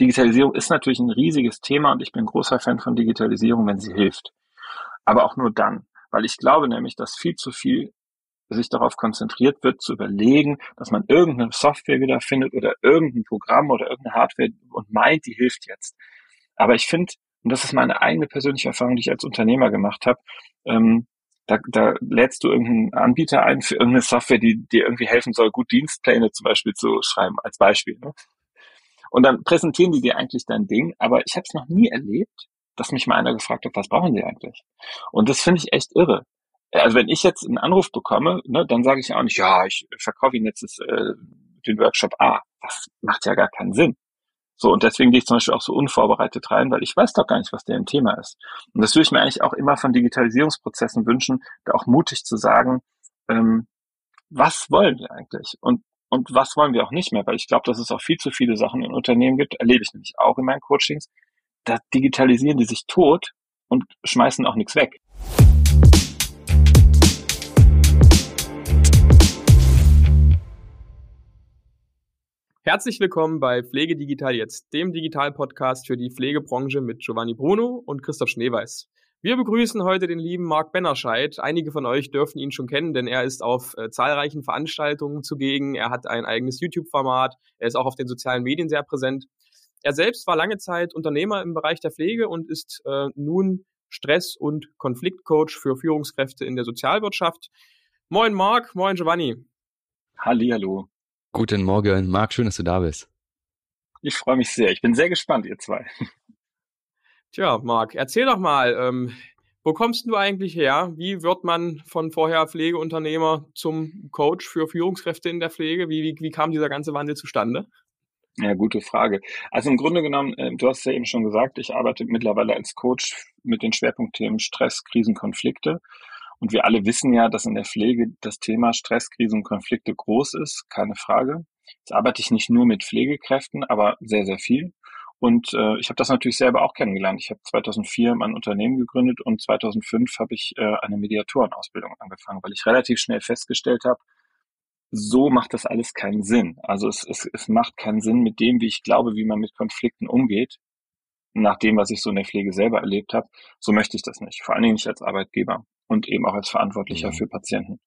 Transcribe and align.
Digitalisierung 0.00 0.54
ist 0.54 0.70
natürlich 0.70 0.98
ein 0.98 1.10
riesiges 1.10 1.60
Thema 1.60 1.92
und 1.92 2.00
ich 2.00 2.12
bin 2.12 2.26
großer 2.26 2.58
Fan 2.58 2.80
von 2.80 2.96
Digitalisierung, 2.96 3.66
wenn 3.66 3.78
sie 3.78 3.92
hilft. 3.92 4.32
Aber 5.04 5.24
auch 5.24 5.36
nur 5.36 5.52
dann, 5.52 5.86
weil 6.10 6.24
ich 6.24 6.36
glaube 6.36 6.68
nämlich, 6.68 6.96
dass 6.96 7.16
viel 7.16 7.34
zu 7.34 7.52
viel 7.52 7.92
sich 8.48 8.68
darauf 8.68 8.96
konzentriert 8.96 9.62
wird, 9.62 9.80
zu 9.80 9.94
überlegen, 9.94 10.58
dass 10.76 10.90
man 10.90 11.04
irgendeine 11.08 11.50
Software 11.52 12.00
wieder 12.00 12.20
findet 12.20 12.52
oder 12.54 12.74
irgendein 12.82 13.24
Programm 13.24 13.70
oder 13.70 13.88
irgendeine 13.88 14.14
Hardware 14.14 14.50
und 14.70 14.92
meint, 14.92 15.26
die 15.26 15.32
hilft 15.32 15.66
jetzt. 15.66 15.96
Aber 16.56 16.74
ich 16.74 16.86
finde, 16.86 17.12
und 17.42 17.52
das 17.52 17.64
ist 17.64 17.72
meine 17.72 18.00
eigene 18.02 18.26
persönliche 18.26 18.68
Erfahrung, 18.68 18.96
die 18.96 19.00
ich 19.00 19.10
als 19.10 19.24
Unternehmer 19.24 19.70
gemacht 19.70 20.06
habe, 20.06 20.20
ähm, 20.66 21.06
da, 21.46 21.58
da 21.68 21.94
lädst 22.00 22.42
du 22.42 22.48
irgendeinen 22.48 22.94
Anbieter 22.94 23.42
ein 23.42 23.60
für 23.60 23.74
irgendeine 23.74 24.02
Software, 24.02 24.38
die 24.38 24.66
dir 24.66 24.84
irgendwie 24.84 25.06
helfen 25.06 25.34
soll, 25.34 25.50
gut 25.50 25.70
Dienstpläne 25.70 26.30
zum 26.30 26.44
Beispiel 26.44 26.72
zu 26.72 27.00
schreiben, 27.02 27.36
als 27.42 27.58
Beispiel. 27.58 27.98
Ne? 27.98 28.12
Und 29.14 29.22
dann 29.22 29.44
präsentieren 29.44 29.92
die 29.92 30.00
dir 30.00 30.16
eigentlich 30.16 30.44
dein 30.44 30.66
Ding, 30.66 30.92
aber 30.98 31.22
ich 31.24 31.36
habe 31.36 31.44
es 31.46 31.54
noch 31.54 31.68
nie 31.68 31.88
erlebt, 31.88 32.48
dass 32.74 32.90
mich 32.90 33.06
mal 33.06 33.14
einer 33.14 33.32
gefragt 33.32 33.64
hat, 33.64 33.76
was 33.76 33.86
brauchen 33.86 34.12
sie 34.12 34.24
eigentlich? 34.24 34.64
Und 35.12 35.28
das 35.28 35.40
finde 35.40 35.60
ich 35.60 35.72
echt 35.72 35.94
irre. 35.94 36.24
Also 36.72 36.96
wenn 36.96 37.08
ich 37.08 37.22
jetzt 37.22 37.46
einen 37.46 37.58
Anruf 37.58 37.92
bekomme, 37.92 38.40
ne, 38.44 38.66
dann 38.66 38.82
sage 38.82 38.98
ich 38.98 39.14
auch 39.14 39.22
nicht, 39.22 39.38
ja, 39.38 39.64
ich 39.66 39.86
verkaufe 40.00 40.36
Ihnen 40.36 40.46
jetzt 40.46 40.64
das, 40.64 40.78
äh, 40.80 41.12
den 41.64 41.78
Workshop 41.78 42.10
A. 42.18 42.40
Das 42.60 42.86
macht 43.02 43.24
ja 43.24 43.36
gar 43.36 43.48
keinen 43.50 43.72
Sinn. 43.72 43.96
So, 44.56 44.72
und 44.72 44.82
deswegen 44.82 45.12
gehe 45.12 45.18
ich 45.18 45.26
zum 45.26 45.36
Beispiel 45.36 45.54
auch 45.54 45.62
so 45.62 45.74
unvorbereitet 45.74 46.50
rein, 46.50 46.72
weil 46.72 46.82
ich 46.82 46.96
weiß 46.96 47.12
doch 47.12 47.28
gar 47.28 47.38
nicht, 47.38 47.52
was 47.52 47.62
deren 47.62 47.86
Thema 47.86 48.18
ist. 48.18 48.36
Und 48.72 48.82
das 48.82 48.96
würde 48.96 49.02
ich 49.04 49.12
mir 49.12 49.20
eigentlich 49.20 49.42
auch 49.42 49.52
immer 49.52 49.76
von 49.76 49.92
Digitalisierungsprozessen 49.92 51.06
wünschen, 51.06 51.38
da 51.64 51.74
auch 51.74 51.86
mutig 51.86 52.24
zu 52.24 52.36
sagen, 52.36 52.80
ähm, 53.28 53.68
was 54.28 54.66
wollen 54.70 54.98
wir 54.98 55.12
eigentlich? 55.12 55.54
Und, 55.60 55.84
und 56.14 56.32
was 56.32 56.56
wollen 56.56 56.72
wir 56.72 56.84
auch 56.84 56.92
nicht 56.92 57.12
mehr? 57.12 57.26
Weil 57.26 57.34
ich 57.34 57.48
glaube, 57.48 57.64
dass 57.66 57.78
es 57.78 57.90
auch 57.90 58.00
viel 58.00 58.16
zu 58.16 58.30
viele 58.30 58.56
Sachen 58.56 58.82
in 58.84 58.92
Unternehmen 58.92 59.36
gibt, 59.36 59.54
erlebe 59.54 59.82
ich 59.82 59.92
nämlich 59.92 60.12
auch 60.16 60.38
in 60.38 60.44
meinen 60.44 60.60
Coachings, 60.60 61.10
da 61.64 61.78
digitalisieren 61.92 62.56
die 62.56 62.66
sich 62.66 62.84
tot 62.86 63.32
und 63.68 63.84
schmeißen 64.04 64.46
auch 64.46 64.54
nichts 64.54 64.76
weg. 64.76 65.00
Herzlich 72.62 73.00
willkommen 73.00 73.40
bei 73.40 73.62
Pflege 73.62 73.96
Digital 73.96 74.34
Jetzt, 74.34 74.72
dem 74.72 74.92
Digital-Podcast 74.92 75.86
für 75.86 75.96
die 75.96 76.10
Pflegebranche 76.10 76.80
mit 76.80 77.00
Giovanni 77.00 77.34
Bruno 77.34 77.82
und 77.84 78.02
Christoph 78.02 78.30
Schneeweiß. 78.30 78.88
Wir 79.24 79.38
begrüßen 79.38 79.82
heute 79.82 80.06
den 80.06 80.18
lieben 80.18 80.44
Marc 80.44 80.70
Bennerscheid. 80.70 81.38
Einige 81.40 81.72
von 81.72 81.86
euch 81.86 82.10
dürfen 82.10 82.38
ihn 82.38 82.52
schon 82.52 82.66
kennen, 82.66 82.92
denn 82.92 83.06
er 83.06 83.24
ist 83.24 83.42
auf 83.42 83.72
äh, 83.78 83.88
zahlreichen 83.88 84.42
Veranstaltungen 84.42 85.22
zugegen. 85.22 85.74
Er 85.74 85.88
hat 85.88 86.06
ein 86.06 86.26
eigenes 86.26 86.60
YouTube-Format. 86.60 87.34
Er 87.56 87.66
ist 87.66 87.74
auch 87.74 87.86
auf 87.86 87.94
den 87.94 88.06
sozialen 88.06 88.42
Medien 88.42 88.68
sehr 88.68 88.82
präsent. 88.82 89.24
Er 89.82 89.94
selbst 89.94 90.26
war 90.26 90.36
lange 90.36 90.58
Zeit 90.58 90.94
Unternehmer 90.94 91.40
im 91.40 91.54
Bereich 91.54 91.80
der 91.80 91.90
Pflege 91.90 92.28
und 92.28 92.50
ist 92.50 92.82
äh, 92.84 93.06
nun 93.14 93.64
Stress- 93.88 94.36
und 94.36 94.66
Konfliktcoach 94.76 95.52
für 95.58 95.74
Führungskräfte 95.78 96.44
in 96.44 96.54
der 96.54 96.66
Sozialwirtschaft. 96.66 97.48
Moin 98.10 98.34
Marc, 98.34 98.74
moin 98.74 98.94
Giovanni. 98.94 99.36
Hallihallo. 100.18 100.90
Guten 101.32 101.62
Morgen, 101.62 102.10
Marc, 102.10 102.34
schön, 102.34 102.44
dass 102.44 102.56
du 102.56 102.62
da 102.62 102.80
bist. 102.80 103.08
Ich 104.02 104.16
freue 104.16 104.36
mich 104.36 104.50
sehr. 104.50 104.70
Ich 104.70 104.82
bin 104.82 104.92
sehr 104.92 105.08
gespannt, 105.08 105.46
ihr 105.46 105.56
zwei. 105.56 105.86
Tja, 107.34 107.58
Marc, 107.64 107.96
erzähl 107.96 108.26
doch 108.26 108.38
mal, 108.38 108.76
ähm, 108.78 109.12
wo 109.64 109.72
kommst 109.72 110.06
du 110.06 110.14
eigentlich 110.14 110.54
her? 110.54 110.92
Wie 110.94 111.24
wird 111.24 111.42
man 111.42 111.82
von 111.84 112.12
vorher 112.12 112.46
Pflegeunternehmer 112.46 113.46
zum 113.56 114.08
Coach 114.12 114.46
für 114.46 114.68
Führungskräfte 114.68 115.30
in 115.30 115.40
der 115.40 115.50
Pflege? 115.50 115.88
Wie, 115.88 116.04
wie, 116.04 116.14
wie 116.20 116.30
kam 116.30 116.52
dieser 116.52 116.68
ganze 116.68 116.94
Wandel 116.94 117.16
zustande? 117.16 117.66
Ja, 118.36 118.54
gute 118.54 118.80
Frage. 118.80 119.20
Also 119.50 119.68
im 119.68 119.76
Grunde 119.76 120.02
genommen, 120.02 120.34
äh, 120.34 120.54
du 120.54 120.68
hast 120.68 120.78
es 120.78 120.84
ja 120.84 120.92
eben 120.92 121.06
schon 121.06 121.24
gesagt, 121.24 121.58
ich 121.58 121.74
arbeite 121.74 122.04
mittlerweile 122.04 122.54
als 122.54 122.76
Coach 122.76 123.16
mit 123.42 123.64
den 123.64 123.72
Schwerpunktthemen 123.72 124.38
Stress, 124.38 124.84
Krisen, 124.84 125.16
Konflikte. 125.16 125.80
Und 126.38 126.52
wir 126.52 126.64
alle 126.64 126.86
wissen 126.86 127.12
ja, 127.12 127.28
dass 127.28 127.46
in 127.46 127.56
der 127.56 127.64
Pflege 127.64 128.12
das 128.20 128.38
Thema 128.38 128.72
Stress, 128.72 129.10
Krisen 129.10 129.38
und 129.38 129.44
Konflikte 129.44 129.92
groß 129.92 130.34
ist, 130.34 130.66
keine 130.70 130.94
Frage. 130.94 131.44
Jetzt 131.80 131.92
arbeite 131.92 132.22
ich 132.22 132.30
nicht 132.30 132.48
nur 132.48 132.64
mit 132.64 132.84
Pflegekräften, 132.84 133.64
aber 133.64 133.96
sehr, 133.98 134.24
sehr 134.24 134.38
viel. 134.38 134.72
Und 135.24 135.54
äh, 135.54 135.78
ich 135.78 135.88
habe 135.88 135.96
das 135.96 136.10
natürlich 136.10 136.36
selber 136.36 136.60
auch 136.60 136.74
kennengelernt. 136.74 137.18
Ich 137.18 137.30
habe 137.30 137.40
2004 137.44 138.14
mein 138.14 138.34
Unternehmen 138.34 138.76
gegründet 138.76 139.22
und 139.22 139.40
2005 139.40 140.18
habe 140.18 140.34
ich 140.34 140.52
äh, 140.58 140.74
eine 140.82 140.98
Mediatorenausbildung 140.98 141.94
angefangen, 141.98 142.40
weil 142.42 142.52
ich 142.52 142.66
relativ 142.66 142.98
schnell 142.98 143.22
festgestellt 143.22 143.84
habe, 143.86 143.98
so 144.90 145.30
macht 145.30 145.54
das 145.54 145.64
alles 145.64 145.94
keinen 145.94 146.24
Sinn. 146.24 146.58
Also 146.62 146.88
es, 146.88 147.06
es, 147.08 147.26
es 147.32 147.48
macht 147.48 147.78
keinen 147.78 148.02
Sinn 148.02 148.20
mit 148.20 148.38
dem, 148.38 148.60
wie 148.60 148.66
ich 148.66 148.82
glaube, 148.82 149.14
wie 149.14 149.24
man 149.24 149.38
mit 149.38 149.54
Konflikten 149.54 150.08
umgeht, 150.08 150.58
nach 151.32 151.56
dem, 151.56 151.78
was 151.78 151.90
ich 151.90 152.02
so 152.02 152.10
in 152.10 152.16
der 152.16 152.26
Pflege 152.26 152.52
selber 152.52 152.80
erlebt 152.80 153.14
habe. 153.14 153.26
So 153.60 153.72
möchte 153.72 153.96
ich 153.96 154.02
das 154.02 154.20
nicht, 154.20 154.42
vor 154.44 154.54
allen 154.54 154.64
Dingen 154.64 154.74
nicht 154.74 154.88
als 154.88 155.00
Arbeitgeber 155.00 155.64
und 155.86 156.08
eben 156.08 156.26
auch 156.26 156.34
als 156.34 156.48
Verantwortlicher 156.48 157.08
mhm. 157.08 157.12
für 157.14 157.26
Patienten. 157.26 157.80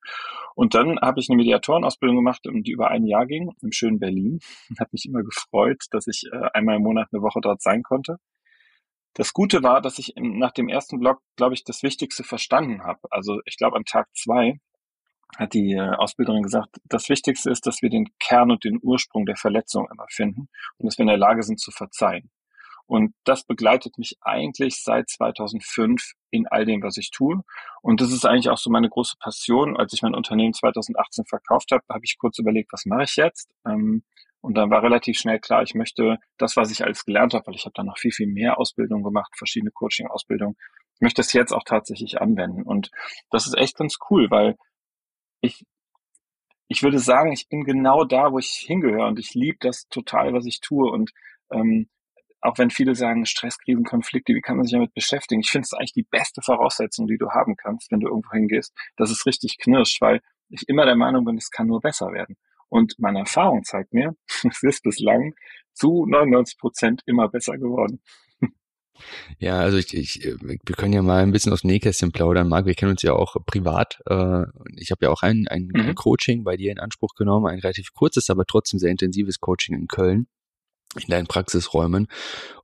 Und 0.55 0.73
dann 0.73 0.99
habe 0.99 1.19
ich 1.19 1.29
eine 1.29 1.37
Mediatorenausbildung 1.37 2.17
gemacht, 2.17 2.41
die 2.45 2.71
über 2.71 2.89
ein 2.89 3.05
Jahr 3.05 3.25
ging, 3.25 3.51
im 3.61 3.71
schönen 3.71 3.99
Berlin. 3.99 4.39
Hat 4.79 4.91
mich 4.93 5.05
immer 5.05 5.23
gefreut, 5.23 5.83
dass 5.91 6.07
ich 6.07 6.23
äh, 6.31 6.49
einmal 6.53 6.77
im 6.77 6.83
Monat 6.83 7.09
eine 7.11 7.21
Woche 7.21 7.39
dort 7.41 7.61
sein 7.61 7.83
konnte. 7.83 8.17
Das 9.13 9.33
Gute 9.33 9.63
war, 9.63 9.81
dass 9.81 9.97
ich 9.97 10.13
nach 10.17 10.51
dem 10.51 10.69
ersten 10.69 10.99
Blog, 10.99 11.21
glaube 11.35 11.55
ich, 11.55 11.63
das 11.63 11.81
Wichtigste 11.81 12.23
verstanden 12.23 12.83
habe. 12.83 12.99
Also 13.09 13.39
ich 13.45 13.57
glaube, 13.57 13.75
an 13.75 13.83
Tag 13.83 14.07
zwei 14.15 14.59
hat 15.35 15.53
die 15.53 15.73
äh, 15.73 15.95
Ausbilderin 15.95 16.43
gesagt, 16.43 16.77
das 16.85 17.09
Wichtigste 17.09 17.49
ist, 17.49 17.65
dass 17.65 17.81
wir 17.81 17.89
den 17.89 18.05
Kern 18.19 18.51
und 18.51 18.63
den 18.63 18.79
Ursprung 18.81 19.25
der 19.25 19.35
Verletzung 19.35 19.87
immer 19.91 20.05
finden 20.09 20.49
und 20.77 20.85
dass 20.85 20.97
wir 20.97 21.03
in 21.03 21.09
der 21.09 21.17
Lage 21.17 21.43
sind 21.43 21.59
zu 21.59 21.71
verzeihen. 21.71 22.29
Und 22.87 23.13
das 23.25 23.43
begleitet 23.43 23.97
mich 23.97 24.17
eigentlich 24.21 24.81
seit 24.81 25.09
2005 25.09 26.13
in 26.31 26.47
all 26.47 26.65
dem, 26.65 26.81
was 26.81 26.97
ich 26.97 27.11
tue. 27.11 27.41
Und 27.81 28.01
das 28.01 28.11
ist 28.11 28.25
eigentlich 28.25 28.49
auch 28.49 28.57
so 28.57 28.69
meine 28.69 28.89
große 28.89 29.15
Passion. 29.19 29.77
Als 29.77 29.93
ich 29.93 30.01
mein 30.01 30.15
Unternehmen 30.15 30.53
2018 30.53 31.25
verkauft 31.25 31.71
habe, 31.71 31.83
habe 31.89 32.05
ich 32.05 32.17
kurz 32.17 32.39
überlegt, 32.39 32.71
was 32.71 32.85
mache 32.85 33.03
ich 33.03 33.15
jetzt? 33.17 33.49
Ähm, 33.65 34.03
und 34.39 34.55
dann 34.55 34.69
war 34.69 34.83
relativ 34.83 35.17
schnell 35.17 35.39
klar, 35.39 35.63
ich 35.63 35.73
möchte 35.73 36.17
das, 36.37 36.55
was 36.55 36.71
ich 36.71 36.83
alles 36.83 37.03
gelernt 37.03 37.33
habe, 37.33 37.47
weil 37.47 37.55
ich 37.55 37.65
habe 37.65 37.73
dann 37.75 37.87
noch 37.87 37.97
viel, 37.97 38.11
viel 38.11 38.27
mehr 38.27 38.57
Ausbildung 38.57 39.03
gemacht, 39.03 39.33
verschiedene 39.35 39.71
Coaching-Ausbildungen, 39.71 40.55
ich 40.97 41.01
möchte 41.01 41.21
das 41.21 41.33
jetzt 41.33 41.51
auch 41.51 41.63
tatsächlich 41.63 42.19
anwenden. 42.19 42.63
Und 42.63 42.89
das 43.29 43.45
ist 43.45 43.55
echt 43.55 43.77
ganz 43.77 43.97
cool, 44.09 44.31
weil 44.31 44.57
ich, 45.41 45.63
ich 46.67 46.81
würde 46.81 46.97
sagen, 46.97 47.31
ich 47.31 47.47
bin 47.49 47.65
genau 47.65 48.03
da, 48.03 48.31
wo 48.31 48.39
ich 48.39 48.65
hingehöre 48.65 49.05
und 49.05 49.19
ich 49.19 49.35
liebe 49.35 49.57
das 49.59 49.87
total, 49.89 50.33
was 50.33 50.47
ich 50.47 50.59
tue. 50.59 50.89
Und 50.89 51.11
ähm, 51.51 51.87
auch 52.47 52.57
wenn 52.57 52.69
viele 52.69 52.95
sagen, 52.95 53.25
Stresskrisen, 53.25 53.83
Konflikte, 53.83 54.33
wie 54.33 54.41
kann 54.41 54.55
man 54.55 54.63
sich 54.63 54.71
damit 54.71 54.93
beschäftigen? 54.93 55.41
Ich 55.41 55.51
finde 55.51 55.65
es 55.65 55.73
eigentlich 55.73 55.93
die 55.93 56.07
beste 56.09 56.41
Voraussetzung, 56.41 57.05
die 57.05 57.17
du 57.17 57.29
haben 57.31 57.57
kannst, 57.57 57.91
wenn 57.91 57.99
du 57.99 58.07
irgendwo 58.07 58.31
hingehst, 58.31 58.73
dass 58.95 59.11
es 59.11 59.25
richtig 59.25 59.57
knirscht, 59.57 60.01
weil 60.01 60.21
ich 60.49 60.63
immer 60.67 60.85
der 60.85 60.95
Meinung 60.95 61.25
bin, 61.25 61.37
es 61.37 61.51
kann 61.51 61.67
nur 61.67 61.81
besser 61.81 62.13
werden. 62.13 62.37
Und 62.69 62.95
meine 62.99 63.19
Erfahrung 63.19 63.63
zeigt 63.63 63.93
mir, 63.93 64.15
es 64.49 64.63
ist 64.63 64.83
bislang 64.83 65.33
zu 65.73 66.05
99 66.05 66.57
Prozent 66.57 67.01
immer 67.05 67.27
besser 67.27 67.57
geworden. 67.57 68.01
Ja, 69.37 69.59
also 69.59 69.77
ich, 69.77 69.93
ich, 69.93 70.23
wir 70.23 70.75
können 70.75 70.93
ja 70.93 71.03
mal 71.03 71.21
ein 71.21 71.31
bisschen 71.31 71.53
aus 71.53 71.61
dem 71.61 71.69
Nähkästchen 71.69 72.11
plaudern. 72.11 72.47
Marc, 72.47 72.65
wir 72.65 72.73
kennen 72.73 72.91
uns 72.91 73.03
ja 73.03 73.13
auch 73.13 73.35
privat. 73.45 73.99
Äh, 74.07 74.45
ich 74.75 74.89
habe 74.89 75.05
ja 75.05 75.11
auch 75.11 75.21
ein, 75.21 75.47
ein, 75.49 75.69
mhm. 75.71 75.93
Coaching 75.93 76.43
bei 76.43 76.57
dir 76.57 76.71
in 76.71 76.79
Anspruch 76.79 77.13
genommen, 77.13 77.45
ein 77.45 77.59
relativ 77.59 77.93
kurzes, 77.93 78.31
aber 78.31 78.45
trotzdem 78.45 78.79
sehr 78.79 78.89
intensives 78.89 79.39
Coaching 79.39 79.75
in 79.75 79.87
Köln 79.87 80.27
in 80.95 81.09
deinen 81.09 81.27
Praxisräumen. 81.27 82.07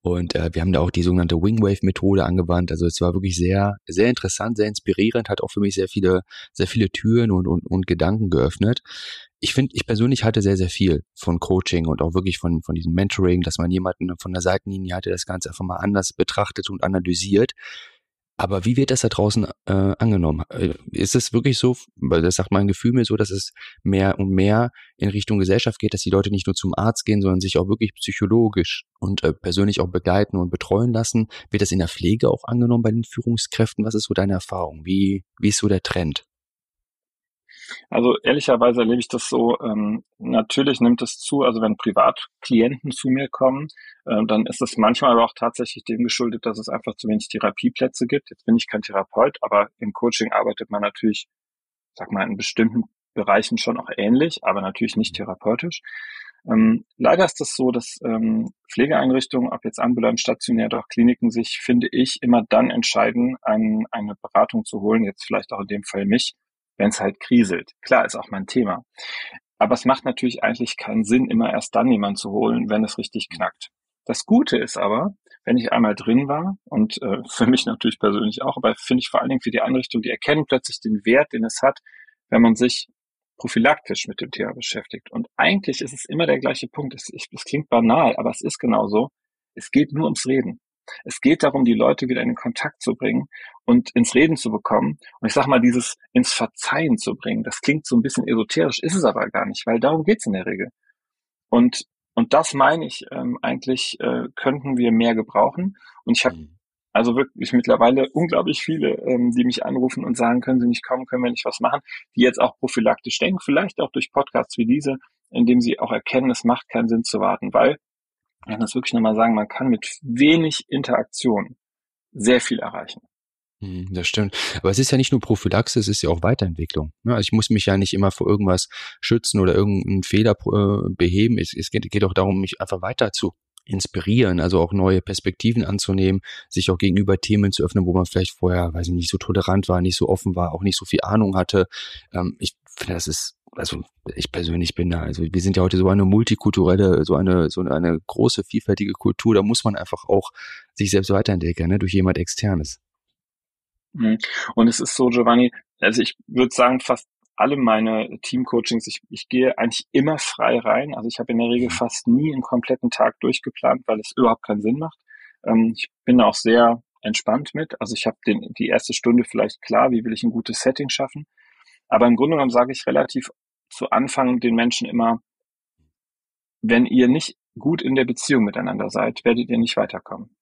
Und 0.01 0.35
äh, 0.35 0.49
wir 0.53 0.61
haben 0.61 0.73
da 0.73 0.79
auch 0.79 0.91
die 0.91 1.03
sogenannte 1.03 1.37
Wingwave-Methode 1.37 2.25
angewandt. 2.25 2.71
Also 2.71 2.85
es 2.85 2.99
war 2.99 3.13
wirklich 3.13 3.37
sehr, 3.37 3.77
sehr 3.85 4.09
interessant, 4.09 4.57
sehr 4.57 4.67
inspirierend, 4.67 5.29
hat 5.29 5.41
auch 5.41 5.51
für 5.51 5.59
mich 5.59 5.75
sehr 5.75 5.87
viele, 5.87 6.21
sehr 6.51 6.67
viele 6.67 6.89
Türen 6.89 7.31
und, 7.31 7.47
und, 7.47 7.65
und 7.65 7.87
Gedanken 7.87 8.29
geöffnet. 8.29 8.81
Ich 9.39 9.53
finde, 9.53 9.71
ich 9.75 9.85
persönlich 9.85 10.23
hatte 10.23 10.41
sehr, 10.41 10.57
sehr 10.57 10.69
viel 10.69 11.03
von 11.15 11.39
Coaching 11.39 11.87
und 11.87 12.01
auch 12.01 12.13
wirklich 12.13 12.37
von, 12.37 12.61
von 12.63 12.75
diesem 12.75 12.93
Mentoring, 12.93 13.41
dass 13.41 13.57
man 13.57 13.71
jemanden 13.71 14.11
von 14.19 14.33
der 14.33 14.41
Seitenlinie 14.41 14.95
hatte, 14.95 15.09
das 15.09 15.25
Ganze 15.25 15.49
einfach 15.49 15.65
mal 15.65 15.77
anders 15.77 16.13
betrachtet 16.13 16.69
und 16.69 16.83
analysiert. 16.83 17.51
Aber 18.35 18.65
wie 18.65 18.77
wird 18.77 18.89
das 18.89 19.01
da 19.01 19.09
draußen 19.09 19.45
äh, 19.65 19.71
angenommen? 19.99 20.43
Äh, 20.49 20.73
ist 20.91 21.15
es 21.15 21.33
wirklich 21.33 21.59
so, 21.59 21.75
weil 21.95 22.21
das 22.21 22.35
sagt 22.35 22.51
mein 22.51 22.67
Gefühl 22.67 22.91
mir 22.91 23.05
so, 23.05 23.15
dass 23.15 23.29
es 23.29 23.51
mehr 23.83 24.17
und 24.17 24.29
mehr 24.29 24.71
in 24.97 25.09
Richtung 25.09 25.37
Gesellschaft 25.37 25.79
geht, 25.79 25.93
dass 25.93 26.01
die 26.01 26.09
Leute 26.09 26.31
nicht 26.31 26.47
nur 26.47 26.55
zum 26.55 26.73
Arzt 26.75 27.05
gehen, 27.05 27.21
sondern 27.21 27.41
sich 27.41 27.57
auch 27.57 27.67
wirklich 27.67 27.93
psychologisch 27.93 28.85
und 28.99 29.23
äh, 29.23 29.33
persönlich 29.33 29.79
auch 29.79 29.91
begleiten 29.91 30.37
und 30.37 30.49
betreuen 30.49 30.93
lassen? 30.93 31.27
Wird 31.51 31.61
das 31.61 31.71
in 31.71 31.79
der 31.79 31.87
Pflege 31.87 32.29
auch 32.29 32.43
angenommen 32.45 32.81
bei 32.81 32.91
den 32.91 33.03
Führungskräften? 33.03 33.85
Was 33.85 33.93
ist 33.93 34.05
so 34.05 34.15
deine 34.15 34.33
Erfahrung? 34.33 34.81
Wie, 34.83 35.23
wie 35.39 35.49
ist 35.49 35.59
so 35.59 35.67
der 35.67 35.81
Trend? 35.81 36.25
Also 37.89 38.17
ehrlicherweise 38.23 38.81
erlebe 38.81 38.99
ich 38.99 39.07
das 39.07 39.27
so, 39.29 39.57
ähm, 39.61 40.03
natürlich 40.17 40.79
nimmt 40.81 41.01
es 41.01 41.17
zu, 41.17 41.41
also 41.41 41.61
wenn 41.61 41.77
Privatklienten 41.77 42.91
zu 42.91 43.09
mir 43.09 43.27
kommen, 43.29 43.67
äh, 44.05 44.25
dann 44.27 44.45
ist 44.45 44.61
es 44.61 44.77
manchmal 44.77 45.11
aber 45.11 45.25
auch 45.25 45.33
tatsächlich 45.35 45.83
dem 45.83 46.03
geschuldet, 46.03 46.45
dass 46.45 46.59
es 46.59 46.69
einfach 46.69 46.95
zu 46.95 47.07
wenig 47.07 47.27
Therapieplätze 47.29 48.07
gibt. 48.07 48.29
Jetzt 48.29 48.45
bin 48.45 48.55
ich 48.55 48.67
kein 48.67 48.81
Therapeut, 48.81 49.37
aber 49.41 49.69
im 49.79 49.93
Coaching 49.93 50.31
arbeitet 50.31 50.69
man 50.69 50.81
natürlich, 50.81 51.27
sag 51.95 52.11
mal, 52.11 52.27
in 52.27 52.37
bestimmten 52.37 52.83
Bereichen 53.13 53.57
schon 53.57 53.77
auch 53.77 53.89
ähnlich, 53.97 54.39
aber 54.43 54.61
natürlich 54.61 54.97
nicht 54.97 55.15
therapeutisch. 55.15 55.81
Ähm, 56.45 56.85
leider 56.97 57.23
ist 57.23 57.39
es 57.39 57.49
das 57.49 57.55
so, 57.55 57.71
dass 57.71 57.99
ähm, 58.03 58.51
Pflegeeinrichtungen, 58.71 59.51
ob 59.53 59.63
jetzt 59.63 59.79
ambulant, 59.79 60.19
stationär 60.19 60.65
oder 60.65 60.79
auch 60.79 60.87
Kliniken, 60.89 61.31
sich, 61.31 61.59
finde 61.61 61.87
ich, 61.91 62.17
immer 62.21 62.43
dann 62.49 62.69
entscheiden, 62.69 63.37
ein, 63.41 63.85
eine 63.91 64.15
Beratung 64.21 64.65
zu 64.65 64.81
holen, 64.81 65.05
jetzt 65.05 65.25
vielleicht 65.25 65.53
auch 65.53 65.61
in 65.61 65.67
dem 65.67 65.83
Fall 65.83 66.05
mich, 66.05 66.35
wenn 66.77 66.89
es 66.89 66.99
halt 66.99 67.19
kriselt. 67.19 67.71
Klar, 67.81 68.05
ist 68.05 68.15
auch 68.15 68.29
mein 68.29 68.45
Thema. 68.45 68.83
Aber 69.57 69.73
es 69.73 69.85
macht 69.85 70.05
natürlich 70.05 70.43
eigentlich 70.43 70.77
keinen 70.77 71.03
Sinn, 71.03 71.29
immer 71.29 71.51
erst 71.51 71.75
dann 71.75 71.87
jemanden 71.87 72.17
zu 72.17 72.31
holen, 72.31 72.69
wenn 72.69 72.83
es 72.83 72.97
richtig 72.97 73.29
knackt. 73.29 73.69
Das 74.05 74.25
Gute 74.25 74.57
ist 74.57 74.77
aber, 74.77 75.15
wenn 75.45 75.57
ich 75.57 75.71
einmal 75.71 75.95
drin 75.95 76.27
war 76.27 76.57
und 76.65 77.01
äh, 77.01 77.21
für 77.29 77.47
mich 77.47 77.65
natürlich 77.65 77.99
persönlich 77.99 78.41
auch, 78.41 78.57
aber 78.57 78.75
finde 78.77 78.99
ich 78.99 79.09
vor 79.09 79.21
allen 79.21 79.29
Dingen 79.29 79.41
für 79.41 79.51
die 79.51 79.61
Einrichtung, 79.61 80.01
die 80.01 80.09
erkennen 80.09 80.45
plötzlich 80.47 80.79
den 80.81 81.01
Wert, 81.05 81.31
den 81.33 81.45
es 81.45 81.61
hat, 81.61 81.79
wenn 82.29 82.41
man 82.41 82.55
sich 82.55 82.87
prophylaktisch 83.37 84.07
mit 84.07 84.21
dem 84.21 84.31
Thema 84.31 84.53
beschäftigt. 84.53 85.11
Und 85.11 85.27
eigentlich 85.37 85.81
ist 85.81 85.93
es 85.93 86.05
immer 86.07 86.25
der 86.25 86.39
gleiche 86.39 86.67
Punkt. 86.67 86.93
Es, 86.93 87.09
es 87.11 87.43
klingt 87.43 87.69
banal, 87.69 88.15
aber 88.17 88.29
es 88.29 88.41
ist 88.41 88.59
genauso. 88.59 89.09
Es 89.55 89.71
geht 89.71 89.91
nur 89.91 90.05
ums 90.05 90.25
Reden. 90.27 90.59
Es 91.03 91.21
geht 91.21 91.43
darum, 91.43 91.65
die 91.65 91.73
Leute 91.73 92.07
wieder 92.07 92.21
in 92.21 92.29
den 92.29 92.35
Kontakt 92.35 92.81
zu 92.81 92.95
bringen 92.95 93.27
und 93.65 93.91
ins 93.95 94.15
Reden 94.15 94.35
zu 94.35 94.51
bekommen. 94.51 94.97
Und 95.19 95.27
ich 95.27 95.33
sage 95.33 95.49
mal, 95.49 95.61
dieses 95.61 95.95
ins 96.11 96.33
Verzeihen 96.33 96.97
zu 96.97 97.15
bringen, 97.15 97.43
das 97.43 97.61
klingt 97.61 97.85
so 97.85 97.95
ein 97.95 98.01
bisschen 98.01 98.27
esoterisch, 98.27 98.79
ist 98.81 98.95
es 98.95 99.03
aber 99.03 99.29
gar 99.29 99.45
nicht, 99.45 99.65
weil 99.65 99.79
darum 99.79 100.03
geht's 100.03 100.25
in 100.25 100.33
der 100.33 100.45
Regel. 100.45 100.69
Und, 101.49 101.85
und 102.15 102.33
das 102.33 102.53
meine 102.53 102.85
ich 102.85 103.05
ähm, 103.11 103.37
eigentlich, 103.41 103.97
äh, 103.99 104.27
könnten 104.35 104.77
wir 104.77 104.91
mehr 104.91 105.15
gebrauchen. 105.15 105.77
Und 106.05 106.17
ich 106.17 106.25
habe 106.25 106.35
mhm. 106.35 106.57
also 106.91 107.15
wirklich 107.15 107.53
mittlerweile 107.53 108.09
unglaublich 108.13 108.61
viele, 108.61 108.95
ähm, 109.07 109.31
die 109.31 109.45
mich 109.45 109.65
anrufen 109.65 110.03
und 110.03 110.17
sagen, 110.17 110.41
können 110.41 110.59
Sie 110.59 110.67
nicht 110.67 110.85
kommen, 110.85 111.05
können 111.05 111.23
wir 111.23 111.31
nicht 111.31 111.45
was 111.45 111.59
machen, 111.59 111.81
die 112.15 112.21
jetzt 112.21 112.41
auch 112.41 112.57
prophylaktisch 112.57 113.19
denken, 113.19 113.39
vielleicht 113.39 113.79
auch 113.79 113.91
durch 113.91 114.11
Podcasts 114.11 114.57
wie 114.57 114.65
diese, 114.65 114.97
indem 115.33 115.59
sie 115.59 115.79
auch 115.79 115.91
erkennen, 115.91 116.29
es 116.29 116.43
macht 116.43 116.69
keinen 116.69 116.87
Sinn 116.87 117.03
zu 117.03 117.19
warten, 117.19 117.53
weil 117.53 117.77
ich 118.45 118.51
kann 118.51 118.59
das 118.59 118.75
wirklich 118.75 118.93
nochmal 118.93 119.15
sagen, 119.15 119.35
man 119.35 119.47
kann 119.47 119.67
mit 119.67 119.99
wenig 120.01 120.65
Interaktion 120.69 121.55
sehr 122.11 122.41
viel 122.41 122.59
erreichen. 122.59 123.01
Hm, 123.63 123.87
das 123.91 124.07
stimmt. 124.07 124.35
Aber 124.57 124.71
es 124.71 124.79
ist 124.79 124.91
ja 124.91 124.97
nicht 124.97 125.11
nur 125.11 125.21
Prophylaxe, 125.21 125.79
es 125.79 125.87
ist 125.87 126.01
ja 126.01 126.09
auch 126.09 126.21
Weiterentwicklung. 126.21 126.91
Ne? 127.03 127.15
Also 127.15 127.27
ich 127.27 127.31
muss 127.31 127.49
mich 127.49 127.65
ja 127.65 127.77
nicht 127.77 127.93
immer 127.93 128.11
vor 128.11 128.27
irgendwas 128.27 128.67
schützen 128.99 129.39
oder 129.39 129.55
irgendeinen 129.55 130.03
Fehler 130.03 130.31
äh, 130.31 130.89
beheben. 130.95 131.37
Es, 131.37 131.69
geht 131.71 132.03
auch 132.03 132.13
darum, 132.13 132.41
mich 132.41 132.59
einfach 132.59 132.81
weiter 132.81 133.11
zu 133.11 133.33
inspirieren, 133.65 134.41
also 134.41 134.59
auch 134.59 134.73
neue 134.73 135.01
Perspektiven 135.01 135.63
anzunehmen, 135.63 136.19
sich 136.49 136.69
auch 136.69 136.77
gegenüber 136.77 137.17
Themen 137.17 137.53
zu 137.53 137.63
öffnen, 137.63 137.85
wo 137.85 137.93
man 137.93 138.05
vielleicht 138.05 138.37
vorher, 138.37 138.73
weiß 138.73 138.87
ich 138.87 138.93
nicht, 138.93 139.09
so 139.09 139.17
tolerant 139.17 139.69
war, 139.69 139.79
nicht 139.79 139.97
so 139.97 140.09
offen 140.09 140.35
war, 140.35 140.53
auch 140.53 140.63
nicht 140.63 140.77
so 140.77 140.83
viel 140.83 140.99
Ahnung 141.01 141.37
hatte. 141.37 141.67
Ähm, 142.11 142.35
ich 142.39 142.55
finde, 142.75 142.95
das 142.95 143.07
ist 143.07 143.37
also 143.55 143.81
ich 144.15 144.31
persönlich 144.31 144.75
bin 144.75 144.89
da, 144.89 145.01
also 145.01 145.23
wir 145.23 145.41
sind 145.41 145.57
ja 145.57 145.63
heute 145.63 145.77
so 145.77 145.87
eine 145.87 146.05
multikulturelle, 146.05 147.03
so 147.05 147.15
eine, 147.15 147.49
so 147.49 147.61
eine 147.61 147.99
große, 148.07 148.43
vielfältige 148.43 148.93
Kultur, 148.93 149.35
da 149.35 149.41
muss 149.41 149.63
man 149.63 149.75
einfach 149.75 150.05
auch 150.07 150.31
sich 150.73 150.91
selbst 150.91 151.09
weiterentwickeln, 151.11 151.69
ne, 151.69 151.79
durch 151.79 151.93
jemand 151.93 152.17
externes. 152.17 152.79
Mhm. 153.93 154.17
Und 154.55 154.67
es 154.67 154.79
ist 154.79 154.95
so, 154.95 155.07
Giovanni, 155.07 155.51
also 155.79 156.01
ich 156.01 156.15
würde 156.27 156.53
sagen, 156.53 156.79
fast 156.79 157.07
alle 157.35 157.57
meine 157.57 158.19
Teamcoachings, 158.21 158.87
ich, 158.87 159.01
ich 159.09 159.27
gehe 159.27 159.57
eigentlich 159.57 159.87
immer 159.91 160.17
frei 160.17 160.59
rein. 160.59 160.93
Also 160.95 161.07
ich 161.07 161.19
habe 161.19 161.31
in 161.31 161.39
der 161.39 161.49
Regel 161.49 161.69
mhm. 161.69 161.73
fast 161.73 162.07
nie 162.07 162.31
einen 162.31 162.41
kompletten 162.41 162.89
Tag 162.89 163.19
durchgeplant, 163.19 163.83
weil 163.87 163.99
es 163.99 164.13
überhaupt 164.15 164.43
keinen 164.43 164.61
Sinn 164.61 164.77
macht. 164.77 164.97
Ähm, 165.45 165.73
ich 165.75 165.89
bin 166.05 166.21
auch 166.21 166.35
sehr 166.35 166.83
entspannt 167.01 167.51
mit. 167.53 167.79
Also 167.81 167.95
ich 167.95 168.05
habe 168.05 168.17
die 168.25 168.67
erste 168.67 168.93
Stunde 168.93 169.23
vielleicht 169.23 169.61
klar, 169.61 169.91
wie 169.91 170.03
will 170.03 170.13
ich 170.13 170.23
ein 170.23 170.31
gutes 170.31 170.59
Setting 170.61 170.89
schaffen. 170.89 171.25
Aber 171.89 172.07
im 172.07 172.15
Grunde 172.15 172.35
genommen 172.35 172.49
sage 172.49 172.71
ich 172.71 172.85
relativ 172.87 173.29
zu 173.73 173.89
Anfang 173.89 174.39
den 174.39 174.55
Menschen 174.55 174.87
immer, 174.87 175.21
wenn 176.61 176.85
ihr 176.85 177.07
nicht 177.07 177.35
gut 177.57 177.81
in 177.81 177.95
der 177.95 178.05
Beziehung 178.05 178.43
miteinander 178.43 178.89
seid, 178.89 179.23
werdet 179.25 179.49
ihr 179.49 179.57
nicht 179.57 179.77
weiterkommen. 179.77 180.35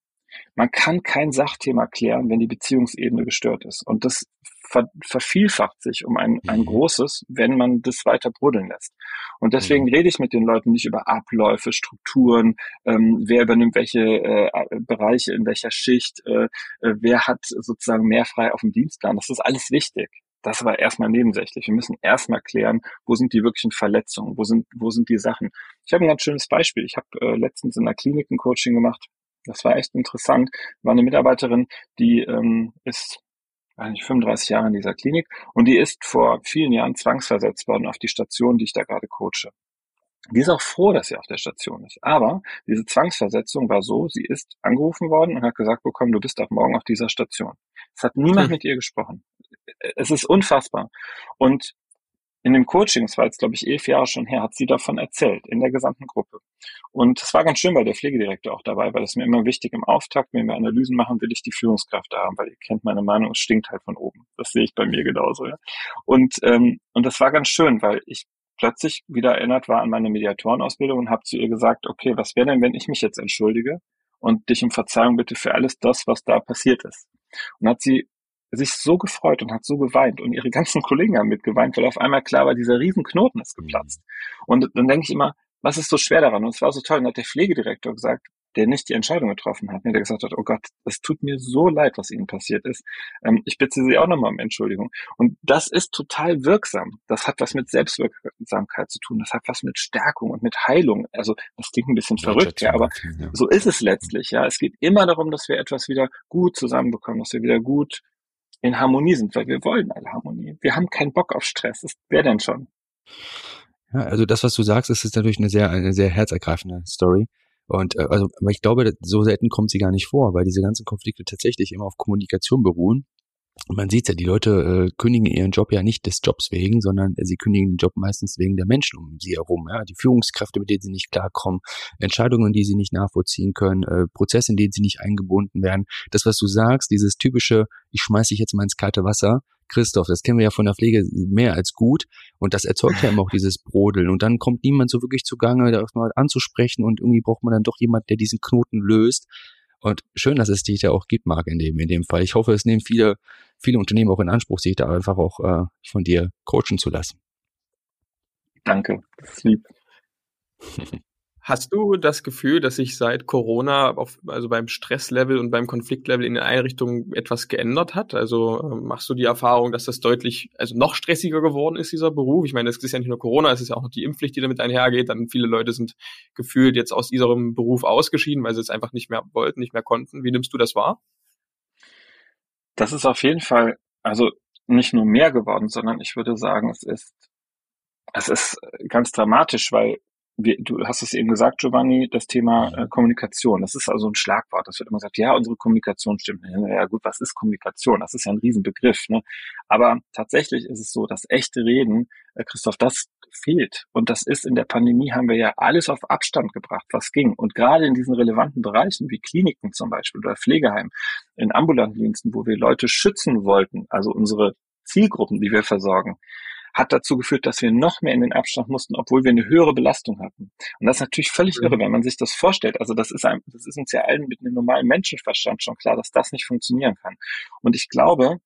Man 0.55 0.71
kann 0.71 1.03
kein 1.03 1.31
Sachthema 1.31 1.87
klären, 1.87 2.29
wenn 2.29 2.39
die 2.39 2.47
Beziehungsebene 2.47 3.25
gestört 3.25 3.65
ist. 3.65 3.83
Und 3.85 4.05
das 4.05 4.25
ver 4.69 4.89
vervielfacht 5.05 5.81
sich 5.81 6.05
um 6.05 6.15
ein, 6.17 6.39
ein 6.47 6.61
mhm. 6.61 6.65
großes, 6.65 7.25
wenn 7.27 7.57
man 7.57 7.81
das 7.81 8.05
weiter 8.05 8.31
brodeln 8.31 8.69
lässt. 8.69 8.93
Und 9.39 9.53
deswegen 9.53 9.85
mhm. 9.85 9.93
rede 9.93 10.07
ich 10.07 10.19
mit 10.19 10.31
den 10.31 10.45
Leuten 10.45 10.71
nicht 10.71 10.85
über 10.85 11.07
Abläufe, 11.07 11.73
Strukturen, 11.73 12.55
ähm, 12.85 13.23
wer 13.27 13.43
übernimmt 13.43 13.75
welche 13.75 13.99
äh, 13.99 14.49
Bereiche 14.79 15.33
in 15.33 15.45
welcher 15.45 15.71
Schicht, 15.71 16.21
äh, 16.25 16.45
äh, 16.81 16.95
wer 16.99 17.27
hat 17.27 17.39
sozusagen 17.43 18.05
mehr 18.05 18.25
frei 18.25 18.53
auf 18.53 18.61
dem 18.61 18.71
Dienstplan. 18.71 19.17
Das 19.17 19.29
ist 19.29 19.41
alles 19.41 19.69
wichtig. 19.71 20.09
Das 20.41 20.63
war 20.65 20.79
erstmal 20.79 21.09
nebensächlich. 21.09 21.67
Wir 21.67 21.73
müssen 21.73 21.97
erstmal 22.01 22.41
klären, 22.41 22.81
wo 23.05 23.15
sind 23.15 23.33
die 23.33 23.43
wirklichen 23.43 23.71
Verletzungen, 23.71 24.37
wo 24.37 24.43
sind, 24.43 24.65
wo 24.75 24.89
sind 24.89 25.09
die 25.09 25.17
Sachen. 25.17 25.51
Ich 25.85 25.93
habe 25.93 26.05
ein 26.05 26.07
ganz 26.07 26.23
schönes 26.23 26.47
Beispiel. 26.47 26.83
Ich 26.85 26.95
habe 26.97 27.07
äh, 27.21 27.35
letztens 27.35 27.77
in 27.77 27.85
der 27.85 27.93
Klinik 27.93 28.29
ein 28.31 28.37
Coaching 28.37 28.73
gemacht. 28.73 29.05
Das 29.45 29.63
war 29.63 29.75
echt 29.75 29.93
interessant. 29.95 30.49
War 30.83 30.91
eine 30.91 31.03
Mitarbeiterin, 31.03 31.67
die 31.99 32.21
ähm, 32.21 32.73
ist 32.83 33.19
eigentlich 33.77 34.03
35 34.03 34.49
Jahre 34.49 34.67
in 34.67 34.73
dieser 34.73 34.93
Klinik 34.93 35.27
und 35.53 35.65
die 35.65 35.77
ist 35.77 36.05
vor 36.05 36.41
vielen 36.43 36.71
Jahren 36.71 36.95
zwangsversetzt 36.95 37.67
worden 37.67 37.87
auf 37.87 37.97
die 37.97 38.07
Station, 38.07 38.57
die 38.57 38.65
ich 38.65 38.73
da 38.73 38.83
gerade 38.83 39.07
coache. 39.07 39.49
Die 40.29 40.39
ist 40.39 40.49
auch 40.49 40.61
froh, 40.61 40.93
dass 40.93 41.07
sie 41.07 41.17
auf 41.17 41.25
der 41.25 41.37
Station 41.37 41.83
ist. 41.83 41.97
Aber 42.01 42.41
diese 42.67 42.85
Zwangsversetzung 42.85 43.67
war 43.69 43.81
so, 43.81 44.07
sie 44.07 44.23
ist 44.23 44.55
angerufen 44.61 45.09
worden 45.09 45.35
und 45.35 45.43
hat 45.43 45.55
gesagt 45.55 45.83
bekommen, 45.83 46.11
du 46.11 46.19
bist 46.19 46.39
ab 46.39 46.51
morgen 46.51 46.75
auf 46.75 46.83
dieser 46.83 47.09
Station. 47.09 47.53
Es 47.95 48.03
hat 48.03 48.15
niemand 48.15 48.47
hm. 48.47 48.51
mit 48.51 48.63
ihr 48.63 48.75
gesprochen. 48.75 49.23
Es 49.95 50.11
ist 50.11 50.25
unfassbar. 50.25 50.89
Und 51.37 51.73
in 52.43 52.53
dem 52.53 52.65
Coaching, 52.65 53.05
das 53.05 53.17
war 53.17 53.25
jetzt 53.25 53.39
glaube 53.39 53.55
ich 53.55 53.67
elf 53.67 53.87
Jahre 53.87 54.07
schon 54.07 54.25
her, 54.25 54.41
hat 54.41 54.55
sie 54.55 54.65
davon 54.65 54.97
erzählt, 54.97 55.45
in 55.47 55.59
der 55.59 55.71
gesamten 55.71 56.07
Gruppe. 56.07 56.39
Und 56.91 57.21
es 57.21 57.33
war 57.33 57.43
ganz 57.43 57.59
schön, 57.59 57.75
weil 57.75 57.85
der 57.85 57.93
Pflegedirektor 57.93 58.53
auch 58.53 58.63
dabei 58.63 58.93
war. 58.93 59.01
Das 59.01 59.11
ist 59.11 59.15
mir 59.15 59.25
immer 59.25 59.45
wichtig 59.45 59.73
im 59.73 59.83
Auftakt, 59.83 60.29
wenn 60.33 60.47
wir 60.47 60.55
Analysen 60.55 60.95
machen, 60.95 61.21
will 61.21 61.31
ich 61.31 61.41
die 61.41 61.51
Führungskraft 61.51 62.13
haben, 62.15 62.37
weil 62.37 62.49
ihr 62.49 62.57
kennt 62.65 62.83
meine 62.83 63.01
Meinung, 63.01 63.31
es 63.31 63.39
stinkt 63.39 63.69
halt 63.69 63.83
von 63.83 63.95
oben. 63.95 64.25
Das 64.37 64.51
sehe 64.51 64.63
ich 64.63 64.73
bei 64.75 64.85
mir 64.85 65.03
genauso. 65.03 65.47
Ja? 65.47 65.57
Und, 66.05 66.35
ähm, 66.43 66.79
und 66.93 67.05
das 67.05 67.19
war 67.19 67.31
ganz 67.31 67.47
schön, 67.47 67.81
weil 67.81 68.01
ich 68.05 68.25
plötzlich 68.61 69.03
wieder 69.07 69.31
erinnert 69.31 69.67
war 69.67 69.81
an 69.81 69.89
meine 69.89 70.09
Mediatorenausbildung 70.09 70.99
und 70.99 71.09
habe 71.09 71.23
zu 71.23 71.35
ihr 71.35 71.49
gesagt, 71.49 71.87
okay, 71.87 72.13
was 72.15 72.35
wäre 72.35 72.45
denn, 72.45 72.61
wenn 72.61 72.75
ich 72.75 72.87
mich 72.87 73.01
jetzt 73.01 73.17
entschuldige 73.17 73.79
und 74.19 74.47
dich 74.47 74.63
um 74.63 74.69
Verzeihung 74.69 75.17
bitte 75.17 75.35
für 75.35 75.55
alles 75.55 75.79
das, 75.79 76.03
was 76.05 76.23
da 76.23 76.39
passiert 76.39 76.85
ist? 76.85 77.07
Und 77.59 77.67
hat 77.67 77.81
sie 77.81 78.07
sich 78.51 78.73
so 78.73 78.97
gefreut 78.97 79.41
und 79.41 79.51
hat 79.51 79.65
so 79.65 79.77
geweint 79.77 80.21
und 80.21 80.33
ihre 80.33 80.49
ganzen 80.51 80.81
Kollegen 80.81 81.17
haben 81.17 81.27
mitgeweint, 81.27 81.75
weil 81.75 81.85
auf 81.85 81.97
einmal 81.97 82.21
klar 82.21 82.45
war, 82.45 82.53
dieser 82.53 82.79
Riesenknoten 82.79 83.41
ist 83.41 83.55
geplatzt. 83.55 84.01
Und 84.45 84.69
dann 84.75 84.87
denke 84.87 85.05
ich 85.05 85.13
immer, 85.13 85.33
was 85.63 85.77
ist 85.77 85.89
so 85.89 85.97
schwer 85.97 86.21
daran? 86.21 86.43
Und 86.43 86.53
es 86.53 86.61
war 86.61 86.71
so 86.71 86.81
toll. 86.81 86.99
Und 86.99 87.07
hat 87.07 87.17
der 87.17 87.23
Pflegedirektor 87.23 87.93
gesagt, 87.93 88.27
der 88.55 88.67
nicht 88.67 88.89
die 88.89 88.93
Entscheidung 88.93 89.29
getroffen 89.29 89.71
hat, 89.71 89.85
ne, 89.85 89.91
der 89.91 90.01
gesagt 90.01 90.23
hat, 90.23 90.33
oh 90.37 90.43
Gott, 90.43 90.65
es 90.85 90.99
tut 91.01 91.23
mir 91.23 91.39
so 91.39 91.69
leid, 91.69 91.97
was 91.97 92.11
Ihnen 92.11 92.27
passiert 92.27 92.65
ist. 92.65 92.83
Ähm, 93.23 93.41
ich 93.45 93.57
bitte 93.57 93.83
Sie 93.83 93.97
auch 93.97 94.07
nochmal 94.07 94.31
um 94.31 94.39
Entschuldigung. 94.39 94.89
Und 95.17 95.37
das 95.41 95.67
ist 95.67 95.91
total 95.91 96.43
wirksam. 96.43 96.99
Das 97.07 97.27
hat 97.27 97.35
was 97.39 97.53
mit 97.53 97.69
Selbstwirksamkeit 97.69 98.91
zu 98.91 98.99
tun. 98.99 99.19
Das 99.19 99.31
hat 99.31 99.43
was 99.47 99.63
mit 99.63 99.77
Stärkung 99.79 100.31
und 100.31 100.43
mit 100.43 100.55
Heilung. 100.67 101.07
Also 101.11 101.35
das 101.57 101.71
klingt 101.71 101.89
ein 101.89 101.95
bisschen 101.95 102.17
verrückt, 102.17 102.61
ja, 102.61 102.73
aber 102.73 102.89
ja. 103.19 103.29
so 103.33 103.47
ist 103.47 103.67
es 103.67 103.81
letztlich. 103.81 104.31
Ja, 104.31 104.45
es 104.45 104.57
geht 104.57 104.75
immer 104.79 105.05
darum, 105.05 105.31
dass 105.31 105.47
wir 105.47 105.57
etwas 105.57 105.87
wieder 105.87 106.09
gut 106.29 106.55
zusammenbekommen, 106.55 107.19
dass 107.19 107.33
wir 107.33 107.41
wieder 107.41 107.59
gut 107.59 108.01
in 108.61 108.79
Harmonie 108.79 109.15
sind, 109.15 109.35
weil 109.35 109.47
wir 109.47 109.63
wollen 109.63 109.91
alle 109.91 110.11
Harmonie. 110.11 110.57
Wir 110.61 110.75
haben 110.75 110.87
keinen 110.89 111.13
Bock 111.13 111.33
auf 111.35 111.43
Stress. 111.43 111.83
Wer 112.09 112.23
denn 112.23 112.39
schon? 112.39 112.67
Ja, 113.93 114.01
also 114.01 114.25
das, 114.25 114.43
was 114.43 114.53
du 114.53 114.63
sagst, 114.63 114.89
ist, 114.89 115.03
ist 115.03 115.15
natürlich 115.15 115.39
eine 115.39 115.49
sehr, 115.49 115.69
eine 115.69 115.93
sehr 115.93 116.09
herzergreifende 116.09 116.83
Story. 116.85 117.27
Und 117.71 117.95
äh, 117.95 118.05
also, 118.09 118.27
aber 118.41 118.51
ich 118.51 118.61
glaube, 118.61 118.91
so 118.99 119.23
selten 119.23 119.49
kommt 119.49 119.71
sie 119.71 119.79
gar 119.79 119.91
nicht 119.91 120.07
vor, 120.07 120.33
weil 120.33 120.43
diese 120.43 120.61
ganzen 120.61 120.83
Konflikte 120.83 121.23
tatsächlich 121.23 121.71
immer 121.71 121.85
auf 121.85 121.95
Kommunikation 121.97 122.63
beruhen. 122.63 123.05
Und 123.67 123.77
man 123.77 123.89
sieht 123.89 124.07
ja, 124.07 124.13
die 124.15 124.25
Leute 124.25 124.51
äh, 124.51 124.91
kündigen 124.97 125.25
ihren 125.25 125.51
Job 125.51 125.71
ja 125.71 125.83
nicht 125.83 126.05
des 126.05 126.19
Jobs 126.23 126.49
wegen, 126.51 126.81
sondern 126.81 127.13
äh, 127.17 127.25
sie 127.25 127.35
kündigen 127.35 127.73
den 127.73 127.77
Job 127.77 127.93
meistens 127.95 128.37
wegen 128.37 128.55
der 128.55 128.65
Menschen 128.65 128.97
um 128.97 129.17
sie 129.19 129.35
herum. 129.35 129.67
Ja? 129.69 129.83
Die 129.83 129.95
Führungskräfte, 129.97 130.59
mit 130.59 130.69
denen 130.69 130.81
sie 130.81 130.91
nicht 130.91 131.11
klarkommen, 131.11 131.59
Entscheidungen, 131.99 132.53
die 132.53 132.63
sie 132.63 132.75
nicht 132.75 132.91
nachvollziehen 132.91 133.53
können, 133.53 133.83
äh, 133.83 134.05
Prozesse, 134.13 134.51
in 134.51 134.57
denen 134.57 134.71
sie 134.71 134.81
nicht 134.81 134.99
eingebunden 134.99 135.61
werden. 135.61 135.85
Das, 136.11 136.25
was 136.25 136.37
du 136.37 136.47
sagst, 136.47 136.91
dieses 136.91 137.15
typische, 137.15 137.65
ich 137.91 138.01
schmeiß 138.01 138.29
dich 138.29 138.39
jetzt 138.39 138.53
mal 138.53 138.63
ins 138.63 138.75
kalte 138.75 139.03
Wasser, 139.03 139.41
Christoph, 139.71 140.07
das 140.07 140.21
kennen 140.21 140.37
wir 140.37 140.43
ja 140.43 140.51
von 140.51 140.65
der 140.65 140.75
Pflege 140.75 141.03
mehr 141.11 141.53
als 141.53 141.73
gut 141.73 142.05
und 142.39 142.53
das 142.53 142.65
erzeugt 142.65 143.01
ja 143.01 143.09
immer 143.09 143.23
auch 143.23 143.29
dieses 143.29 143.57
Brodeln 143.57 144.09
und 144.09 144.21
dann 144.21 144.37
kommt 144.37 144.63
niemand 144.63 144.89
so 144.89 145.01
wirklich 145.01 145.23
zugange, 145.23 145.71
da 145.71 145.83
mal 145.93 146.11
anzusprechen 146.15 146.83
und 146.83 146.99
irgendwie 146.99 147.21
braucht 147.21 147.43
man 147.43 147.53
dann 147.53 147.63
doch 147.63 147.77
jemand, 147.79 148.09
der 148.09 148.17
diesen 148.17 148.39
Knoten 148.41 148.79
löst. 148.79 149.27
Und 149.83 150.01
schön, 150.13 150.35
dass 150.35 150.49
es 150.49 150.61
dich 150.61 150.81
da 150.81 150.91
auch 150.91 151.07
gibt, 151.07 151.25
Marc, 151.25 151.47
in 151.47 151.57
dem, 151.57 151.79
in 151.79 151.87
dem 151.87 152.03
Fall. 152.03 152.21
Ich 152.21 152.35
hoffe, 152.35 152.53
es 152.53 152.65
nehmen 152.65 152.81
viele, 152.81 153.15
viele 153.57 153.79
Unternehmen 153.79 154.11
auch 154.11 154.19
in 154.19 154.29
Anspruch, 154.29 154.59
sich 154.59 154.75
da 154.75 154.87
einfach 154.87 155.17
auch 155.17 155.39
äh, 155.39 155.65
von 155.87 156.03
dir 156.03 156.29
coachen 156.43 156.77
zu 156.77 156.91
lassen. 156.91 157.19
Danke, 158.63 158.99
das 159.17 159.37
ist 159.37 159.43
lieb. 159.43 159.65
Hast 161.43 161.73
du 161.73 161.95
das 161.95 162.21
Gefühl, 162.21 162.59
dass 162.59 162.75
sich 162.75 162.97
seit 162.97 163.25
Corona 163.25 163.97
auf, 163.97 164.19
also 164.27 164.47
beim 164.47 164.67
Stresslevel 164.67 165.39
und 165.39 165.49
beim 165.49 165.65
Konfliktlevel 165.65 166.23
in 166.23 166.35
den 166.35 166.43
Einrichtungen 166.43 167.11
etwas 167.13 167.47
geändert 167.47 167.95
hat? 167.95 168.13
Also 168.13 168.61
ähm, 168.61 168.83
machst 168.83 169.09
du 169.09 169.15
die 169.15 169.23
Erfahrung, 169.23 169.71
dass 169.71 169.85
das 169.85 169.99
deutlich, 169.99 170.51
also 170.59 170.77
noch 170.77 170.93
stressiger 170.93 171.41
geworden 171.41 171.77
ist, 171.77 171.91
dieser 171.91 172.11
Beruf? 172.11 172.45
Ich 172.45 172.53
meine, 172.53 172.69
es 172.69 172.77
ist 172.77 172.91
ja 172.91 172.99
nicht 172.99 173.07
nur 173.07 173.17
Corona, 173.17 173.51
es 173.51 173.59
ist 173.59 173.69
ja 173.69 173.75
auch 173.75 173.81
noch 173.81 173.89
die 173.89 174.03
Impfpflicht, 174.03 174.35
die 174.35 174.41
damit 174.41 174.59
einhergeht. 174.59 175.09
Dann 175.09 175.29
viele 175.29 175.47
Leute 175.47 175.73
sind 175.73 175.95
gefühlt 176.35 176.75
jetzt 176.75 176.91
aus 176.91 177.09
diesem 177.09 177.55
Beruf 177.55 177.83
ausgeschieden, 177.83 178.43
weil 178.43 178.53
sie 178.53 178.61
es 178.61 178.69
einfach 178.69 178.93
nicht 178.93 179.09
mehr 179.09 179.23
wollten, 179.33 179.61
nicht 179.61 179.73
mehr 179.73 179.83
konnten. 179.83 180.23
Wie 180.23 180.31
nimmst 180.31 180.53
du 180.53 180.59
das 180.59 180.75
wahr? 180.75 181.01
Das 182.75 182.93
ist 182.93 183.07
auf 183.07 183.23
jeden 183.23 183.41
Fall, 183.41 183.77
also 184.03 184.29
nicht 184.67 184.93
nur 184.93 185.05
mehr 185.05 185.31
geworden, 185.31 185.69
sondern 185.69 185.99
ich 186.01 186.15
würde 186.15 186.37
sagen, 186.37 186.69
es 186.69 186.83
ist, 186.83 187.15
es 188.13 188.29
ist 188.29 188.57
ganz 188.89 189.11
dramatisch, 189.11 189.71
weil 189.71 189.97
wir, 190.43 190.57
du 190.59 190.79
hast 190.85 191.01
es 191.01 191.13
eben 191.13 191.29
gesagt, 191.29 191.59
Giovanni, 191.59 192.09
das 192.11 192.27
Thema 192.27 192.71
äh, 192.75 192.87
Kommunikation. 192.89 193.61
Das 193.61 193.75
ist 193.75 193.89
also 193.89 194.07
ein 194.09 194.15
Schlagwort. 194.15 194.67
Das 194.67 194.79
wird 194.79 194.89
immer 194.89 194.97
gesagt, 194.97 195.17
ja, 195.17 195.33
unsere 195.33 195.55
Kommunikation 195.55 196.19
stimmt. 196.19 196.41
Ja 196.67 196.85
gut, 196.85 197.01
was 197.03 197.19
ist 197.21 197.33
Kommunikation? 197.33 197.99
Das 197.99 198.13
ist 198.13 198.25
ja 198.25 198.31
ein 198.31 198.39
Riesenbegriff. 198.39 199.05
Ne? 199.09 199.21
Aber 199.67 199.99
tatsächlich 200.13 200.65
ist 200.65 200.79
es 200.79 200.91
so, 200.91 201.05
dass 201.05 201.23
echte 201.29 201.61
Reden, 201.61 202.07
äh, 202.35 202.43
Christoph, 202.43 202.77
das 202.77 203.05
fehlt. 203.33 203.85
Und 203.93 204.09
das 204.09 204.23
ist 204.23 204.45
in 204.45 204.55
der 204.55 204.65
Pandemie 204.65 205.11
haben 205.11 205.29
wir 205.29 205.37
ja 205.37 205.53
alles 205.57 205.89
auf 205.89 205.99
Abstand 206.09 206.53
gebracht, 206.53 206.85
was 206.91 207.11
ging. 207.11 207.33
Und 207.35 207.55
gerade 207.55 207.85
in 207.85 207.93
diesen 207.93 208.13
relevanten 208.13 208.61
Bereichen 208.61 209.09
wie 209.09 209.19
Kliniken 209.19 209.73
zum 209.73 209.89
Beispiel 209.89 210.19
oder 210.19 210.35
Pflegeheim, 210.35 210.89
in 211.35 211.53
ambulanten 211.53 211.99
Diensten, 211.99 212.33
wo 212.33 212.45
wir 212.45 212.57
Leute 212.57 212.87
schützen 212.87 213.43
wollten, 213.43 213.85
also 213.89 214.11
unsere 214.11 214.55
Zielgruppen, 214.83 215.39
die 215.39 215.51
wir 215.51 215.63
versorgen, 215.63 216.17
hat 216.73 216.93
dazu 216.93 217.17
geführt, 217.17 217.45
dass 217.45 217.61
wir 217.61 217.71
noch 217.71 218.01
mehr 218.01 218.13
in 218.13 218.21
den 218.21 218.33
Abstand 218.33 218.69
mussten, 218.69 218.95
obwohl 218.95 219.23
wir 219.23 219.31
eine 219.31 219.45
höhere 219.45 219.73
Belastung 219.73 220.19
hatten. 220.19 220.51
Und 220.79 220.87
das 220.87 220.97
ist 220.97 221.01
natürlich 221.01 221.31
völlig 221.31 221.57
mhm. 221.59 221.67
irre, 221.67 221.79
wenn 221.79 221.91
man 221.91 222.03
sich 222.03 222.17
das 222.17 222.33
vorstellt. 222.33 222.79
Also 222.79 222.93
das 222.93 223.11
ist, 223.11 223.25
ein, 223.25 223.41
das 223.47 223.65
ist 223.65 223.77
uns 223.77 223.91
ja 223.91 224.01
allen 224.01 224.27
mit 224.27 224.39
einem 224.41 224.53
normalen 224.53 224.87
Menschenverstand 224.87 225.63
schon 225.63 225.75
klar, 225.75 225.95
dass 225.95 226.11
das 226.11 226.31
nicht 226.31 226.45
funktionieren 226.45 226.95
kann. 227.01 227.15
Und 227.61 227.75
ich 227.75 227.89
glaube, 227.89 228.37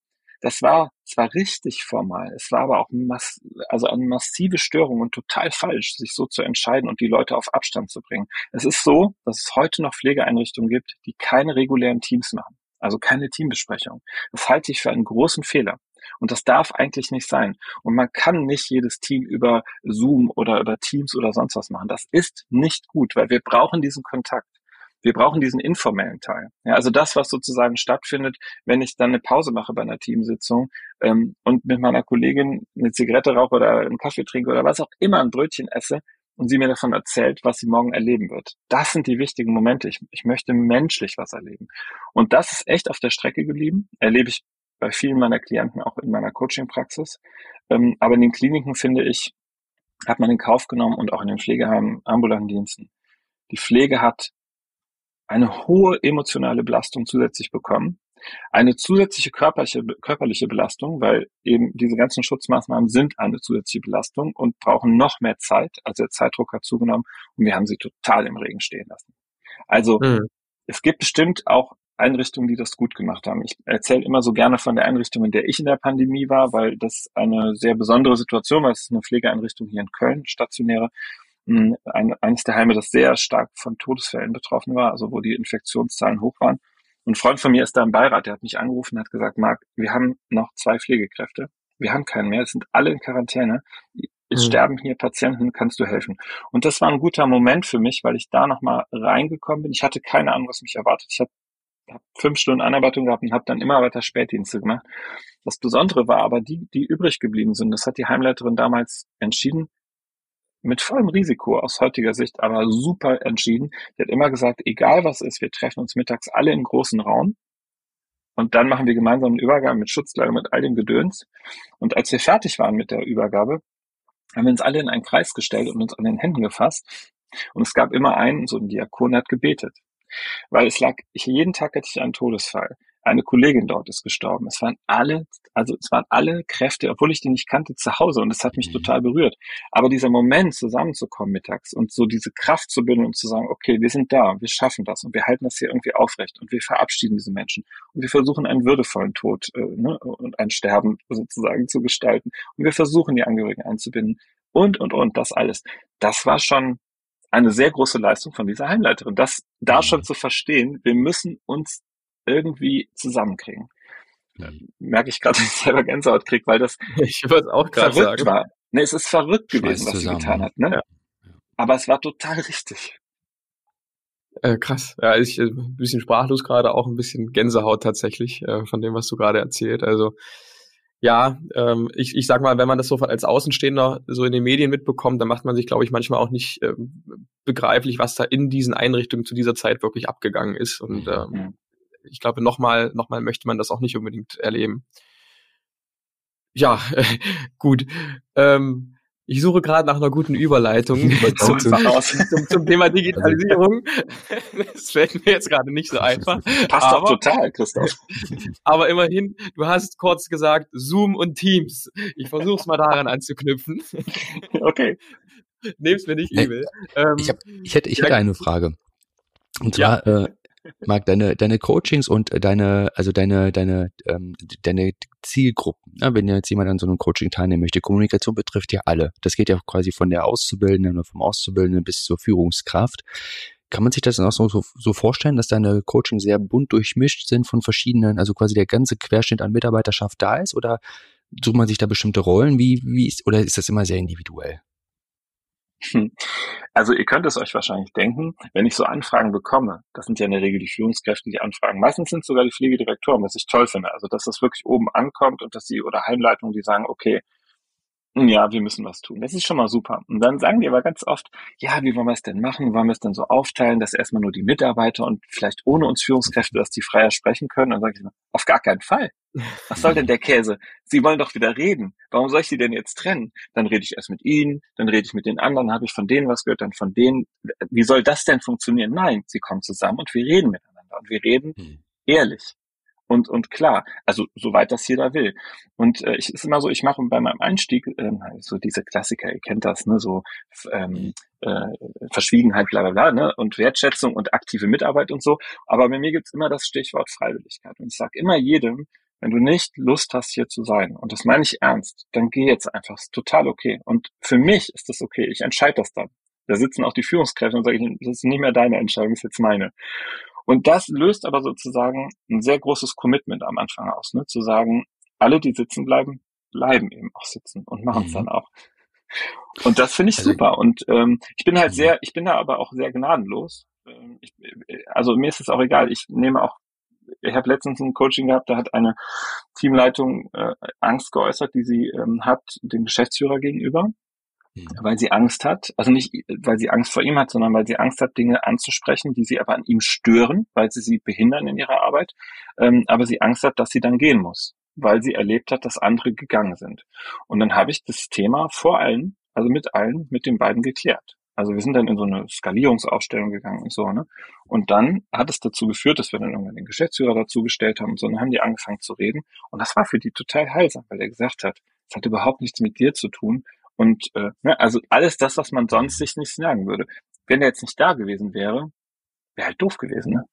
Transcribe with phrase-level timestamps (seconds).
[0.42, 3.40] das war zwar richtig formal, es war aber auch mass
[3.70, 7.54] also eine massive Störung und total falsch, sich so zu entscheiden und die Leute auf
[7.54, 8.28] Abstand zu bringen.
[8.52, 12.98] Es ist so, dass es heute noch Pflegeeinrichtungen gibt, die keine regulären Teams machen, also
[13.00, 14.02] keine Teambesprechung.
[14.32, 15.80] Das halte ich für einen großen Fehler.
[16.20, 17.56] Und das darf eigentlich nicht sein.
[17.84, 21.88] Und man kann nicht jedes Team über Zoom oder über Teams oder sonst was machen.
[21.88, 24.48] Das ist nicht gut, weil wir brauchen diesen Kontakt.
[25.02, 26.50] Wir brauchen diesen informellen Teil.
[26.64, 30.70] Ja, also das, was sozusagen stattfindet, wenn ich dann eine Pause mache bei einer Teamsitzung
[31.00, 34.90] ähm, und mit meiner Kollegin eine Zigarette rauche oder einen Kaffee trinke oder was auch
[35.00, 36.00] immer ein Brötchen esse
[36.38, 38.56] und sie mir davon erzählt, was sie morgen erleben wird.
[38.68, 39.88] Das sind die wichtigen Momente.
[39.90, 41.68] Ich, ich möchte menschlich was erleben.
[42.14, 43.90] Und das ist echt auf der Strecke geblieben.
[44.00, 44.42] Erlebe ich
[44.80, 47.20] bei vielen meiner Klienten auch in meiner Coaching-Praxis.
[47.70, 49.34] Ähm, aber in den Kliniken, finde ich,
[50.08, 52.90] hat man in Kauf genommen und auch in den Pflegeheimen, ambulanten Diensten.
[53.52, 54.32] Die Pflege hat
[55.28, 58.00] eine hohe emotionale Belastung zusätzlich bekommen,
[58.52, 64.58] eine zusätzliche körperliche, körperliche Belastung, weil eben diese ganzen Schutzmaßnahmen sind eine zusätzliche Belastung und
[64.60, 65.78] brauchen noch mehr Zeit.
[65.84, 67.04] Also der Zeitdruck hat zugenommen
[67.36, 69.14] und wir haben sie total im Regen stehen lassen.
[69.68, 70.28] Also mhm.
[70.68, 73.42] es gibt bestimmt auch Einrichtungen, die das gut gemacht haben.
[73.44, 76.52] Ich erzähle immer so gerne von der Einrichtung, in der ich in der Pandemie war,
[76.52, 78.72] weil das eine sehr besondere Situation war.
[78.72, 80.90] Es ist eine Pflegeeinrichtung hier in Köln, stationäre.
[81.48, 85.36] Hm, ein, eines der Heime, das sehr stark von Todesfällen betroffen war, also wo die
[85.36, 86.60] Infektionszahlen hoch waren.
[87.06, 89.12] Und ein Freund von mir ist da im Beirat, der hat mich angerufen und hat
[89.12, 91.50] gesagt, Marc, wir haben noch zwei Pflegekräfte.
[91.78, 92.42] Wir haben keinen mehr.
[92.42, 93.62] Es sind alle in Quarantäne.
[94.30, 94.48] Es mhm.
[94.48, 96.18] sterben hier Patienten, kannst du helfen?
[96.52, 99.72] Und das war ein guter Moment für mich, weil ich da nochmal reingekommen bin.
[99.72, 101.08] Ich hatte keine Ahnung, was mich erwartet.
[101.12, 101.30] Ich habe
[101.90, 104.86] habe fünf Stunden Anarbeitung gehabt und habe dann immer weiter Spätdienste gemacht.
[105.44, 107.72] Das Besondere war aber die, die übrig geblieben sind.
[107.72, 109.70] Das hat die Heimleiterin damals entschieden,
[110.62, 113.70] mit vollem Risiko aus heutiger Sicht, aber super entschieden.
[113.98, 117.36] Die hat immer gesagt, egal was ist, wir treffen uns mittags alle im großen Raum
[118.36, 121.26] und dann machen wir gemeinsam einen Übergabe mit Schutzkleidung, mit all dem Gedöns.
[121.80, 123.62] Und als wir fertig waren mit der Übergabe,
[124.36, 127.14] haben wir uns alle in einen Kreis gestellt und uns an den Händen gefasst.
[127.54, 129.78] Und es gab immer einen, so ein Diakon, hat gebetet.
[130.50, 132.76] Weil es lag, ich, jeden Tag hatte ich einen Todesfall.
[133.02, 134.48] Eine Kollegin dort ist gestorben.
[134.48, 138.22] Es waren alle, also es waren alle Kräfte, obwohl ich die nicht kannte, zu Hause
[138.22, 138.74] und es hat mich mhm.
[138.74, 139.36] total berührt.
[139.72, 143.80] Aber dieser Moment, zusammenzukommen mittags und so diese Kraft zu bündeln und zu sagen, okay,
[143.80, 146.62] wir sind da, wir schaffen das und wir halten das hier irgendwie aufrecht und wir
[146.62, 151.68] verabschieden diese Menschen und wir versuchen einen würdevollen Tod äh, ne, und ein Sterben sozusagen
[151.68, 154.20] zu gestalten und wir versuchen die Angehörigen einzubinden
[154.52, 155.64] und, und, und, das alles.
[156.00, 156.80] Das war schon
[157.32, 159.16] eine sehr große Leistung von dieser Heimleiterin.
[159.16, 161.82] Das da schon zu verstehen, wir müssen uns
[162.26, 163.70] irgendwie zusammenkriegen.
[164.38, 164.70] Mhm.
[164.80, 168.26] Merke ich gerade, dass ich selber Gänsehaut kriege, weil das ich auch verrückt sagen.
[168.26, 168.46] war.
[168.72, 170.58] Nee, es ist verrückt gewesen, was sie getan hat.
[170.58, 170.72] Ne?
[170.72, 170.82] Ja.
[171.58, 173.00] Aber es war total richtig.
[174.42, 174.96] Äh, krass.
[175.02, 178.94] Ja, ich äh, ein bisschen sprachlos gerade, auch ein bisschen Gänsehaut tatsächlich äh, von dem,
[178.94, 179.84] was du gerade erzählt.
[179.84, 180.16] Also
[181.06, 184.42] ja, ähm, ich, ich sag mal, wenn man das so als Außenstehender so in den
[184.42, 186.74] Medien mitbekommt, dann macht man sich, glaube ich, manchmal auch nicht äh,
[187.46, 190.82] begreiflich, was da in diesen Einrichtungen zu dieser Zeit wirklich abgegangen ist.
[190.82, 191.36] Und mhm.
[191.36, 191.58] ähm,
[192.06, 194.84] ich glaube, nochmal, nochmal möchte man das auch nicht unbedingt erleben.
[196.56, 196.82] Ja,
[197.60, 197.86] gut.
[198.36, 198.95] Ähm,
[199.28, 201.00] ich suche gerade nach einer guten Überleitung
[201.38, 203.84] zum, zum, zum, Thema Digitalisierung.
[204.74, 206.44] Das fällt mir jetzt gerade nicht so einfach.
[206.68, 207.92] Passt aber, doch total, Christoph.
[208.64, 211.90] Aber immerhin, du hast kurz gesagt Zoom und Teams.
[212.16, 213.82] Ich versuche es mal daran anzuknüpfen.
[214.52, 214.98] Okay.
[215.80, 216.66] Nehm's mir nicht übel.
[216.96, 218.74] Ähm, ich, hab, ich hätte, ich hätte eine Frage.
[219.60, 220.26] Und zwar, ja.
[220.26, 220.30] äh,
[220.86, 224.92] Marc, deine, deine Coachings und deine, also deine, deine, ähm, deine
[225.22, 226.14] Zielgruppen, ne?
[226.14, 229.12] wenn jetzt jemand an so einem Coaching teilnehmen möchte, Kommunikation betrifft ja alle.
[229.22, 233.02] Das geht ja quasi von der Auszubildenden oder vom Auszubildenden bis zur Führungskraft.
[233.70, 237.28] Kann man sich das dann auch so, so vorstellen, dass deine Coaching sehr bunt durchmischt
[237.28, 240.80] sind von verschiedenen, also quasi der ganze Querschnitt an Mitarbeiterschaft da ist oder
[241.44, 242.60] sucht man sich da bestimmte Rollen?
[242.60, 244.62] Wie, wie ist, oder ist das immer sehr individuell?
[246.74, 250.26] Also ihr könnt es euch wahrscheinlich denken, wenn ich so Anfragen bekomme, das sind ja
[250.26, 251.80] in der Regel die Führungskräfte, die anfragen.
[251.80, 253.94] Meistens sind es sogar die Pflegedirektoren, was ich toll finde.
[253.94, 257.22] Also dass das wirklich oben ankommt und dass sie oder Heimleitungen, die sagen, okay,
[258.16, 259.20] ja, wir müssen was tun.
[259.20, 260.02] Das ist schon mal super.
[260.08, 261.28] Und dann sagen die aber ganz oft,
[261.60, 262.74] ja, wie wollen wir es denn machen?
[262.74, 266.02] Wollen wir es denn so aufteilen, dass erstmal nur die Mitarbeiter und vielleicht ohne uns
[266.02, 267.74] Führungskräfte, dass die freier sprechen können?
[267.74, 269.12] Und dann sage ich immer, auf gar keinen Fall.
[269.68, 270.58] Was soll denn der Käse?
[270.86, 271.94] Sie wollen doch wieder reden.
[272.10, 273.34] Warum soll ich sie denn jetzt trennen?
[273.54, 276.08] Dann rede ich erst mit ihnen, dann rede ich mit den anderen, habe ich von
[276.08, 277.26] denen was gehört, dann von denen.
[277.70, 278.92] Wie soll das denn funktionieren?
[278.92, 281.84] Nein, sie kommen zusammen und wir reden miteinander und wir reden hm.
[282.06, 282.56] ehrlich
[283.08, 285.36] und, und klar, also soweit das jeder will.
[285.76, 289.32] Und äh, ich ist immer so, ich mache bei meinem Einstieg ähm, so diese Klassiker,
[289.32, 290.24] ihr kennt das, ne, so
[290.72, 291.68] ähm, äh,
[292.12, 295.38] Verschwiegenheit, bla bla bla, ne, und Wertschätzung und aktive Mitarbeit und so.
[295.68, 297.80] Aber bei mir gibt's immer das Stichwort Freiwilligkeit.
[297.80, 298.88] Und ich sage immer jedem,
[299.22, 302.48] wenn du nicht Lust hast, hier zu sein, und das meine ich ernst, dann geh
[302.48, 302.96] jetzt einfach.
[302.96, 303.80] Ist total okay.
[303.86, 305.28] Und für mich ist das okay.
[305.32, 306.10] Ich entscheide das dann.
[306.48, 309.20] Da sitzen auch die Führungskräfte und sage ich, das ist nicht mehr deine Entscheidung, das
[309.20, 309.72] ist jetzt meine.
[310.46, 314.26] Und das löst aber sozusagen ein sehr großes Commitment am Anfang aus, ne?
[314.28, 314.86] zu sagen,
[315.20, 316.22] alle, die sitzen bleiben,
[316.52, 318.14] bleiben eben auch sitzen und machen es mhm.
[318.14, 318.50] dann auch.
[319.64, 320.58] Und das finde ich also, super.
[320.58, 321.76] Und ähm, ich bin halt mhm.
[321.76, 323.66] sehr, ich bin da aber auch sehr gnadenlos.
[323.88, 324.34] Ähm, ich,
[324.88, 325.92] also mir ist es auch egal.
[325.92, 326.58] Ich nehme auch,
[327.22, 328.96] ich habe letztens ein Coaching gehabt, da hat eine
[329.58, 333.90] Teamleitung äh, Angst geäußert, die sie ähm, hat dem Geschäftsführer gegenüber.
[334.56, 334.68] Mhm.
[334.82, 337.78] weil sie Angst hat, also nicht, weil sie Angst vor ihm hat, sondern weil sie
[337.78, 341.58] Angst hat, Dinge anzusprechen, die sie aber an ihm stören, weil sie sie behindern in
[341.58, 342.14] ihrer Arbeit,
[342.60, 345.78] ähm, aber sie Angst hat, dass sie dann gehen muss, weil sie erlebt hat, dass
[345.78, 346.86] andere gegangen sind.
[347.28, 351.18] Und dann habe ich das Thema vor allen, also mit allen, mit den beiden geklärt.
[351.36, 354.06] Also wir sind dann in so eine Skalierungsausstellung gegangen und so, ne?
[354.46, 357.92] Und dann hat es dazu geführt, dass wir dann irgendwann den Geschäftsführer dazu gestellt haben
[357.92, 359.24] und so, und dann haben die angefangen zu reden.
[359.52, 361.60] Und das war für die total heilsam, weil er gesagt hat,
[361.90, 363.44] es hat überhaupt nichts mit dir zu tun,
[363.78, 366.86] und äh, ne, also alles das, was man sonst sich nicht sagen würde.
[367.28, 368.72] Wenn er jetzt nicht da gewesen wäre,
[369.36, 370.14] wäre halt doof gewesen.
[370.14, 370.24] Ne?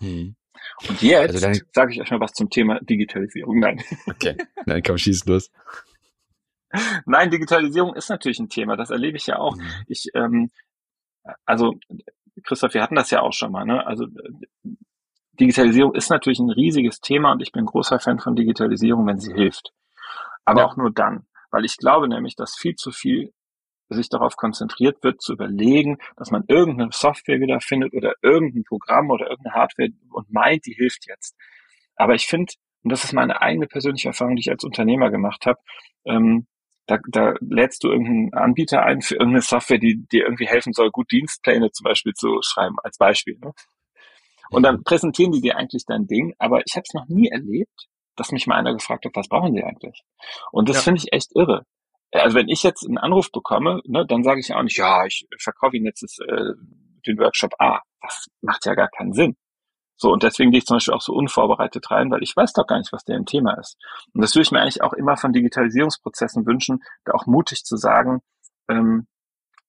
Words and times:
Hm. 0.00 0.36
Und 0.88 1.02
jetzt 1.02 1.44
also 1.44 1.60
sage 1.72 1.92
ich 1.92 2.00
euch 2.00 2.10
mal 2.10 2.20
was 2.20 2.32
zum 2.32 2.50
Thema 2.50 2.80
Digitalisierung. 2.80 3.58
Nein. 3.58 3.82
Okay, 4.06 4.36
nein, 4.66 4.82
komm, 4.84 4.98
schieß 4.98 5.24
los. 5.26 5.50
Nein, 7.04 7.30
Digitalisierung 7.30 7.94
ist 7.94 8.10
natürlich 8.10 8.38
ein 8.38 8.48
Thema. 8.48 8.76
Das 8.76 8.90
erlebe 8.90 9.16
ich 9.16 9.26
ja 9.26 9.38
auch. 9.38 9.56
Mhm. 9.56 9.70
Ich, 9.86 10.08
ähm, 10.14 10.50
also 11.44 11.78
Christoph, 12.44 12.74
wir 12.74 12.82
hatten 12.82 12.94
das 12.94 13.10
ja 13.10 13.20
auch 13.20 13.32
schon 13.32 13.52
mal. 13.52 13.64
Ne? 13.64 13.84
Also 13.86 14.06
Digitalisierung 15.40 15.94
ist 15.94 16.10
natürlich 16.10 16.38
ein 16.38 16.50
riesiges 16.50 17.00
Thema 17.00 17.32
und 17.32 17.40
ich 17.40 17.52
bin 17.52 17.64
großer 17.64 17.98
Fan 17.98 18.18
von 18.18 18.36
Digitalisierung, 18.36 19.06
wenn 19.06 19.18
sie 19.18 19.32
hilft. 19.32 19.72
Aber 20.44 20.60
ja. 20.60 20.66
auch 20.66 20.76
nur 20.76 20.92
dann. 20.92 21.26
Weil 21.50 21.64
ich 21.64 21.76
glaube 21.76 22.08
nämlich, 22.08 22.36
dass 22.36 22.56
viel 22.56 22.74
zu 22.74 22.90
viel 22.92 23.32
sich 23.88 24.08
darauf 24.08 24.36
konzentriert 24.36 25.02
wird, 25.02 25.20
zu 25.20 25.32
überlegen, 25.32 25.98
dass 26.16 26.30
man 26.30 26.44
irgendeine 26.46 26.90
Software 26.92 27.40
wieder 27.40 27.60
findet 27.60 27.92
oder 27.92 28.14
irgendein 28.22 28.64
Programm 28.64 29.10
oder 29.10 29.28
irgendeine 29.28 29.56
Hardware 29.56 29.88
und 30.10 30.30
meint, 30.30 30.64
die 30.66 30.74
hilft 30.74 31.06
jetzt. 31.08 31.36
Aber 31.96 32.14
ich 32.14 32.26
finde, 32.26 32.52
und 32.82 32.92
das 32.92 33.04
ist 33.04 33.12
meine 33.12 33.42
eigene 33.42 33.66
persönliche 33.66 34.08
Erfahrung, 34.08 34.36
die 34.36 34.40
ich 34.40 34.50
als 34.50 34.64
Unternehmer 34.64 35.10
gemacht 35.10 35.44
habe, 35.44 35.58
ähm, 36.04 36.46
da, 36.86 36.98
da 37.08 37.34
lädst 37.40 37.84
du 37.84 37.88
irgendeinen 37.88 38.34
Anbieter 38.34 38.82
ein 38.82 39.00
für 39.00 39.14
irgendeine 39.14 39.42
Software, 39.42 39.78
die 39.78 40.06
dir 40.10 40.24
irgendwie 40.24 40.46
helfen 40.46 40.72
soll, 40.72 40.90
gut 40.90 41.10
Dienstpläne 41.12 41.70
zum 41.70 41.84
Beispiel 41.84 42.14
zu 42.14 42.40
schreiben, 42.42 42.76
als 42.82 42.96
Beispiel. 42.98 43.38
Ne? 43.38 43.52
Und 44.50 44.64
dann 44.64 44.82
präsentieren 44.82 45.32
die 45.32 45.40
dir 45.40 45.56
eigentlich 45.56 45.84
dein 45.86 46.06
Ding, 46.06 46.34
aber 46.38 46.62
ich 46.66 46.74
habe 46.74 46.84
es 46.86 46.94
noch 46.94 47.06
nie 47.06 47.28
erlebt, 47.28 47.88
dass 48.20 48.32
mich 48.32 48.46
mal 48.46 48.56
einer 48.56 48.74
gefragt 48.74 49.06
hat, 49.06 49.16
was 49.16 49.28
brauchen 49.28 49.54
Sie 49.54 49.64
eigentlich? 49.64 50.02
Und 50.52 50.68
das 50.68 50.76
ja. 50.76 50.82
finde 50.82 51.00
ich 51.02 51.12
echt 51.12 51.30
irre. 51.34 51.64
Also 52.12 52.36
wenn 52.36 52.48
ich 52.48 52.62
jetzt 52.62 52.86
einen 52.86 52.98
Anruf 52.98 53.32
bekomme, 53.32 53.80
ne, 53.86 54.04
dann 54.06 54.22
sage 54.22 54.40
ich 54.40 54.52
auch 54.52 54.62
nicht, 54.62 54.76
ja, 54.76 55.06
ich 55.06 55.26
verkaufe 55.38 55.76
Ihnen 55.76 55.86
jetzt 55.86 56.02
das, 56.02 56.18
äh, 56.18 56.52
den 57.06 57.18
Workshop 57.18 57.54
A. 57.58 57.80
Das 58.02 58.26
macht 58.42 58.66
ja 58.66 58.74
gar 58.74 58.88
keinen 58.88 59.14
Sinn. 59.14 59.36
So, 59.96 60.10
und 60.10 60.22
deswegen 60.22 60.50
gehe 60.50 60.58
ich 60.58 60.66
zum 60.66 60.76
Beispiel 60.76 60.94
auch 60.94 61.00
so 61.00 61.14
unvorbereitet 61.14 61.90
rein, 61.90 62.10
weil 62.10 62.22
ich 62.22 62.36
weiß 62.36 62.52
doch 62.52 62.66
gar 62.66 62.78
nicht, 62.78 62.92
was 62.92 63.04
deren 63.04 63.26
Thema 63.26 63.54
ist. 63.58 63.76
Und 64.12 64.22
das 64.22 64.34
würde 64.34 64.42
ich 64.42 64.50
mir 64.50 64.60
eigentlich 64.60 64.82
auch 64.82 64.92
immer 64.92 65.16
von 65.16 65.32
Digitalisierungsprozessen 65.32 66.46
wünschen, 66.46 66.82
da 67.04 67.12
auch 67.12 67.26
mutig 67.26 67.64
zu 67.64 67.76
sagen, 67.76 68.20
ähm, 68.68 69.06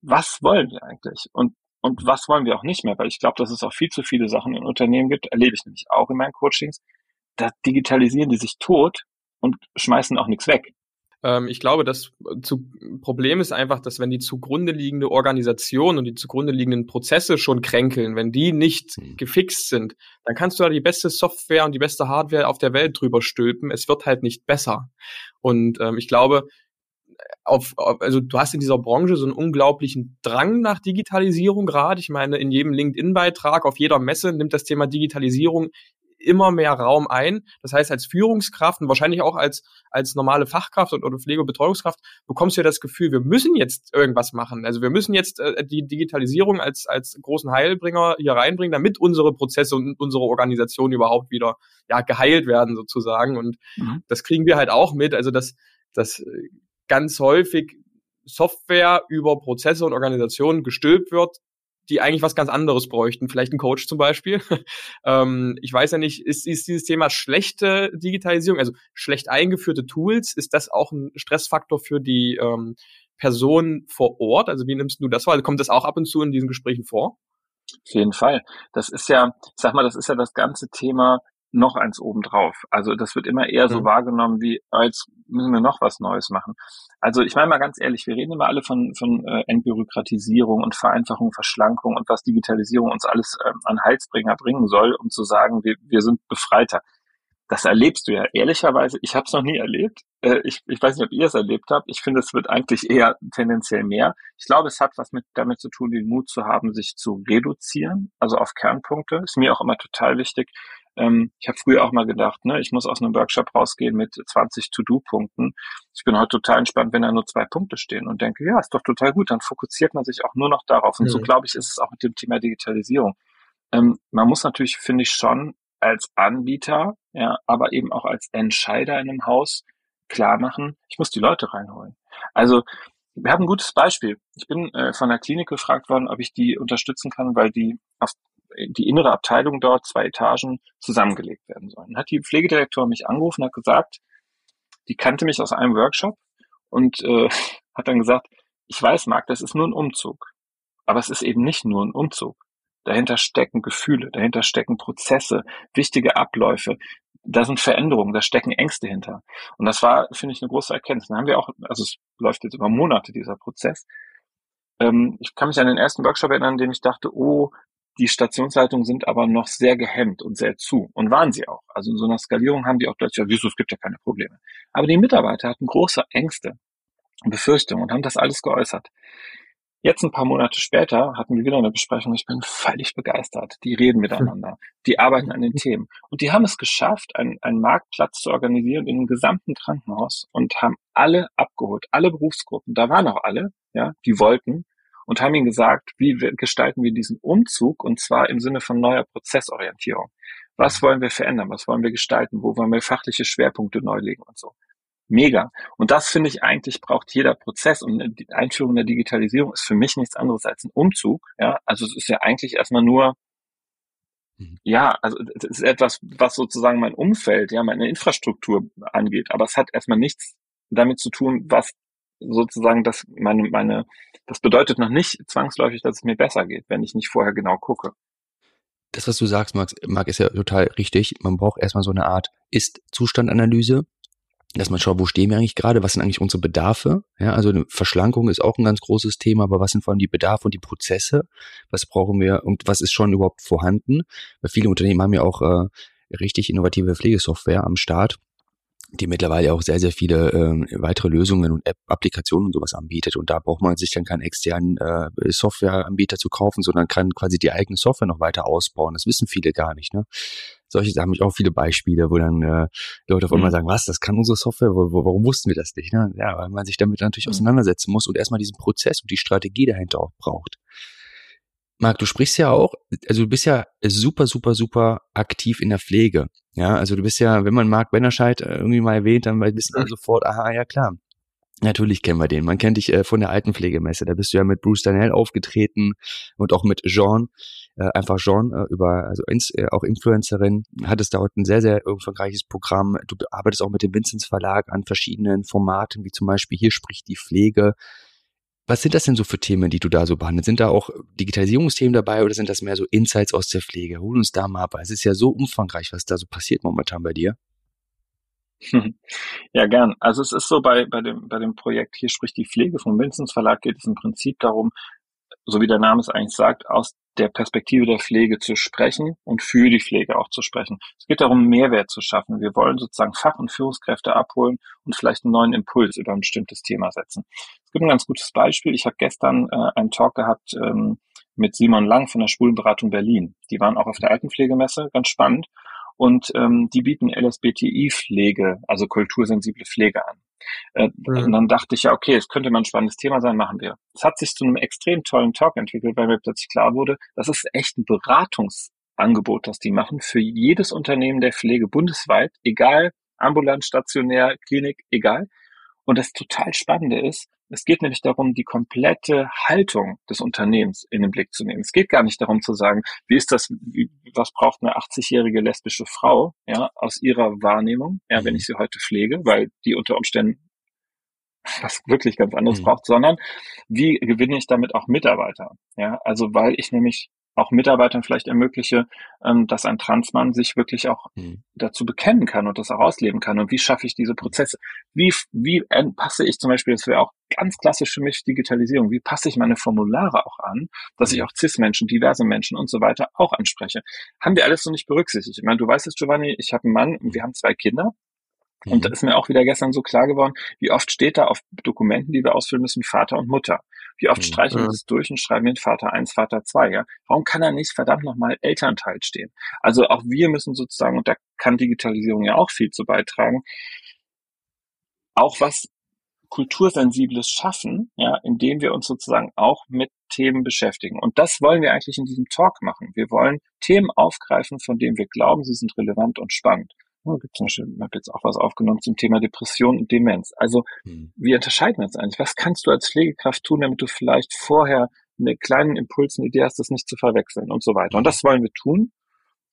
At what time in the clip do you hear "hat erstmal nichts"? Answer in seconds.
219.56-220.34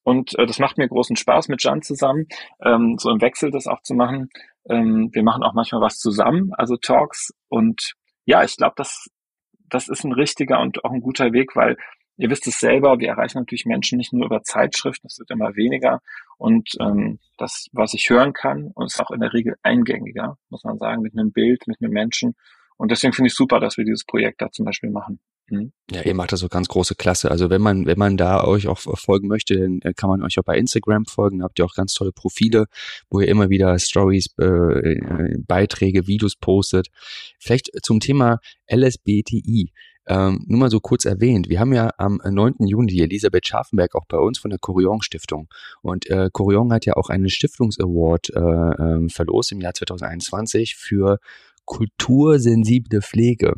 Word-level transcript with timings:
Und 0.04 0.38
äh, 0.40 0.46
das 0.46 0.60
macht 0.60 0.78
mir 0.78 0.88
großen 0.88 1.16
Spaß 1.16 1.50
mit 1.50 1.64
Jan 1.64 1.82
zusammen, 1.82 2.28
ähm, 2.64 2.96
so 2.98 3.10
im 3.10 3.22
Wechsel 3.22 3.52
das 3.52 3.68
auch 3.68 3.82
zu 3.82 3.94
machen. 3.94 4.30
Ähm, 4.70 5.10
wir 5.12 5.24
machen 5.24 5.44
auch 5.44 5.54
manchmal 5.54 5.82
was 5.82 5.98
zusammen, 5.98 6.52
also 6.54 6.78
Talks. 6.78 7.34
Und 7.50 7.94
ja, 8.26 8.44
ich 8.44 8.56
glaube, 8.56 8.74
das, 8.78 9.08
das 9.70 9.88
ist 9.88 10.04
ein 10.04 10.14
richtiger 10.14 10.62
und 10.62 10.84
auch 10.86 10.92
ein 10.92 11.02
guter 11.02 11.34
Weg, 11.34 11.56
weil 11.56 11.78
Ihr 12.20 12.30
wisst 12.30 12.48
es 12.48 12.60
selber, 12.60 13.00
wir 13.00 13.08
erreichen 13.08 13.38
natürlich 13.38 13.66
Menschen 13.66 13.98
nicht 13.98 14.12
nur 14.12 14.26
über 14.26 14.44
Zeitschriften, 14.44 15.08
das 15.08 15.20
wird 15.20 15.32
immer 15.32 15.56
weniger. 15.56 16.02
Und 16.38 16.70
ähm, 16.82 17.20
das, 17.38 17.68
was 17.72 17.94
ich 17.94 18.10
hören 18.10 18.34
kann, 18.34 18.74
ist 18.86 19.00
auch 19.02 19.12
in 19.12 19.22
der 19.22 19.34
Regel 19.34 19.56
eingängiger, 19.64 20.38
muss 20.50 20.66
man 20.66 20.78
sagen, 20.78 21.02
mit 21.02 21.18
einem 21.18 21.32
Bild, 21.32 21.66
mit 21.66 21.78
einem 21.82 21.94
Menschen. 21.94 22.36
Und 22.76 22.92
deswegen 22.92 23.14
finde 23.14 23.28
ich 23.28 23.36
super, 23.36 23.62
dass 23.62 23.78
wir 23.78 23.86
dieses 23.86 24.04
Projekt 24.04 24.42
da 24.42 24.52
zum 24.52 24.66
Beispiel 24.66 24.90
machen. 24.90 25.22
Mhm. 25.50 25.72
Ja, 25.92 26.02
ihr 26.02 26.14
macht 26.14 26.34
das 26.34 26.42
so 26.42 26.50
ganz 26.50 26.68
große 26.68 26.96
Klasse. 26.96 27.32
Also 27.32 27.50
wenn 27.50 27.62
man, 27.62 27.86
wenn 27.86 27.98
man 27.98 28.18
da 28.18 28.44
euch 28.44 28.68
auch 28.68 28.80
folgen 28.80 29.30
möchte, 29.30 29.58
dann 29.58 29.80
äh, 29.84 29.94
kann 29.94 30.10
man 30.10 30.22
euch 30.22 30.38
auch 30.40 30.44
bei 30.44 30.58
Instagram 30.58 31.06
folgen. 31.06 31.40
Da 31.40 31.46
habt 31.46 31.58
ihr 31.58 31.66
auch 31.66 31.74
ganz 31.74 31.94
tolle 31.94 32.12
Profile, 32.12 32.66
wo 33.10 33.22
ihr 33.22 33.30
immer 33.30 33.50
wieder 33.50 33.80
Stories, 33.80 34.28
äh, 34.40 34.46
äh 34.46 35.38
Beiträge, 35.48 36.06
Videos 36.08 36.36
postet. 36.36 36.90
Vielleicht 37.40 37.70
zum 37.82 38.02
Thema 38.02 38.40
LSBTI. 38.70 39.72
Ähm, 40.10 40.44
nur 40.48 40.60
mal 40.60 40.72
so 40.72 40.80
kurz 40.80 41.06
erwähnt, 41.06 41.50
wir 41.50 41.60
haben 41.60 41.72
ja 41.72 41.92
am 41.98 42.20
9. 42.26 42.56
Juni 42.66 43.00
Elisabeth 43.00 43.48
Scharfenberg 43.48 43.94
auch 43.94 44.06
bei 44.08 44.18
uns 44.18 44.40
von 44.40 44.50
der 44.50 44.58
Corion 44.60 45.04
Stiftung. 45.04 45.48
Und 45.84 46.10
äh, 46.10 46.30
Corion 46.34 46.74
hat 46.74 46.88
ja 46.88 46.96
auch 46.96 47.10
einen 47.10 47.30
Stiftungsaward 47.30 48.32
äh, 48.32 48.40
äh, 48.40 49.10
verlost 49.10 49.52
im 49.52 49.62
Jahr 49.62 49.76
2021 49.76 50.76
für 50.76 51.20
kultursensible 51.66 53.04
Pflege. 53.04 53.54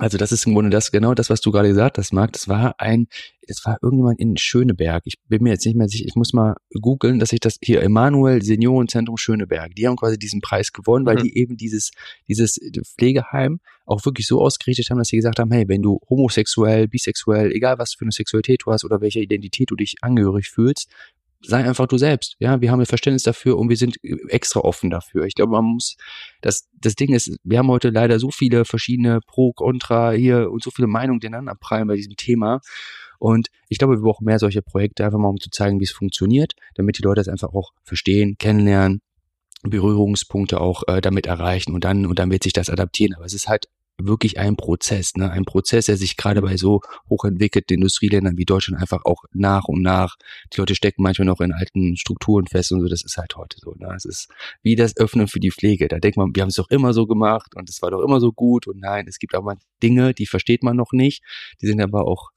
Also 0.00 0.16
das 0.16 0.32
ist 0.32 0.46
im 0.46 0.54
Grunde 0.54 0.70
das, 0.70 0.92
genau 0.92 1.12
das, 1.12 1.28
was 1.28 1.42
du 1.42 1.52
gerade 1.52 1.68
gesagt 1.68 1.98
hast, 1.98 2.14
Marc. 2.14 2.32
Das 2.32 2.48
war 2.48 2.74
ein, 2.78 3.06
das 3.46 3.60
war 3.66 3.76
irgendjemand 3.82 4.18
in 4.18 4.34
Schöneberg. 4.38 5.02
Ich 5.04 5.16
bin 5.28 5.42
mir 5.42 5.50
jetzt 5.50 5.66
nicht 5.66 5.76
mehr 5.76 5.88
sicher, 5.88 6.06
ich 6.06 6.14
muss 6.14 6.32
mal 6.32 6.56
googeln, 6.80 7.18
dass 7.18 7.32
ich 7.32 7.40
das 7.40 7.58
hier, 7.62 7.82
Emanuel 7.82 8.40
Seniorenzentrum 8.40 9.18
Schöneberg, 9.18 9.74
die 9.74 9.86
haben 9.86 9.96
quasi 9.96 10.18
diesen 10.18 10.40
Preis 10.40 10.72
gewonnen, 10.72 11.04
weil 11.04 11.16
mhm. 11.16 11.24
die 11.24 11.36
eben 11.36 11.56
dieses, 11.58 11.90
dieses 12.28 12.58
Pflegeheim 12.96 13.60
auch 13.84 14.02
wirklich 14.06 14.26
so 14.26 14.40
ausgerichtet 14.40 14.88
haben, 14.88 14.96
dass 14.96 15.08
sie 15.08 15.16
gesagt 15.16 15.38
haben, 15.38 15.52
hey, 15.52 15.68
wenn 15.68 15.82
du 15.82 16.00
homosexuell, 16.08 16.88
bisexuell, 16.88 17.52
egal 17.52 17.78
was 17.78 17.92
für 17.92 18.06
eine 18.06 18.12
Sexualität 18.12 18.62
du 18.64 18.72
hast 18.72 18.84
oder 18.84 19.02
welcher 19.02 19.20
Identität 19.20 19.70
du 19.70 19.76
dich 19.76 19.96
angehörig 20.00 20.48
fühlst, 20.48 20.88
sei 21.42 21.64
einfach 21.64 21.86
du 21.86 21.98
selbst. 21.98 22.36
Ja, 22.38 22.60
wir 22.60 22.70
haben 22.70 22.80
ein 22.80 22.86
Verständnis 22.86 23.22
dafür 23.22 23.58
und 23.58 23.68
wir 23.68 23.76
sind 23.76 23.98
extra 24.28 24.60
offen 24.60 24.90
dafür. 24.90 25.24
Ich 25.24 25.34
glaube, 25.34 25.52
man 25.52 25.64
muss, 25.64 25.96
das, 26.40 26.68
das 26.80 26.94
Ding 26.94 27.14
ist, 27.14 27.36
wir 27.44 27.58
haben 27.58 27.68
heute 27.68 27.90
leider 27.90 28.18
so 28.18 28.30
viele 28.30 28.64
verschiedene 28.64 29.20
Pro, 29.26 29.52
Contra 29.52 30.12
hier 30.12 30.50
und 30.50 30.62
so 30.62 30.70
viele 30.70 30.88
Meinungen, 30.88 31.20
einander 31.24 31.54
prallen 31.54 31.88
bei 31.88 31.96
diesem 31.96 32.16
Thema. 32.16 32.60
Und 33.18 33.48
ich 33.68 33.78
glaube, 33.78 33.96
wir 33.96 34.02
brauchen 34.02 34.24
mehr 34.24 34.38
solche 34.38 34.62
Projekte, 34.62 35.04
einfach 35.04 35.18
mal 35.18 35.28
um 35.28 35.38
zu 35.38 35.50
zeigen, 35.50 35.78
wie 35.80 35.84
es 35.84 35.90
funktioniert, 35.90 36.54
damit 36.74 36.98
die 36.98 37.02
Leute 37.02 37.20
es 37.20 37.28
einfach 37.28 37.52
auch 37.52 37.72
verstehen, 37.82 38.36
kennenlernen, 38.38 39.02
Berührungspunkte 39.62 40.60
auch 40.60 40.84
äh, 40.88 41.02
damit 41.02 41.26
erreichen 41.26 41.74
und 41.74 41.84
dann 41.84 42.06
und 42.06 42.18
dann 42.18 42.30
wird 42.30 42.44
sich 42.44 42.54
das 42.54 42.70
adaptieren. 42.70 43.14
Aber 43.14 43.26
es 43.26 43.34
ist 43.34 43.46
halt 43.46 43.68
wirklich 44.06 44.38
ein 44.38 44.56
Prozess, 44.56 45.14
ne? 45.16 45.30
ein 45.30 45.44
Prozess, 45.44 45.86
der 45.86 45.96
sich 45.96 46.16
gerade 46.16 46.42
bei 46.42 46.56
so 46.56 46.80
hochentwickelten 47.08 47.74
Industrieländern 47.74 48.36
wie 48.36 48.44
Deutschland 48.44 48.80
einfach 48.80 49.04
auch 49.04 49.24
nach 49.32 49.64
und 49.64 49.82
nach, 49.82 50.16
die 50.52 50.60
Leute 50.60 50.74
stecken 50.74 51.02
manchmal 51.02 51.26
noch 51.26 51.40
in 51.40 51.52
alten 51.52 51.96
Strukturen 51.96 52.46
fest 52.46 52.72
und 52.72 52.80
so, 52.80 52.88
das 52.88 53.02
ist 53.02 53.16
halt 53.16 53.36
heute 53.36 53.58
so. 53.60 53.74
Ne? 53.78 53.92
Es 53.96 54.04
ist 54.04 54.28
wie 54.62 54.76
das 54.76 54.96
Öffnen 54.96 55.28
für 55.28 55.40
die 55.40 55.50
Pflege. 55.50 55.88
Da 55.88 55.98
denkt 55.98 56.16
man, 56.16 56.34
wir 56.34 56.42
haben 56.42 56.50
es 56.50 56.56
doch 56.56 56.70
immer 56.70 56.92
so 56.92 57.06
gemacht 57.06 57.54
und 57.56 57.68
es 57.68 57.82
war 57.82 57.90
doch 57.90 58.02
immer 58.02 58.20
so 58.20 58.32
gut 58.32 58.66
und 58.66 58.80
nein, 58.80 59.06
es 59.08 59.18
gibt 59.18 59.34
aber 59.34 59.56
Dinge, 59.82 60.14
die 60.14 60.26
versteht 60.26 60.62
man 60.62 60.76
noch 60.76 60.92
nicht, 60.92 61.22
die 61.60 61.66
sind 61.66 61.80
aber 61.80 62.06
auch 62.06 62.30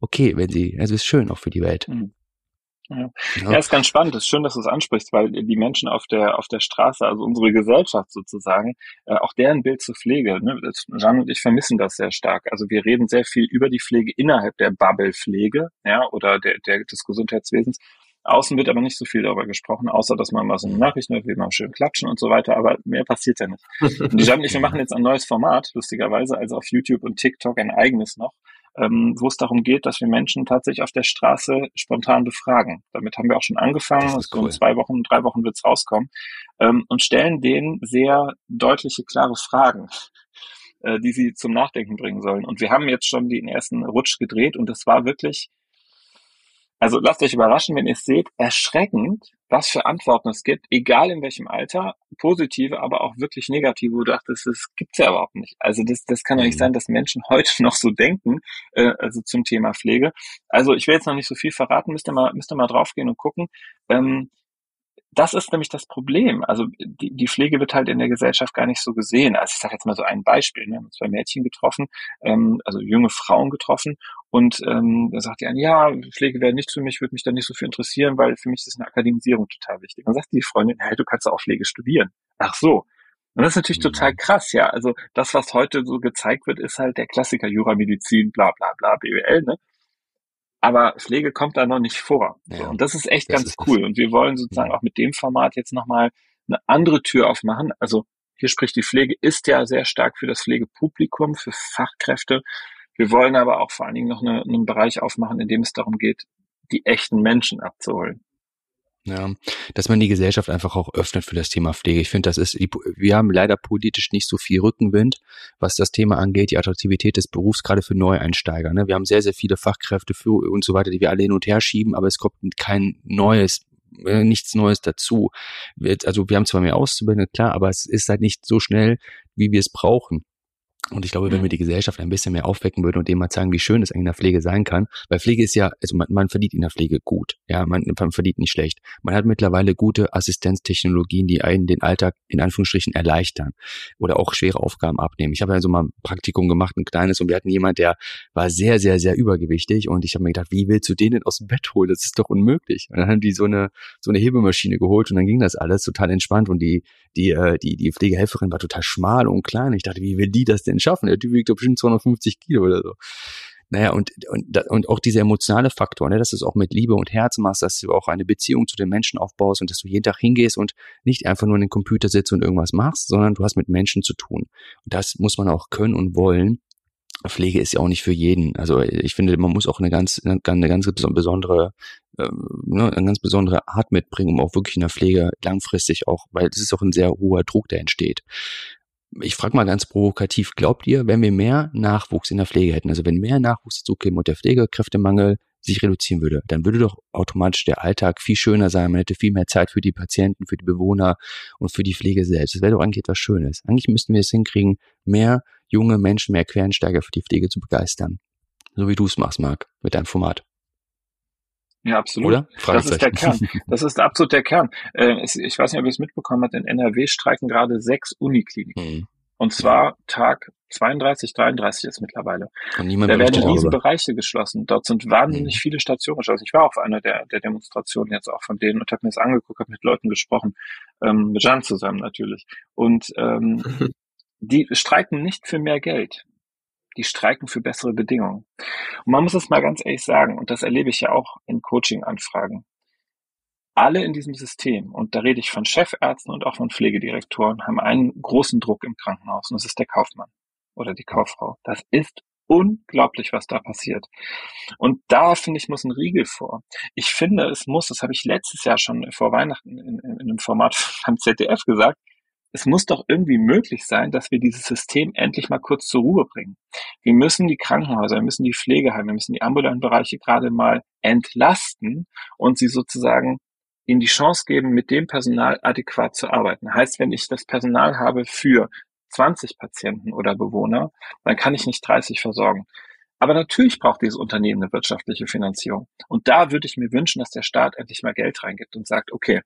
okay, 0.00 0.36
wenn 0.36 0.50
sie, 0.50 0.76
also 0.78 0.94
ist 0.94 1.04
schön 1.04 1.30
auch 1.30 1.38
für 1.38 1.50
die 1.50 1.62
Welt. 1.62 1.86
Mhm. 1.88 2.12
Ja. 2.96 3.52
ja, 3.52 3.58
ist 3.58 3.70
ganz 3.70 3.86
spannend. 3.86 4.14
Es 4.14 4.24
ist 4.24 4.28
schön, 4.28 4.42
dass 4.42 4.54
du 4.54 4.60
es 4.60 4.66
ansprichst, 4.66 5.12
weil 5.12 5.30
die 5.30 5.56
Menschen 5.56 5.88
auf 5.88 6.06
der 6.06 6.38
auf 6.38 6.46
der 6.48 6.60
Straße, 6.60 7.06
also 7.06 7.22
unsere 7.22 7.52
Gesellschaft 7.52 8.12
sozusagen, 8.12 8.74
äh, 9.06 9.14
auch 9.14 9.32
deren 9.34 9.62
Bild 9.62 9.80
zur 9.80 9.94
Pflege. 9.94 10.38
Ne? 10.42 10.60
Jean 10.98 11.20
und 11.20 11.30
ich 11.30 11.40
vermissen 11.40 11.78
das 11.78 11.96
sehr 11.96 12.12
stark. 12.12 12.46
Also 12.50 12.66
wir 12.68 12.84
reden 12.84 13.08
sehr 13.08 13.24
viel 13.24 13.46
über 13.50 13.68
die 13.68 13.80
Pflege 13.80 14.12
innerhalb 14.16 14.56
der 14.58 14.70
Bubble 14.70 15.12
Pflege, 15.12 15.68
ja, 15.84 16.06
oder 16.10 16.38
der, 16.38 16.58
der 16.66 16.84
des 16.84 17.04
Gesundheitswesens. 17.04 17.78
Außen 18.24 18.56
wird 18.56 18.68
aber 18.68 18.80
nicht 18.80 18.96
so 18.96 19.04
viel 19.04 19.22
darüber 19.22 19.46
gesprochen, 19.46 19.88
außer 19.88 20.14
dass 20.16 20.30
man 20.30 20.48
was 20.48 20.62
in 20.62 20.70
den 20.70 20.78
Nachrichten 20.78 21.14
hört, 21.14 21.26
wie 21.26 21.34
man 21.34 21.50
schön 21.50 21.72
klatschen 21.72 22.08
und 22.08 22.20
so 22.20 22.30
weiter, 22.30 22.56
aber 22.56 22.78
mehr 22.84 23.04
passiert 23.04 23.40
ja 23.40 23.48
nicht. 23.48 23.64
Und 24.00 24.20
die 24.20 24.24
Jean 24.24 24.38
und 24.38 24.44
ich, 24.44 24.52
wir 24.52 24.60
machen 24.60 24.78
jetzt 24.78 24.92
ein 24.92 25.02
neues 25.02 25.24
Format, 25.24 25.70
lustigerweise, 25.74 26.38
also 26.38 26.56
auf 26.56 26.66
YouTube 26.70 27.02
und 27.02 27.16
TikTok 27.16 27.58
ein 27.58 27.70
eigenes 27.70 28.16
noch, 28.16 28.32
ähm, 28.76 29.14
wo 29.18 29.28
es 29.28 29.36
darum 29.36 29.62
geht, 29.62 29.86
dass 29.86 30.00
wir 30.00 30.08
Menschen 30.08 30.44
tatsächlich 30.46 30.82
auf 30.82 30.92
der 30.92 31.02
Straße 31.02 31.68
spontan 31.74 32.24
befragen. 32.24 32.82
Damit 32.92 33.16
haben 33.16 33.28
wir 33.28 33.36
auch 33.36 33.42
schon 33.42 33.58
angefangen. 33.58 34.14
Das 34.14 34.28
cool. 34.34 34.46
In 34.46 34.50
zwei 34.50 34.76
Wochen, 34.76 35.02
drei 35.02 35.22
Wochen 35.24 35.44
wird 35.44 35.56
es 35.56 35.64
rauskommen. 35.64 36.08
Ähm, 36.58 36.84
und 36.88 37.02
stellen 37.02 37.40
denen 37.40 37.78
sehr 37.82 38.32
deutliche, 38.48 39.04
klare 39.04 39.34
Fragen 39.36 39.88
äh, 40.80 40.98
die 41.00 41.12
sie 41.12 41.34
zum 41.34 41.52
Nachdenken 41.52 41.96
bringen 41.96 42.22
sollen. 42.22 42.44
Und 42.44 42.60
wir 42.60 42.70
haben 42.70 42.88
jetzt 42.88 43.08
schon 43.08 43.28
den 43.28 43.48
ersten 43.48 43.84
Rutsch 43.84 44.18
gedreht 44.18 44.56
und 44.56 44.68
das 44.68 44.86
war 44.86 45.04
wirklich 45.04 45.50
also 46.82 46.98
lasst 46.98 47.22
euch 47.22 47.32
überraschen, 47.32 47.76
wenn 47.76 47.86
ihr 47.86 47.92
es 47.92 48.02
seht, 48.02 48.26
erschreckend, 48.38 49.30
was 49.52 49.68
für 49.68 49.84
Antworten 49.84 50.30
es 50.30 50.42
gibt, 50.42 50.66
egal 50.70 51.10
in 51.10 51.22
welchem 51.22 51.46
Alter, 51.46 51.94
positive, 52.18 52.80
aber 52.80 53.02
auch 53.02 53.14
wirklich 53.18 53.48
negative, 53.48 53.92
wo 53.92 53.98
du 53.98 54.12
dachtest, 54.12 54.46
das 54.46 54.66
gibt's 54.76 54.98
ja 54.98 55.10
überhaupt 55.10 55.34
nicht. 55.34 55.54
Also 55.60 55.82
das, 55.84 56.04
das 56.06 56.22
kann 56.22 56.38
doch 56.38 56.44
nicht 56.44 56.54
mhm. 56.54 56.58
sein, 56.58 56.72
dass 56.72 56.88
Menschen 56.88 57.22
heute 57.28 57.50
noch 57.62 57.74
so 57.74 57.90
denken, 57.90 58.38
äh, 58.72 58.92
also 58.98 59.20
zum 59.20 59.44
Thema 59.44 59.74
Pflege. 59.74 60.12
Also 60.48 60.72
ich 60.72 60.86
will 60.86 60.94
jetzt 60.94 61.06
noch 61.06 61.14
nicht 61.14 61.28
so 61.28 61.34
viel 61.34 61.52
verraten, 61.52 61.92
müsst 61.92 62.08
ihr 62.08 62.14
mal, 62.14 62.32
müsst 62.32 62.50
ihr 62.50 62.56
mal 62.56 62.66
draufgehen 62.66 63.08
und 63.08 63.18
gucken. 63.18 63.46
Ähm, 63.88 64.30
das 65.14 65.34
ist 65.34 65.52
nämlich 65.52 65.68
das 65.68 65.86
Problem. 65.86 66.42
Also 66.44 66.66
die, 66.78 67.14
die 67.14 67.28
Pflege 67.28 67.60
wird 67.60 67.74
halt 67.74 67.88
in 67.88 67.98
der 67.98 68.08
Gesellschaft 68.08 68.54
gar 68.54 68.66
nicht 68.66 68.82
so 68.82 68.94
gesehen. 68.94 69.36
Also 69.36 69.52
ich 69.54 69.60
sage 69.60 69.74
jetzt 69.74 69.86
mal 69.86 69.94
so 69.94 70.02
ein 70.02 70.22
Beispiel. 70.24 70.64
Ne? 70.64 70.72
Wir 70.72 70.76
haben 70.78 70.90
zwei 70.90 71.08
Mädchen 71.08 71.44
getroffen, 71.44 71.86
ähm, 72.22 72.60
also 72.64 72.80
junge 72.80 73.10
Frauen 73.10 73.50
getroffen 73.50 73.96
und 74.30 74.60
ähm, 74.66 75.10
da 75.12 75.20
sagt 75.20 75.42
die 75.42 75.46
eine, 75.46 75.60
ja, 75.60 75.90
Pflege 76.14 76.40
wäre 76.40 76.54
nichts 76.54 76.72
für 76.72 76.80
mich, 76.80 77.02
würde 77.02 77.14
mich 77.14 77.22
da 77.22 77.32
nicht 77.32 77.46
so 77.46 77.52
viel 77.52 77.66
interessieren, 77.66 78.16
weil 78.16 78.36
für 78.38 78.48
mich 78.48 78.64
ist 78.66 78.80
eine 78.80 78.88
Akademisierung 78.88 79.46
total 79.48 79.82
wichtig. 79.82 80.06
Dann 80.06 80.14
sagt 80.14 80.28
die 80.32 80.40
Freundin, 80.40 80.78
hey, 80.80 80.96
du 80.96 81.04
kannst 81.04 81.28
auch 81.28 81.40
Pflege 81.40 81.66
studieren. 81.66 82.08
Ach 82.38 82.54
so. 82.54 82.86
Und 83.34 83.42
das 83.42 83.52
ist 83.52 83.56
natürlich 83.56 83.80
mhm. 83.80 83.92
total 83.92 84.14
krass, 84.14 84.52
ja. 84.52 84.70
Also 84.70 84.94
das, 85.12 85.34
was 85.34 85.52
heute 85.52 85.84
so 85.84 85.98
gezeigt 85.98 86.46
wird, 86.46 86.60
ist 86.60 86.78
halt 86.78 86.96
der 86.96 87.06
Klassiker 87.06 87.48
Jura, 87.48 87.74
Medizin, 87.74 88.30
bla 88.32 88.52
bla 88.56 88.72
bla, 88.78 88.96
BWL, 88.96 89.42
ne? 89.42 89.56
Aber 90.62 90.94
Pflege 90.96 91.32
kommt 91.32 91.56
da 91.56 91.66
noch 91.66 91.80
nicht 91.80 91.98
vor. 91.98 92.40
Ja, 92.46 92.68
und 92.68 92.80
das 92.80 92.94
ist 92.94 93.10
echt 93.10 93.28
das 93.28 93.36
ganz 93.36 93.48
ist 93.50 93.66
cool. 93.66 93.84
Und 93.84 93.98
wir 93.98 94.12
wollen 94.12 94.36
sozusagen 94.36 94.70
auch 94.70 94.80
mit 94.80 94.96
dem 94.96 95.12
Format 95.12 95.56
jetzt 95.56 95.72
nochmal 95.72 96.10
eine 96.48 96.60
andere 96.66 97.02
Tür 97.02 97.28
aufmachen. 97.28 97.72
Also 97.80 98.04
hier 98.36 98.48
spricht 98.48 98.76
die 98.76 98.84
Pflege, 98.84 99.14
ist 99.20 99.48
ja 99.48 99.66
sehr 99.66 99.84
stark 99.84 100.18
für 100.18 100.28
das 100.28 100.42
Pflegepublikum, 100.42 101.34
für 101.34 101.50
Fachkräfte. 101.52 102.42
Wir 102.96 103.10
wollen 103.10 103.34
aber 103.34 103.60
auch 103.60 103.72
vor 103.72 103.86
allen 103.86 103.96
Dingen 103.96 104.08
noch 104.08 104.22
eine, 104.22 104.42
einen 104.42 104.64
Bereich 104.64 105.02
aufmachen, 105.02 105.40
in 105.40 105.48
dem 105.48 105.62
es 105.62 105.72
darum 105.72 105.98
geht, 105.98 106.22
die 106.70 106.86
echten 106.86 107.20
Menschen 107.20 107.60
abzuholen. 107.60 108.22
Ja, 109.04 109.34
dass 109.74 109.88
man 109.88 109.98
die 109.98 110.06
Gesellschaft 110.06 110.48
einfach 110.48 110.76
auch 110.76 110.94
öffnet 110.94 111.24
für 111.24 111.34
das 111.34 111.48
Thema 111.48 111.72
Pflege. 111.72 112.00
Ich 112.00 112.08
finde, 112.08 112.28
das 112.28 112.38
ist, 112.38 112.56
wir 112.60 113.16
haben 113.16 113.32
leider 113.32 113.56
politisch 113.56 114.12
nicht 114.12 114.28
so 114.28 114.36
viel 114.36 114.60
Rückenwind, 114.60 115.16
was 115.58 115.74
das 115.74 115.90
Thema 115.90 116.18
angeht, 116.18 116.52
die 116.52 116.58
Attraktivität 116.58 117.16
des 117.16 117.26
Berufs, 117.26 117.64
gerade 117.64 117.82
für 117.82 117.96
Neueinsteiger. 117.96 118.72
Ne? 118.72 118.86
Wir 118.86 118.94
haben 118.94 119.04
sehr, 119.04 119.20
sehr 119.20 119.34
viele 119.34 119.56
Fachkräfte 119.56 120.14
für 120.14 120.48
und 120.48 120.64
so 120.64 120.72
weiter, 120.72 120.92
die 120.92 121.00
wir 121.00 121.10
alle 121.10 121.22
hin 121.22 121.32
und 121.32 121.46
her 121.46 121.60
schieben, 121.60 121.96
aber 121.96 122.06
es 122.06 122.16
kommt 122.16 122.36
kein 122.56 123.00
neues 123.02 123.62
äh, 124.06 124.24
nichts 124.24 124.54
Neues 124.54 124.80
dazu. 124.80 125.30
Also 126.04 126.28
wir 126.28 126.36
haben 126.36 126.46
zwar 126.46 126.60
mehr 126.60 126.76
Auszubildende, 126.76 127.26
klar, 127.26 127.52
aber 127.52 127.68
es 127.68 127.86
ist 127.86 128.08
halt 128.08 128.20
nicht 128.20 128.46
so 128.46 128.60
schnell, 128.60 128.98
wie 129.34 129.50
wir 129.50 129.60
es 129.60 129.68
brauchen. 129.68 130.24
Und 130.90 131.04
ich 131.04 131.12
glaube, 131.12 131.30
wenn 131.30 131.42
wir 131.42 131.48
die 131.48 131.58
Gesellschaft 131.58 132.00
ein 132.00 132.08
bisschen 132.08 132.32
mehr 132.32 132.44
aufwecken 132.44 132.82
würden 132.82 132.98
und 132.98 133.08
dem 133.08 133.18
mal 133.18 133.28
zeigen, 133.28 133.52
wie 133.52 133.58
schön 133.58 133.82
es 133.82 133.90
in 133.90 134.04
der 134.04 134.14
Pflege 134.14 134.42
sein 134.42 134.64
kann, 134.64 134.88
weil 135.08 135.20
Pflege 135.20 135.42
ist 135.42 135.54
ja, 135.54 135.70
also 135.80 135.96
man, 135.96 136.08
man 136.10 136.28
verdient 136.28 136.54
in 136.54 136.60
der 136.60 136.70
Pflege 136.70 136.98
gut, 137.04 137.36
ja, 137.48 137.64
man, 137.66 137.84
man 137.98 138.10
verdient 138.10 138.38
nicht 138.38 138.50
schlecht. 138.50 138.80
Man 139.02 139.14
hat 139.14 139.24
mittlerweile 139.24 139.74
gute 139.74 140.12
Assistenztechnologien, 140.12 141.26
die 141.26 141.42
einen 141.42 141.66
den 141.66 141.82
Alltag 141.82 142.16
in 142.28 142.40
Anführungsstrichen 142.40 142.92
erleichtern 142.94 143.52
oder 143.98 144.18
auch 144.18 144.34
schwere 144.34 144.58
Aufgaben 144.58 144.98
abnehmen. 144.98 145.32
Ich 145.32 145.40
habe 145.40 145.52
ja 145.52 145.60
so 145.60 145.68
mal 145.68 145.84
ein 145.84 145.90
Praktikum 146.02 146.48
gemacht, 146.48 146.76
ein 146.76 146.84
kleines, 146.84 147.20
und 147.20 147.28
wir 147.28 147.36
hatten 147.36 147.48
jemand, 147.48 147.78
der 147.78 147.94
war 148.34 148.50
sehr, 148.50 148.78
sehr, 148.78 148.98
sehr 148.98 149.16
übergewichtig 149.16 149.88
und 149.88 150.04
ich 150.04 150.14
habe 150.14 150.24
mir 150.24 150.30
gedacht, 150.30 150.48
wie 150.50 150.66
willst 150.68 150.88
du 150.88 150.94
den 150.94 151.12
denn 151.12 151.22
aus 151.22 151.38
dem 151.38 151.46
Bett 151.46 151.72
holen? 151.74 151.88
Das 151.88 152.04
ist 152.04 152.18
doch 152.18 152.28
unmöglich. 152.28 152.88
Und 152.90 152.98
dann 152.98 153.08
haben 153.08 153.20
die 153.20 153.32
so 153.32 153.44
eine 153.44 153.70
so 154.00 154.10
eine 154.10 154.18
Hebemaschine 154.18 154.78
geholt 154.78 155.10
und 155.10 155.16
dann 155.16 155.26
ging 155.26 155.38
das 155.38 155.54
alles 155.54 155.82
total 155.82 156.10
entspannt 156.10 156.48
und 156.48 156.58
die 156.60 156.82
die 157.16 157.30
äh, 157.30 157.58
die 157.58 157.76
die 157.76 157.92
Pflegehelferin 157.92 158.50
war 158.50 158.58
total 158.58 158.82
schmal 158.82 159.28
und 159.28 159.42
klein. 159.42 159.72
Ich 159.74 159.82
dachte, 159.82 160.00
wie 160.00 160.18
will 160.18 160.28
die 160.28 160.44
das 160.44 160.62
denn 160.62 160.71
schaffen? 160.80 161.06
Der 161.06 161.18
Typ 161.18 161.32
wiegt 161.32 161.48
doch 161.48 161.54
bestimmt 161.54 161.78
250 161.78 162.40
Kilo 162.40 162.64
oder 162.64 162.82
so. 162.82 162.94
Naja, 163.72 163.92
und, 163.92 164.10
und, 164.28 164.58
und 164.68 164.88
auch 164.90 164.98
dieser 164.98 165.22
emotionale 165.22 165.70
Faktor, 165.70 166.10
ne, 166.10 166.18
dass 166.18 166.28
du 166.28 166.36
es 166.36 166.42
auch 166.42 166.54
mit 166.54 166.74
Liebe 166.74 166.94
und 166.94 167.10
Herz 167.10 167.38
machst, 167.38 167.62
dass 167.62 167.78
du 167.78 167.90
auch 167.90 168.06
eine 168.06 168.26
Beziehung 168.26 168.66
zu 168.68 168.76
den 168.76 168.90
Menschen 168.90 169.18
aufbaust 169.18 169.62
und 169.62 169.70
dass 169.70 169.78
du 169.78 169.88
jeden 169.88 170.02
Tag 170.02 170.18
hingehst 170.18 170.58
und 170.58 170.72
nicht 171.04 171.24
einfach 171.24 171.46
nur 171.46 171.56
in 171.56 171.62
den 171.62 171.70
Computer 171.70 172.10
sitzt 172.10 172.34
und 172.34 172.44
irgendwas 172.44 172.74
machst, 172.74 173.08
sondern 173.08 173.32
du 173.32 173.42
hast 173.42 173.56
mit 173.56 173.70
Menschen 173.70 174.02
zu 174.02 174.12
tun. 174.12 174.42
Und 174.42 174.92
das 174.92 175.14
muss 175.18 175.38
man 175.38 175.48
auch 175.48 175.70
können 175.70 175.94
und 175.94 176.14
wollen. 176.14 176.60
Pflege 177.26 177.60
ist 177.62 177.72
ja 177.72 177.80
auch 177.80 177.88
nicht 177.88 178.02
für 178.02 178.12
jeden. 178.12 178.54
Also 178.56 178.82
ich 178.82 179.14
finde, 179.14 179.34
man 179.38 179.52
muss 179.52 179.66
auch 179.66 179.78
eine 179.78 179.88
ganz, 179.88 180.20
eine 180.22 180.68
ganz 180.68 180.86
besondere, 180.92 181.72
äh, 182.18 182.28
ne, 182.66 182.92
eine 182.92 183.06
ganz 183.06 183.20
besondere 183.20 183.66
Art 183.68 183.90
mitbringen, 183.90 184.34
um 184.34 184.40
auch 184.40 184.54
wirklich 184.54 184.76
in 184.76 184.80
der 184.80 184.90
Pflege 184.90 185.30
langfristig 185.42 186.06
auch, 186.08 186.26
weil 186.30 186.50
es 186.52 186.60
ist 186.60 186.74
auch 186.74 186.82
ein 186.82 186.92
sehr 186.92 187.08
hoher 187.08 187.42
Druck, 187.42 187.68
der 187.68 187.80
entsteht 187.80 188.20
ich 189.20 189.34
frage 189.36 189.56
mal 189.56 189.64
ganz 189.64 189.86
provokativ, 189.86 190.52
glaubt 190.54 190.86
ihr, 190.86 191.06
wenn 191.06 191.22
wir 191.22 191.32
mehr 191.32 191.70
Nachwuchs 191.74 192.30
in 192.30 192.38
der 192.38 192.46
Pflege 192.46 192.72
hätten, 192.72 192.88
also 192.88 193.04
wenn 193.04 193.16
mehr 193.16 193.40
Nachwuchs 193.40 193.80
dazu 193.80 193.94
käme 193.94 194.18
und 194.18 194.28
der 194.28 194.36
Pflegekräftemangel 194.36 195.36
sich 195.60 195.82
reduzieren 195.82 196.20
würde, 196.22 196.42
dann 196.48 196.64
würde 196.64 196.78
doch 196.78 196.96
automatisch 197.12 197.64
der 197.64 197.82
Alltag 197.82 198.20
viel 198.20 198.36
schöner 198.36 198.68
sein. 198.68 198.90
Man 198.90 198.98
hätte 198.98 199.14
viel 199.14 199.32
mehr 199.32 199.46
Zeit 199.46 199.70
für 199.70 199.80
die 199.80 199.92
Patienten, 199.92 200.46
für 200.46 200.56
die 200.56 200.64
Bewohner 200.64 201.16
und 201.58 201.70
für 201.70 201.84
die 201.84 201.94
Pflege 201.94 202.24
selbst. 202.24 202.54
Das 202.54 202.62
wäre 202.62 202.72
doch 202.72 202.80
eigentlich 202.80 203.04
etwas 203.04 203.18
Schönes. 203.18 203.62
Eigentlich 203.66 203.88
müssten 203.88 204.12
wir 204.12 204.20
es 204.20 204.30
hinkriegen, 204.30 204.78
mehr 205.04 205.42
junge 205.68 205.98
Menschen, 205.98 206.32
mehr 206.32 206.44
Quereinsteiger 206.44 207.02
für 207.02 207.12
die 207.14 207.22
Pflege 207.22 207.48
zu 207.48 207.60
begeistern. 207.60 208.18
So 208.74 208.88
wie 208.88 208.94
du 208.94 209.06
es 209.06 209.18
machst, 209.18 209.38
Marc, 209.38 209.66
mit 209.82 209.94
deinem 209.94 210.06
Format. 210.06 210.42
Ja, 211.84 211.98
absolut. 211.98 212.28
Oder? 212.28 212.48
Das 212.66 212.86
ist 212.86 213.02
der 213.02 213.10
Kern. 213.10 213.38
Das 213.66 213.82
ist 213.82 213.98
absolut 213.98 214.32
der 214.32 214.42
Kern. 214.42 214.70
Äh, 214.94 215.22
ich 215.24 215.58
weiß 215.58 215.72
nicht, 215.72 215.80
ob 215.80 215.86
ihr 215.86 215.90
es 215.90 215.98
mitbekommen 215.98 216.44
habt, 216.44 216.54
in 216.54 216.66
NRW 216.66 217.06
streiken 217.06 217.48
gerade 217.48 217.80
sechs 217.80 218.12
Unikliniken. 218.12 218.84
Mhm. 218.84 219.06
Und 219.36 219.52
zwar 219.52 219.96
Tag 220.06 220.52
32, 220.70 221.32
33 221.34 221.88
ist 221.88 222.00
mittlerweile. 222.00 222.48
Da 222.76 223.18
werden 223.18 223.50
riesen 223.50 223.70
Bereiche 223.70 224.14
geschlossen. 224.14 224.66
Dort 224.66 224.86
sind 224.86 225.10
wahnsinnig 225.10 225.56
mhm. 225.56 225.58
viele 225.58 225.80
Stationen 225.80 226.18
geschlossen. 226.18 226.44
Ich 226.46 226.54
war 226.54 226.64
auf 226.64 226.78
einer 226.78 227.00
der, 227.00 227.26
der 227.26 227.40
Demonstrationen 227.40 228.12
jetzt 228.12 228.28
auch 228.28 228.42
von 228.42 228.58
denen 228.58 228.80
und 228.80 228.90
habe 228.92 229.00
mir 229.02 229.10
das 229.10 229.18
angeguckt, 229.18 229.58
habe 229.58 229.72
mit 229.72 229.82
Leuten 229.82 230.08
gesprochen, 230.08 230.54
ähm, 231.04 231.32
mit 231.32 231.42
Jan 231.42 231.62
zusammen 231.62 231.98
natürlich. 231.98 232.46
Und 232.74 233.08
ähm, 233.16 233.62
die 234.40 234.68
streiken 234.70 235.22
nicht 235.22 235.48
für 235.48 235.58
mehr 235.58 235.80
Geld 235.80 236.24
die 236.96 237.04
streiken 237.04 237.48
für 237.48 237.60
bessere 237.60 237.92
Bedingungen. 237.92 238.46
Und 239.04 239.12
man 239.12 239.24
muss 239.24 239.34
es 239.34 239.48
mal 239.48 239.62
ganz 239.62 239.84
ehrlich 239.84 240.04
sagen, 240.04 240.38
und 240.38 240.50
das 240.50 240.62
erlebe 240.62 240.90
ich 240.90 241.00
ja 241.00 241.12
auch 241.12 241.36
in 241.46 241.62
Coaching-Anfragen. 241.62 242.64
Alle 243.74 244.04
in 244.04 244.12
diesem 244.12 244.34
System, 244.34 244.92
und 244.92 245.14
da 245.14 245.20
rede 245.20 245.40
ich 245.40 245.50
von 245.50 245.64
Chefärzten 245.64 246.32
und 246.32 246.44
auch 246.44 246.56
von 246.56 246.70
Pflegedirektoren, 246.70 247.62
haben 247.66 247.80
einen 247.80 248.20
großen 248.20 248.60
Druck 248.60 248.84
im 248.84 248.94
Krankenhaus, 248.96 249.50
und 249.50 249.54
das 249.54 249.64
ist 249.64 249.78
der 249.78 249.86
Kaufmann 249.86 250.28
oder 250.74 250.94
die 250.94 251.04
Kauffrau. 251.04 251.56
Das 251.64 251.82
ist 251.90 252.22
unglaublich, 252.46 253.32
was 253.32 253.46
da 253.46 253.60
passiert. 253.60 254.06
Und 254.78 255.02
da, 255.08 255.34
finde 255.34 255.58
ich, 255.58 255.68
muss 255.68 255.84
ein 255.84 255.92
Riegel 255.92 256.26
vor. 256.26 256.62
Ich 256.94 257.06
finde, 257.06 257.48
es 257.48 257.66
muss, 257.66 257.88
das 257.88 258.02
habe 258.02 258.12
ich 258.12 258.24
letztes 258.24 258.64
Jahr 258.64 258.78
schon 258.78 259.10
vor 259.12 259.32
Weihnachten 259.32 259.78
in, 259.78 259.98
in, 259.98 260.20
in 260.20 260.20
einem 260.20 260.38
Format 260.38 260.76
beim 261.06 261.16
ZDF 261.16 261.60
gesagt, 261.64 261.98
es 262.52 262.66
muss 262.66 262.84
doch 262.84 263.04
irgendwie 263.08 263.38
möglich 263.38 263.86
sein, 263.86 264.10
dass 264.10 264.30
wir 264.30 264.38
dieses 264.38 264.64
System 264.64 265.12
endlich 265.14 265.48
mal 265.48 265.58
kurz 265.58 265.86
zur 265.86 266.02
Ruhe 266.02 266.26
bringen. 266.26 266.56
Wir 267.02 267.14
müssen 267.14 267.48
die 267.48 267.56
Krankenhäuser, 267.56 268.16
wir 268.16 268.22
müssen 268.22 268.44
die 268.44 268.52
Pflegeheime, 268.52 269.06
wir 269.06 269.14
müssen 269.14 269.32
die 269.32 269.42
ambulanten 269.42 269.80
Bereiche 269.80 270.18
gerade 270.18 270.50
mal 270.50 270.82
entlasten 271.00 272.06
und 272.36 272.58
sie 272.58 272.68
sozusagen 272.68 273.38
ihnen 273.86 274.00
die 274.00 274.06
Chance 274.06 274.44
geben, 274.46 274.70
mit 274.70 274.90
dem 274.90 275.06
Personal 275.06 275.58
adäquat 275.62 276.14
zu 276.14 276.30
arbeiten. 276.30 276.72
Heißt, 276.72 276.98
wenn 276.98 277.12
ich 277.12 277.26
das 277.26 277.44
Personal 277.44 277.98
habe 277.98 278.24
für 278.26 278.68
20 279.10 279.58
Patienten 279.58 280.12
oder 280.12 280.34
Bewohner, 280.34 280.92
dann 281.24 281.36
kann 281.36 281.54
ich 281.54 281.66
nicht 281.66 281.86
30 281.86 282.20
versorgen. 282.20 282.66
Aber 283.18 283.34
natürlich 283.34 283.78
braucht 283.78 284.02
dieses 284.02 284.16
Unternehmen 284.16 284.62
eine 284.62 284.72
wirtschaftliche 284.72 285.26
Finanzierung. 285.26 285.86
Und 286.08 286.26
da 286.28 286.50
würde 286.50 286.66
ich 286.66 286.76
mir 286.76 286.90
wünschen, 286.92 287.20
dass 287.20 287.30
der 287.30 287.42
Staat 287.42 287.76
endlich 287.76 288.02
mal 288.02 288.14
Geld 288.14 288.42
reingibt 288.42 288.74
und 288.74 288.86
sagt, 288.86 289.12
okay, 289.12 289.42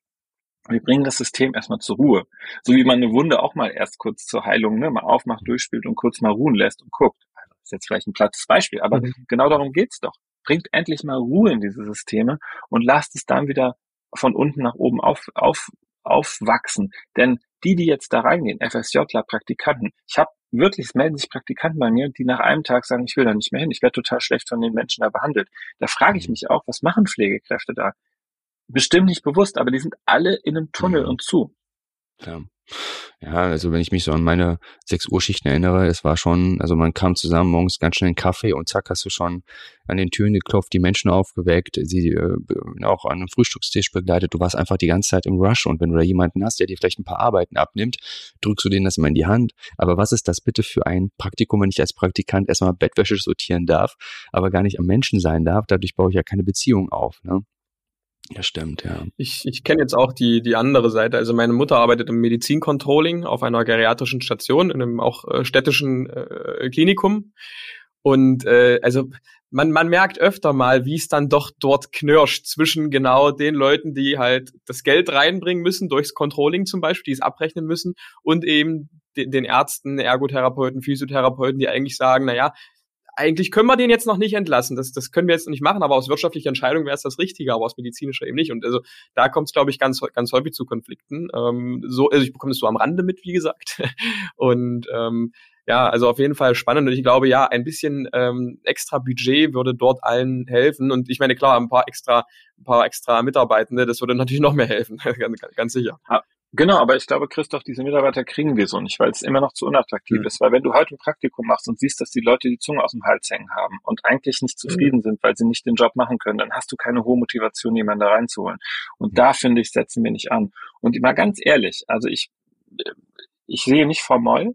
wir 0.68 0.82
bringen 0.82 1.04
das 1.04 1.16
System 1.16 1.54
erstmal 1.54 1.78
zur 1.78 1.96
Ruhe. 1.96 2.24
So 2.62 2.74
wie 2.74 2.84
man 2.84 3.02
eine 3.02 3.12
Wunde 3.12 3.42
auch 3.42 3.54
mal 3.54 3.68
erst 3.68 3.98
kurz 3.98 4.26
zur 4.26 4.44
Heilung, 4.44 4.78
ne, 4.78 4.90
mal 4.90 5.02
aufmacht, 5.02 5.46
durchspielt 5.46 5.86
und 5.86 5.94
kurz 5.94 6.20
mal 6.20 6.32
ruhen 6.32 6.54
lässt 6.54 6.82
und 6.82 6.90
guckt. 6.90 7.22
Also, 7.34 7.54
ist 7.62 7.72
jetzt 7.72 7.86
vielleicht 7.86 8.06
ein 8.06 8.12
plattes 8.12 8.46
Beispiel, 8.46 8.80
aber 8.80 9.00
mhm. 9.00 9.14
genau 9.28 9.48
darum 9.48 9.72
geht's 9.72 10.00
doch. 10.00 10.14
Bringt 10.44 10.68
endlich 10.72 11.02
mal 11.02 11.16
Ruhe 11.16 11.52
in 11.52 11.60
diese 11.60 11.84
Systeme 11.84 12.38
und 12.68 12.84
lasst 12.84 13.16
es 13.16 13.24
dann 13.24 13.48
wieder 13.48 13.76
von 14.14 14.34
unten 14.34 14.62
nach 14.62 14.74
oben 14.74 15.00
auf, 15.00 15.26
auf, 15.34 15.68
aufwachsen. 16.02 16.92
Denn 17.16 17.40
die, 17.64 17.74
die 17.74 17.86
jetzt 17.86 18.12
da 18.12 18.20
reingehen, 18.20 18.60
FSJler, 18.60 19.24
Praktikanten, 19.26 19.90
ich 20.08 20.18
habe 20.18 20.30
wirklich, 20.52 20.86
es 20.86 20.94
melden 20.94 21.16
sich 21.16 21.28
Praktikanten 21.28 21.80
bei 21.80 21.90
mir, 21.90 22.08
die 22.10 22.24
nach 22.24 22.40
einem 22.40 22.62
Tag 22.62 22.84
sagen, 22.86 23.04
ich 23.06 23.16
will 23.16 23.24
da 23.24 23.34
nicht 23.34 23.52
mehr 23.52 23.60
hin, 23.60 23.70
ich 23.70 23.82
werde 23.82 23.94
total 23.94 24.20
schlecht 24.20 24.48
von 24.48 24.60
den 24.60 24.72
Menschen 24.72 25.02
da 25.02 25.08
behandelt. 25.10 25.48
Da 25.78 25.86
frage 25.86 26.18
ich 26.18 26.28
mhm. 26.28 26.32
mich 26.32 26.50
auch, 26.50 26.62
was 26.66 26.82
machen 26.82 27.06
Pflegekräfte 27.06 27.74
da? 27.74 27.92
Bestimmt 28.68 29.06
nicht 29.06 29.22
bewusst, 29.22 29.58
aber 29.58 29.70
die 29.70 29.78
sind 29.78 29.94
alle 30.04 30.38
in 30.44 30.56
einem 30.56 30.72
Tunnel 30.72 31.02
mhm. 31.02 31.08
und 31.10 31.22
zu. 31.22 31.54
Ja. 32.24 32.42
Ja, 33.20 33.32
also 33.32 33.72
wenn 33.72 33.80
ich 33.80 33.92
mich 33.92 34.04
so 34.04 34.12
an 34.12 34.22
meine 34.22 34.58
6 34.86 35.08
Uhr 35.08 35.20
Schichten 35.22 35.48
erinnere, 35.48 35.86
es 35.86 36.04
war 36.04 36.16
schon, 36.16 36.60
also 36.60 36.76
man 36.76 36.92
kam 36.92 37.14
zusammen 37.14 37.50
morgens 37.50 37.78
ganz 37.78 37.96
schnell 37.96 38.08
einen 38.08 38.16
Kaffee 38.16 38.52
und 38.52 38.68
zack 38.68 38.90
hast 38.90 39.04
du 39.04 39.10
schon 39.10 39.42
an 39.86 39.96
den 39.96 40.10
Türen 40.10 40.34
geklopft, 40.34 40.72
die 40.72 40.80
Menschen 40.80 41.10
aufgeweckt, 41.10 41.78
sie 41.80 42.08
äh, 42.10 42.36
auch 42.84 43.04
an 43.04 43.18
einem 43.18 43.28
Frühstückstisch 43.28 43.92
begleitet. 43.92 44.34
Du 44.34 44.40
warst 44.40 44.56
einfach 44.56 44.76
die 44.76 44.88
ganze 44.88 45.10
Zeit 45.10 45.26
im 45.26 45.34
Rush 45.34 45.66
und 45.66 45.80
wenn 45.80 45.90
du 45.90 45.96
da 45.96 46.02
jemanden 46.02 46.44
hast, 46.44 46.60
der 46.60 46.66
dir 46.66 46.76
vielleicht 46.76 46.98
ein 46.98 47.04
paar 47.04 47.20
Arbeiten 47.20 47.56
abnimmt, 47.56 47.96
drückst 48.42 48.64
du 48.64 48.68
denen 48.68 48.84
das 48.84 48.98
immer 48.98 49.08
in 49.08 49.14
die 49.14 49.26
Hand. 49.26 49.52
Aber 49.78 49.96
was 49.96 50.12
ist 50.12 50.28
das 50.28 50.40
bitte 50.40 50.62
für 50.62 50.86
ein 50.86 51.10
Praktikum, 51.16 51.62
wenn 51.62 51.70
ich 51.70 51.80
als 51.80 51.94
Praktikant 51.94 52.48
erstmal 52.48 52.74
Bettwäsche 52.74 53.16
sortieren 53.16 53.64
darf, 53.64 53.94
aber 54.32 54.50
gar 54.50 54.62
nicht 54.62 54.78
am 54.78 54.86
Menschen 54.86 55.20
sein 55.20 55.44
darf? 55.44 55.66
Dadurch 55.68 55.94
baue 55.94 56.10
ich 56.10 56.16
ja 56.16 56.22
keine 56.22 56.42
Beziehung 56.42 56.90
auf. 56.90 57.20
Ne? 57.22 57.40
Ja, 58.30 58.42
stimmt, 58.42 58.82
ja. 58.84 59.04
Ich, 59.16 59.44
ich 59.46 59.62
kenne 59.62 59.82
jetzt 59.82 59.94
auch 59.94 60.12
die, 60.12 60.42
die 60.42 60.56
andere 60.56 60.90
Seite. 60.90 61.16
Also 61.16 61.32
meine 61.32 61.52
Mutter 61.52 61.76
arbeitet 61.76 62.08
im 62.08 62.16
Medizincontrolling 62.16 63.24
auf 63.24 63.42
einer 63.42 63.64
geriatrischen 63.64 64.20
Station, 64.20 64.70
in 64.70 64.82
einem 64.82 65.00
auch 65.00 65.24
äh, 65.28 65.44
städtischen 65.44 66.08
äh, 66.10 66.68
Klinikum. 66.70 67.32
Und 68.02 68.44
äh, 68.44 68.80
also 68.82 69.10
man, 69.50 69.70
man 69.70 69.88
merkt 69.88 70.18
öfter 70.18 70.52
mal, 70.52 70.84
wie 70.84 70.96
es 70.96 71.08
dann 71.08 71.28
doch 71.28 71.50
dort 71.58 71.92
knirscht 71.92 72.46
zwischen 72.46 72.90
genau 72.90 73.30
den 73.30 73.54
Leuten, 73.54 73.94
die 73.94 74.18
halt 74.18 74.50
das 74.66 74.82
Geld 74.82 75.10
reinbringen 75.10 75.62
müssen, 75.62 75.88
durchs 75.88 76.14
Controlling 76.14 76.66
zum 76.66 76.80
Beispiel, 76.80 77.12
die 77.12 77.14
es 77.14 77.22
abrechnen 77.22 77.64
müssen, 77.64 77.94
und 78.22 78.44
eben 78.44 78.90
den, 79.16 79.30
den 79.30 79.44
Ärzten, 79.44 79.98
Ergotherapeuten, 79.98 80.82
Physiotherapeuten, 80.82 81.58
die 81.58 81.68
eigentlich 81.68 81.96
sagen, 81.96 82.26
na 82.26 82.34
ja, 82.34 82.52
eigentlich 83.16 83.50
können 83.50 83.66
wir 83.66 83.76
den 83.76 83.90
jetzt 83.90 84.06
noch 84.06 84.18
nicht 84.18 84.34
entlassen. 84.34 84.76
Das, 84.76 84.92
das 84.92 85.10
können 85.10 85.26
wir 85.26 85.34
jetzt 85.34 85.46
noch 85.46 85.50
nicht 85.50 85.62
machen, 85.62 85.82
aber 85.82 85.96
aus 85.96 86.08
wirtschaftlicher 86.08 86.48
Entscheidung 86.48 86.84
wäre 86.84 86.94
es 86.94 87.02
das 87.02 87.18
Richtige, 87.18 87.54
aber 87.54 87.64
aus 87.64 87.76
medizinischer 87.76 88.26
eben 88.26 88.36
nicht. 88.36 88.52
Und 88.52 88.64
also 88.64 88.80
da 89.14 89.28
kommt 89.28 89.48
es, 89.48 89.52
glaube 89.52 89.70
ich, 89.70 89.78
ganz, 89.78 90.00
ganz 90.14 90.32
häufig 90.32 90.52
zu 90.52 90.66
Konflikten. 90.66 91.28
Ähm, 91.34 91.82
so, 91.88 92.10
also 92.10 92.24
ich 92.24 92.32
bekomme 92.32 92.50
das 92.52 92.58
so 92.58 92.66
am 92.66 92.76
Rande 92.76 93.02
mit, 93.02 93.24
wie 93.24 93.32
gesagt. 93.32 93.82
Und 94.36 94.86
ähm, 94.92 95.32
ja, 95.66 95.88
also 95.88 96.08
auf 96.08 96.18
jeden 96.18 96.34
Fall 96.34 96.54
spannend. 96.54 96.86
Und 96.88 96.94
ich 96.94 97.02
glaube, 97.02 97.28
ja, 97.28 97.46
ein 97.46 97.64
bisschen 97.64 98.08
ähm, 98.12 98.60
extra 98.64 98.98
Budget 98.98 99.52
würde 99.52 99.74
dort 99.74 100.04
allen 100.04 100.46
helfen. 100.46 100.92
Und 100.92 101.10
ich 101.10 101.18
meine, 101.18 101.34
klar, 101.34 101.56
ein 101.56 101.68
paar 101.68 101.88
extra, 101.88 102.24
ein 102.58 102.64
paar 102.64 102.86
extra 102.86 103.22
Mitarbeitende, 103.22 103.86
das 103.86 104.00
würde 104.00 104.14
natürlich 104.14 104.40
noch 104.40 104.52
mehr 104.52 104.66
helfen, 104.66 104.98
ganz, 105.18 105.40
ganz 105.56 105.72
sicher. 105.72 105.98
Genau, 106.52 106.78
aber 106.78 106.96
ich 106.96 107.06
glaube, 107.06 107.28
Christoph, 107.28 107.64
diese 107.64 107.82
Mitarbeiter 107.82 108.24
kriegen 108.24 108.56
wir 108.56 108.66
so 108.66 108.80
nicht, 108.80 108.98
weil 108.98 109.10
es 109.10 109.22
immer 109.22 109.40
noch 109.40 109.52
zu 109.52 109.66
unattraktiv 109.66 110.20
mhm. 110.20 110.26
ist. 110.26 110.40
Weil 110.40 110.52
wenn 110.52 110.62
du 110.62 110.72
heute 110.72 110.94
ein 110.94 110.98
Praktikum 110.98 111.46
machst 111.46 111.68
und 111.68 111.78
siehst, 111.78 112.00
dass 112.00 112.10
die 112.10 112.20
Leute 112.20 112.48
die 112.48 112.58
Zunge 112.58 112.82
aus 112.82 112.92
dem 112.92 113.02
Hals 113.04 113.28
hängen 113.30 113.50
haben 113.54 113.78
und 113.82 114.04
eigentlich 114.04 114.40
nicht 114.42 114.58
zufrieden 114.58 114.98
mhm. 114.98 115.02
sind, 115.02 115.22
weil 115.22 115.36
sie 115.36 115.44
nicht 115.44 115.66
den 115.66 115.74
Job 115.74 115.96
machen 115.96 116.18
können, 116.18 116.38
dann 116.38 116.52
hast 116.52 116.70
du 116.72 116.76
keine 116.76 117.04
hohe 117.04 117.18
Motivation, 117.18 117.76
jemanden 117.76 118.00
da 118.00 118.08
reinzuholen. 118.08 118.58
Und 118.98 119.12
mhm. 119.12 119.16
da 119.16 119.32
finde 119.32 119.60
ich, 119.60 119.70
setzen 119.70 120.04
wir 120.04 120.10
nicht 120.10 120.30
an. 120.30 120.52
Und 120.80 120.98
mal 121.00 121.12
ganz 121.12 121.40
ehrlich, 121.42 121.84
also 121.88 122.08
ich, 122.08 122.30
ich 123.46 123.62
sehe 123.64 123.86
nicht 123.86 124.00
Frau 124.00 124.18
Moll, 124.18 124.54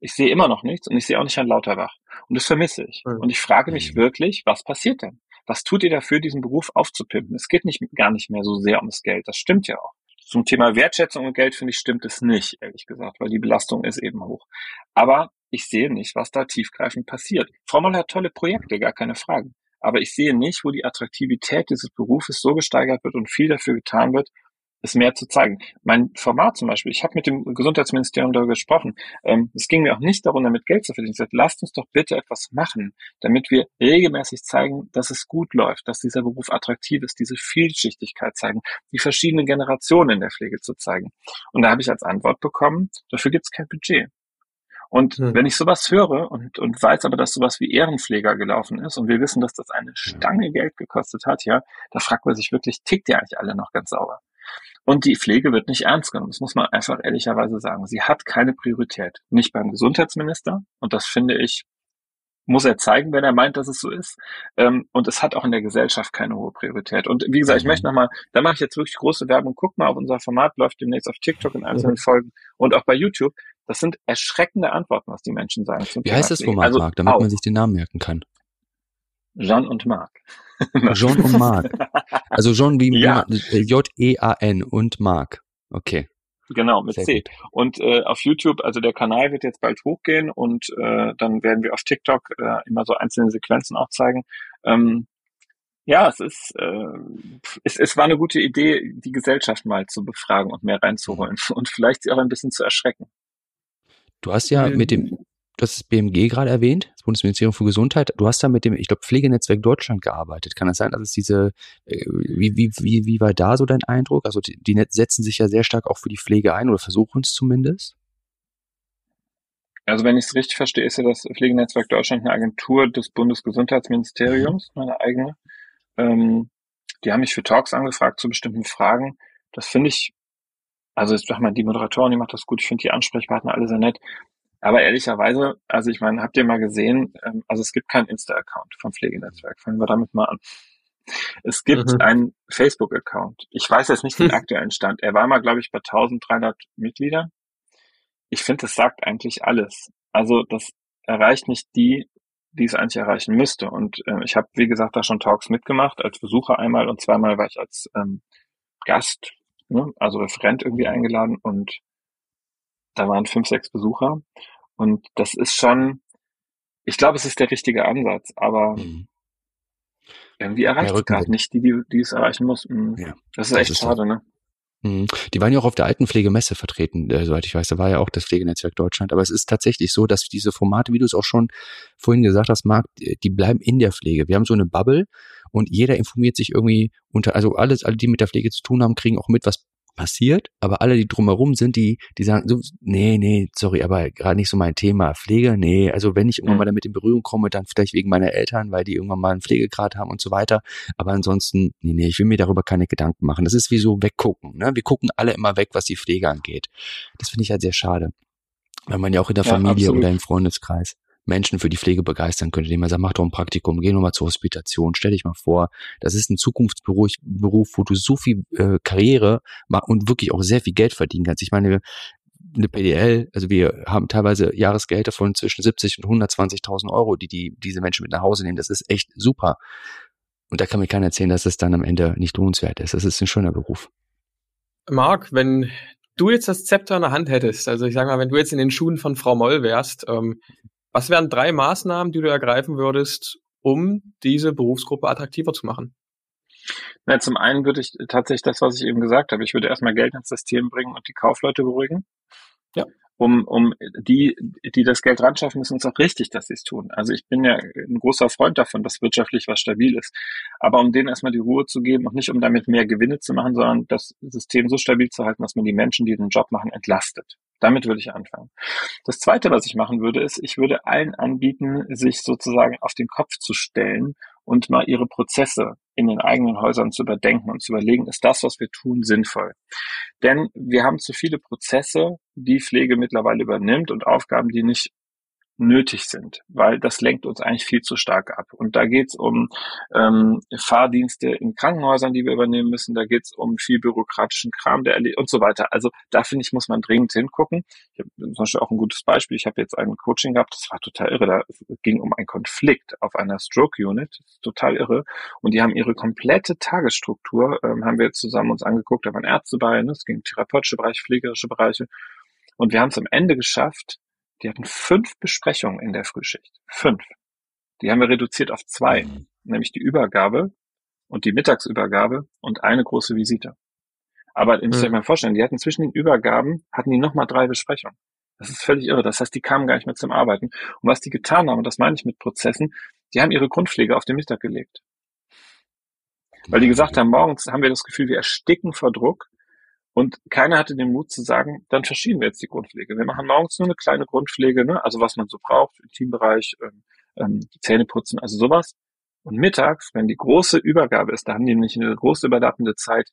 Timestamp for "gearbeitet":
110.02-110.54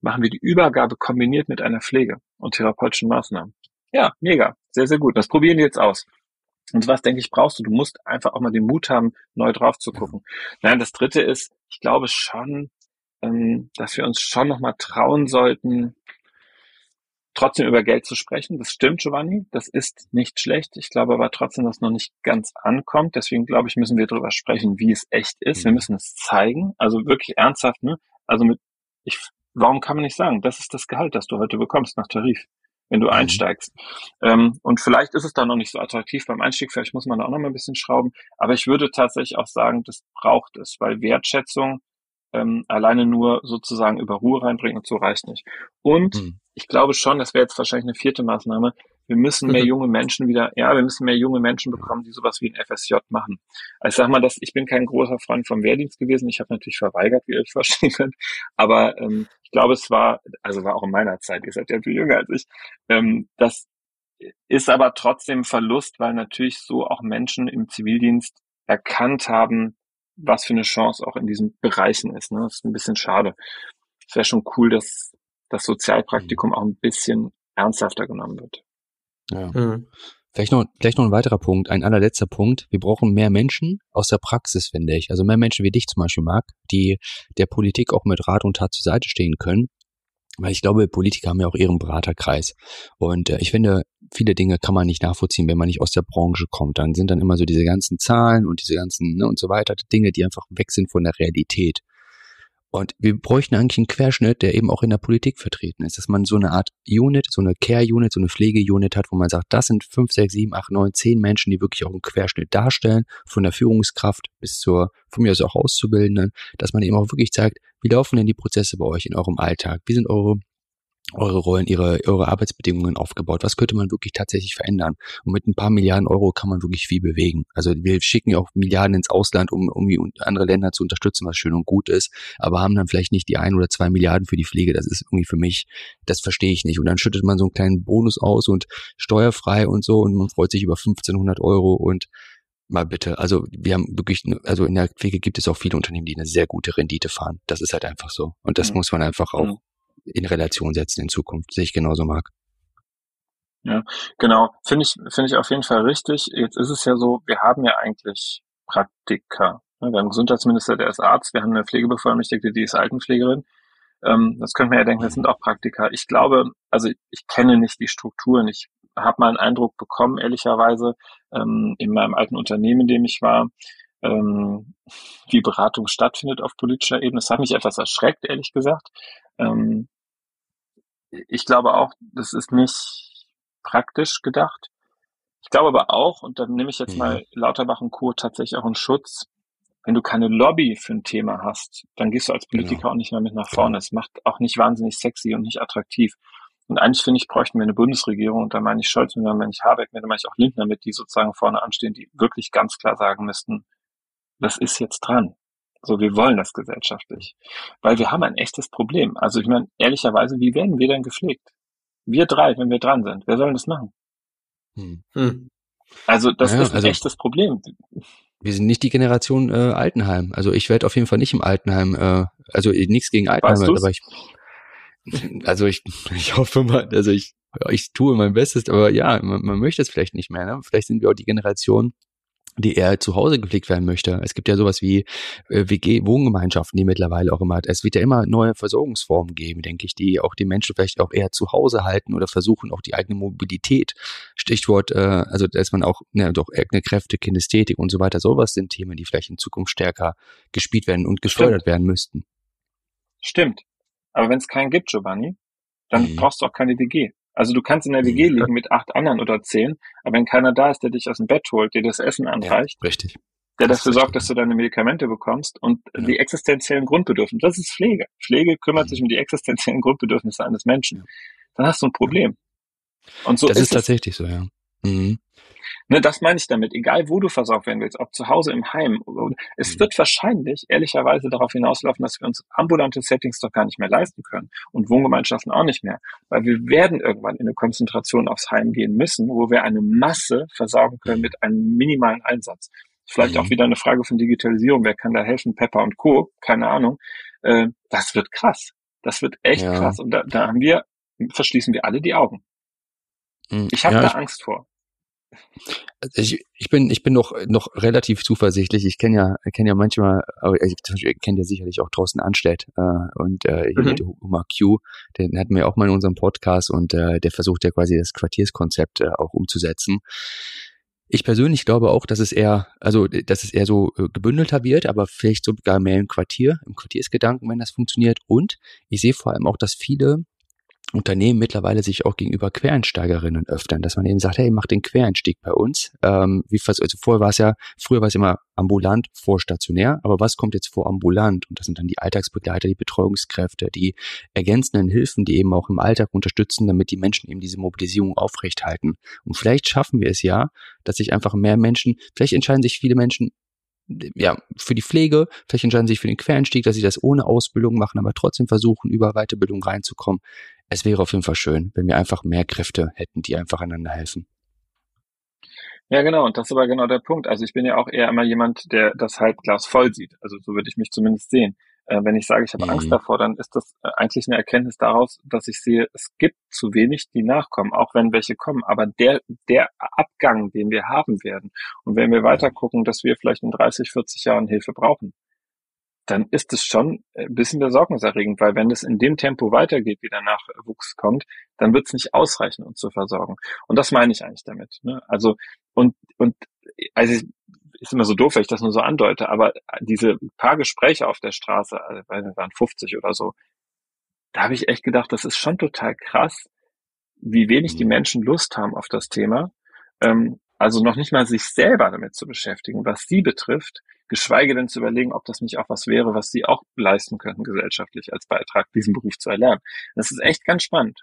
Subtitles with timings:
[0.00, 3.52] machen wir die Übergabe kombiniert mit einer Pflege und therapeutischen Maßnahmen.
[3.92, 4.56] Ja, mega.
[4.70, 5.18] Sehr, sehr gut.
[5.18, 6.06] Das probieren die jetzt aus.
[6.72, 7.64] Und was, denke ich, brauchst du?
[7.64, 10.22] Du musst einfach auch mal den Mut haben, neu drauf zu gucken.
[10.62, 12.70] Nein, das dritte ist, ich glaube schon,
[13.22, 15.94] ähm, dass wir uns schon nochmal trauen sollten,
[17.34, 18.58] trotzdem über Geld zu sprechen.
[18.58, 19.46] Das stimmt, Giovanni.
[19.50, 20.76] Das ist nicht schlecht.
[20.76, 23.14] Ich glaube aber trotzdem, dass es noch nicht ganz ankommt.
[23.16, 25.64] Deswegen glaube ich, müssen wir darüber sprechen, wie es echt ist.
[25.64, 25.76] Wir mhm.
[25.76, 26.74] müssen es zeigen.
[26.78, 27.96] Also wirklich ernsthaft, ne?
[28.26, 28.60] Also mit,
[29.04, 29.18] ich,
[29.54, 32.46] warum kann man nicht sagen, das ist das Gehalt, das du heute bekommst nach Tarif?
[32.90, 33.12] wenn du mhm.
[33.12, 33.72] einsteigst.
[34.20, 37.20] Ähm, und vielleicht ist es da noch nicht so attraktiv beim Einstieg, vielleicht muss man
[37.20, 38.12] da auch noch mal ein bisschen schrauben.
[38.36, 41.80] Aber ich würde tatsächlich auch sagen, das braucht es, weil Wertschätzung
[42.32, 45.44] ähm, alleine nur sozusagen über Ruhe reinbringen und so reicht nicht.
[45.82, 46.40] Und mhm.
[46.60, 48.74] Ich glaube schon, das wäre jetzt wahrscheinlich eine vierte Maßnahme,
[49.06, 49.68] wir müssen mehr mhm.
[49.68, 52.94] junge Menschen wieder, ja, wir müssen mehr junge Menschen bekommen, die sowas wie ein FSJ
[53.08, 53.40] machen.
[53.80, 56.28] Also ich sag mal, dass ich bin kein großer Freund vom Wehrdienst gewesen.
[56.28, 58.14] Ich habe natürlich verweigert, wie ihr euch verstehen könnt.
[58.56, 61.80] Aber ähm, ich glaube, es war, also war auch in meiner Zeit, ihr seid ja
[61.82, 62.44] viel jünger als ich,
[62.88, 63.66] ähm, das
[64.46, 69.76] ist aber trotzdem Verlust, weil natürlich so auch Menschen im Zivildienst erkannt haben,
[70.14, 72.30] was für eine Chance auch in diesen Bereichen ist.
[72.30, 72.42] Ne?
[72.42, 73.34] Das ist ein bisschen schade.
[74.06, 75.16] Es wäre schon cool, dass
[75.50, 76.54] das Sozialpraktikum mhm.
[76.54, 78.62] auch ein bisschen ernsthafter genommen wird.
[79.30, 79.50] Ja.
[79.52, 79.88] Mhm.
[80.32, 82.68] Vielleicht noch, vielleicht noch ein weiterer Punkt, ein allerletzter Punkt.
[82.70, 85.10] Wir brauchen mehr Menschen aus der Praxis, finde ich.
[85.10, 86.98] Also mehr Menschen wie dich zum Beispiel, Marc, die
[87.36, 89.66] der Politik auch mit Rat und Tat zur Seite stehen können
[90.40, 92.54] weil ich glaube, Politiker haben ja auch ihren Beraterkreis.
[92.98, 93.82] Und äh, ich finde,
[94.12, 96.78] viele Dinge kann man nicht nachvollziehen, wenn man nicht aus der Branche kommt.
[96.78, 99.74] Dann sind dann immer so diese ganzen Zahlen und diese ganzen ne, und so weiter,
[99.92, 101.80] Dinge, die einfach weg sind von der Realität.
[102.72, 106.06] Und wir bräuchten eigentlich einen Querschnitt, der eben auch in der Politik vertreten ist, dass
[106.06, 109.46] man so eine Art Unit, so eine Care-Unit, so eine Pflege-Unit hat, wo man sagt,
[109.48, 113.04] das sind fünf, sechs, sieben, acht, neun, zehn Menschen, die wirklich auch einen Querschnitt darstellen,
[113.26, 117.32] von der Führungskraft bis zur, von mir aus auch Auszubildenden, dass man eben auch wirklich
[117.32, 119.80] zeigt, wie laufen denn die Prozesse bei euch in eurem Alltag?
[119.86, 120.36] Wie sind eure
[121.14, 123.42] eure Rollen, ihre, eure Arbeitsbedingungen aufgebaut?
[123.42, 124.94] Was könnte man wirklich tatsächlich verändern?
[125.24, 127.44] Und mit ein paar Milliarden Euro kann man wirklich viel bewegen.
[127.54, 131.36] Also wir schicken ja auch Milliarden ins Ausland, um irgendwie andere Länder zu unterstützen, was
[131.36, 134.36] schön und gut ist, aber haben dann vielleicht nicht die ein oder zwei Milliarden für
[134.36, 134.72] die Pflege.
[134.72, 135.66] Das ist irgendwie für mich,
[136.06, 136.78] das verstehe ich nicht.
[136.78, 140.28] Und dann schüttet man so einen kleinen Bonus aus und steuerfrei und so und man
[140.28, 142.06] freut sich über 1500 Euro und
[142.70, 143.18] mal bitte.
[143.18, 146.26] Also wir haben wirklich, also in der Pflege gibt es auch viele Unternehmen, die eine
[146.26, 147.40] sehr gute Rendite fahren.
[147.46, 148.32] Das ist halt einfach so.
[148.42, 148.76] Und das mhm.
[148.76, 149.58] muss man einfach auch
[150.04, 151.52] in Relation setzen in Zukunft.
[151.52, 152.30] Sehe ich genauso, Marc.
[153.62, 153.82] Ja,
[154.18, 154.50] genau.
[154.64, 156.28] Finde ich, finde ich auf jeden Fall richtig.
[156.32, 159.62] Jetzt ist es ja so, wir haben ja eigentlich Praktika.
[159.80, 161.34] Wir haben einen Gesundheitsminister, der ist Arzt.
[161.34, 163.44] Wir haben eine Pflegebevollmächtigte, die ist Altenpflegerin.
[164.04, 165.88] Ähm, das könnte man ja denken, das sind auch Praktika.
[165.90, 168.48] Ich glaube, also ich kenne nicht die Strukturen.
[168.48, 170.94] Ich habe mal einen Eindruck bekommen, ehrlicherweise,
[171.32, 173.48] ähm, in meinem alten Unternehmen, in dem ich war,
[174.02, 174.74] ähm,
[175.30, 177.20] wie Beratung stattfindet auf politischer Ebene.
[177.20, 178.88] Das hat mich etwas erschreckt, ehrlich gesagt.
[179.40, 179.88] Ähm,
[181.10, 183.26] ich glaube auch, das ist nicht
[183.62, 184.70] praktisch gedacht.
[185.42, 186.98] Ich glaube aber auch, und dann nehme ich jetzt mhm.
[186.98, 188.12] mal Lauterbach und Co.
[188.12, 189.26] tatsächlich auch einen Schutz,
[189.84, 192.90] wenn du keine Lobby für ein Thema hast, dann gehst du als Politiker genau.
[192.90, 193.78] auch nicht mehr mit nach vorne.
[193.78, 196.14] Es macht auch nicht wahnsinnig sexy und nicht attraktiv.
[196.68, 199.34] Und eigentlich finde ich, bräuchten wir eine Bundesregierung, und da meine ich Scholz, und da
[199.34, 202.52] meine ich Habeck, da meine ich auch Lindner mit, die sozusagen vorne anstehen, die wirklich
[202.52, 203.64] ganz klar sagen müssten,
[204.38, 205.34] das ist jetzt dran.
[205.82, 207.34] So, wir wollen das gesellschaftlich.
[207.80, 209.16] Weil wir haben ein echtes Problem.
[209.16, 211.48] Also ich meine, ehrlicherweise, wie werden wir denn gepflegt?
[212.06, 213.24] Wir drei, wenn wir dran sind.
[213.26, 213.92] Wer soll das machen?
[214.76, 215.02] Hm.
[215.12, 215.48] hm.
[216.06, 217.60] Also das ja, ist ein also, echtes Problem.
[218.40, 220.32] wir sind nicht die Generation äh, Altenheim.
[220.34, 223.90] Also ich werde auf jeden Fall nicht im Altenheim, äh, also nichts gegen Altenheim, aber
[223.90, 224.00] ich,
[225.44, 225.82] also ich,
[226.14, 227.34] ich hoffe mal, also ich,
[227.70, 230.46] ich tue mein Bestes, aber ja, man, man möchte es vielleicht nicht mehr.
[230.46, 230.60] Ne?
[230.64, 231.92] Vielleicht sind wir auch die Generation,
[232.58, 234.20] die eher zu Hause gepflegt werden möchte.
[234.22, 235.04] Es gibt ja sowas wie
[235.48, 239.94] äh, WG-Wohngemeinschaften, die mittlerweile auch immer, es wird ja immer neue Versorgungsformen geben, denke ich,
[239.94, 243.18] die auch die Menschen vielleicht auch eher zu Hause halten oder versuchen auch die eigene
[243.18, 243.92] Mobilität.
[244.34, 248.52] Stichwort, äh, also dass man auch, ne, doch eigene Kräfte, Kinästhetik und so weiter, sowas
[248.52, 250.14] sind Themen, die vielleicht in Zukunft stärker
[250.52, 251.66] gespielt werden und gesteuert Stimmt.
[251.66, 252.24] werden müssten.
[253.20, 253.60] Stimmt.
[254.12, 255.36] Aber wenn es keinen gibt, Giovanni,
[255.88, 256.16] dann mhm.
[256.16, 257.10] brauchst du auch keine WG.
[257.34, 260.52] Also du kannst in der WG liegen mit acht anderen oder zehn, aber wenn keiner
[260.52, 263.16] da ist, der dich aus dem Bett holt, dir das Essen anreicht, ja, richtig.
[263.60, 266.02] der dafür sorgt, dass du deine Medikamente bekommst und ja.
[266.02, 268.06] die existenziellen Grundbedürfnisse, das ist Pflege.
[268.22, 268.88] Pflege kümmert mhm.
[268.88, 271.04] sich um die existenziellen Grundbedürfnisse eines Menschen.
[271.54, 272.36] Dann hast du ein Problem.
[273.24, 274.46] Und so das ist, ist tatsächlich so, ja.
[274.82, 275.18] Mhm.
[275.88, 276.72] Ne, das meine ich damit.
[276.72, 279.02] Egal, wo du versorgt werden willst, ob zu Hause, im Heim.
[279.56, 279.80] Es mhm.
[279.80, 284.22] wird wahrscheinlich ehrlicherweise darauf hinauslaufen, dass wir uns ambulante Settings doch gar nicht mehr leisten
[284.22, 285.98] können und Wohngemeinschaften auch nicht mehr.
[286.28, 290.46] Weil wir werden irgendwann in eine Konzentration aufs Heim gehen müssen, wo wir eine Masse
[290.54, 292.70] versorgen können mit einem minimalen Einsatz.
[293.08, 293.40] Vielleicht mhm.
[293.40, 294.84] auch wieder eine Frage von Digitalisierung.
[294.84, 295.56] Wer kann da helfen?
[295.56, 296.30] Pepper und Co.
[296.40, 296.98] Keine Ahnung.
[297.42, 298.70] Äh, das wird krass.
[299.02, 299.76] Das wird echt ja.
[299.76, 299.98] krass.
[299.98, 300.84] Und da, da haben wir,
[301.32, 302.44] verschließen wir alle die Augen.
[303.50, 303.68] Mhm.
[303.72, 304.66] Ich habe ja, da ich Angst vor.
[306.14, 308.84] Ich, ich bin ich bin noch noch relativ zuversichtlich.
[308.84, 310.22] Ich kenne ja kenne ja manchmal,
[310.60, 312.82] ich kenne ja sicherlich auch Thorsten Anstedt äh,
[313.14, 314.16] und äh, mhm.
[314.20, 314.78] Hummer Q,
[315.18, 318.12] den hatten wir auch mal in unserem Podcast und äh, der versucht ja quasi das
[318.12, 319.98] Quartierskonzept äh, auch umzusetzen.
[321.12, 324.86] Ich persönlich glaube auch, dass es eher, also dass es eher so äh, gebündelter wird,
[324.86, 328.18] aber vielleicht sogar mehr im Quartier, im Quartiersgedanken, wenn das funktioniert.
[328.26, 330.24] Und ich sehe vor allem auch, dass viele
[330.92, 335.38] Unternehmen mittlerweile sich auch gegenüber Quereinsteigerinnen öffnen, dass man eben sagt, hey, mach den Quereinstieg
[335.42, 335.92] bei uns.
[336.02, 340.00] Ähm, wie fast, also vorher war es ja, früher war es immer ambulant vor stationär,
[340.02, 341.48] aber was kommt jetzt vor ambulant?
[341.48, 343.94] Und das sind dann die Alltagsbegleiter, die Betreuungskräfte, die
[344.34, 348.94] ergänzenden Hilfen, die eben auch im Alltag unterstützen, damit die Menschen eben diese Mobilisierung aufrechthalten.
[349.24, 350.48] Und vielleicht schaffen wir es ja,
[350.84, 353.30] dass sich einfach mehr Menschen, vielleicht entscheiden sich viele Menschen
[354.14, 357.76] ja, für die Pflege, vielleicht entscheiden sich für den Quereinstieg, dass sie das ohne Ausbildung
[357.76, 360.20] machen, aber trotzdem versuchen, über Weiterbildung reinzukommen.
[360.68, 363.90] Es wäre auf jeden Fall schön, wenn wir einfach mehr Kräfte hätten, die einfach einander
[363.90, 364.26] helfen.
[365.88, 366.24] Ja, genau.
[366.24, 367.26] Und das ist aber genau der Punkt.
[367.26, 370.14] Also ich bin ja auch eher immer jemand, der das Halbglas voll sieht.
[370.20, 371.56] Also so würde ich mich zumindest sehen.
[371.90, 372.70] Äh, wenn ich sage, ich habe mhm.
[372.70, 376.36] Angst davor, dann ist das äh, eigentlich eine Erkenntnis daraus, dass ich sehe, es gibt
[376.48, 378.62] zu wenig, die nachkommen, auch wenn welche kommen.
[378.64, 381.50] Aber der, der Abgang, den wir haben werden,
[381.84, 385.12] und wenn wir weiter gucken, dass wir vielleicht in 30, 40 Jahren Hilfe brauchen,
[386.06, 390.08] dann ist es schon ein bisschen besorgniserregend, weil wenn es in dem Tempo weitergeht, wie
[390.08, 391.24] der Nachwuchs kommt,
[391.56, 393.36] dann wird es nicht ausreichen, uns zu versorgen.
[393.66, 394.78] Und das meine ich eigentlich damit.
[394.82, 395.02] Ne?
[395.08, 395.36] Also
[395.74, 396.34] und und
[396.94, 397.26] also
[397.80, 401.18] ist immer so doof, wenn ich das nur so andeute, aber diese paar Gespräche auf
[401.20, 403.32] der Straße, also waren 50 oder so,
[404.32, 406.48] da habe ich echt gedacht, das ist schon total krass,
[407.16, 407.90] wie wenig die mhm.
[407.90, 409.50] Menschen Lust haben auf das Thema.
[410.00, 414.68] Ähm, also noch nicht mal sich selber damit zu beschäftigen, was sie betrifft, geschweige denn
[414.68, 418.26] zu überlegen, ob das nicht auch was wäre, was sie auch leisten könnten gesellschaftlich als
[418.26, 419.60] Beitrag, diesen Beruf zu erlernen.
[419.94, 421.00] Das ist echt ganz spannend.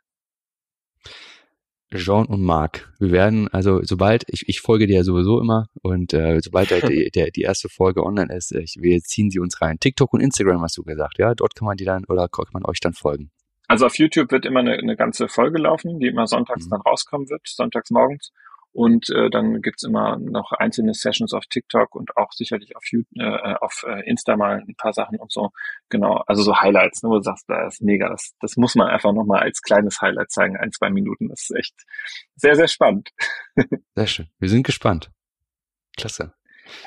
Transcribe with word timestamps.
Jean 1.96 2.26
und 2.26 2.42
Marc. 2.42 2.92
Wir 3.00 3.12
werden, 3.12 3.48
also 3.50 3.82
sobald, 3.84 4.26
ich, 4.28 4.48
ich 4.48 4.62
folge 4.62 4.88
dir 4.88 4.98
ja 4.98 5.04
sowieso 5.04 5.40
immer 5.40 5.68
und 5.82 6.14
äh, 6.14 6.40
sobald 6.42 6.72
der, 6.72 6.82
der, 7.16 7.32
die 7.32 7.42
erste 7.42 7.70
Folge 7.70 8.04
online 8.04 8.34
ist, 8.36 8.54
ich, 8.54 8.76
wir 8.80 9.00
ziehen 9.02 9.30
sie 9.30 9.40
uns 9.40 9.62
rein. 9.62 9.80
TikTok 9.80 10.14
und 10.14 10.22
Instagram 10.22 10.62
hast 10.62 10.78
du 10.78 10.84
gesagt, 10.84 11.18
ja? 11.18 11.34
Dort 11.34 11.56
kann 11.56 11.66
man 11.66 11.78
die 11.78 11.86
dann 11.86 12.04
oder 12.06 12.28
kann 12.28 12.46
man 12.52 12.66
euch 12.66 12.80
dann 12.80 12.94
folgen. 12.94 13.32
Also 13.68 13.86
auf 13.86 13.98
YouTube 13.98 14.32
wird 14.32 14.46
immer 14.46 14.62
eine, 14.62 14.74
eine 14.74 14.96
ganze 14.96 15.28
Folge 15.28 15.60
laufen, 15.60 16.00
die 16.00 16.08
immer 16.08 16.28
sonntags 16.28 16.66
mhm. 16.66 16.72
dann 16.72 16.82
rauskommen 16.82 17.30
wird, 17.30 17.42
sonntags 17.46 17.90
morgens. 17.92 18.32
Und 18.78 19.10
äh, 19.10 19.32
dann 19.32 19.64
gibt's 19.64 19.82
immer 19.82 20.20
noch 20.20 20.52
einzelne 20.52 20.94
Sessions 20.94 21.34
auf 21.34 21.48
TikTok 21.48 21.96
und 21.96 22.16
auch 22.16 22.32
sicherlich 22.32 22.76
auf, 22.76 22.84
äh, 22.94 23.56
auf 23.60 23.84
äh, 23.88 24.08
Insta 24.08 24.38
mal 24.38 24.64
ein 24.68 24.76
paar 24.76 24.94
Sachen 24.94 25.18
und 25.18 25.32
so. 25.32 25.50
Genau, 25.90 26.22
also 26.28 26.44
so 26.44 26.56
Highlights, 26.62 27.02
ne, 27.02 27.10
wo 27.10 27.16
du 27.16 27.24
sagst, 27.24 27.46
das 27.48 27.74
ist 27.74 27.82
mega. 27.82 28.08
Das, 28.08 28.36
das 28.40 28.56
muss 28.56 28.76
man 28.76 28.88
einfach 28.88 29.14
nochmal 29.14 29.40
als 29.40 29.64
kleines 29.64 30.00
Highlight 30.00 30.30
zeigen, 30.30 30.58
ein, 30.58 30.72
zwei 30.72 30.92
Minuten. 30.92 31.28
Das 31.30 31.50
ist 31.50 31.58
echt 31.58 31.74
sehr, 32.36 32.56
sehr 32.56 32.68
spannend. 32.68 33.10
Sehr 33.96 34.06
schön. 34.06 34.30
Wir 34.38 34.50
sind 34.50 34.64
gespannt. 34.64 35.10
Klasse. 35.98 36.36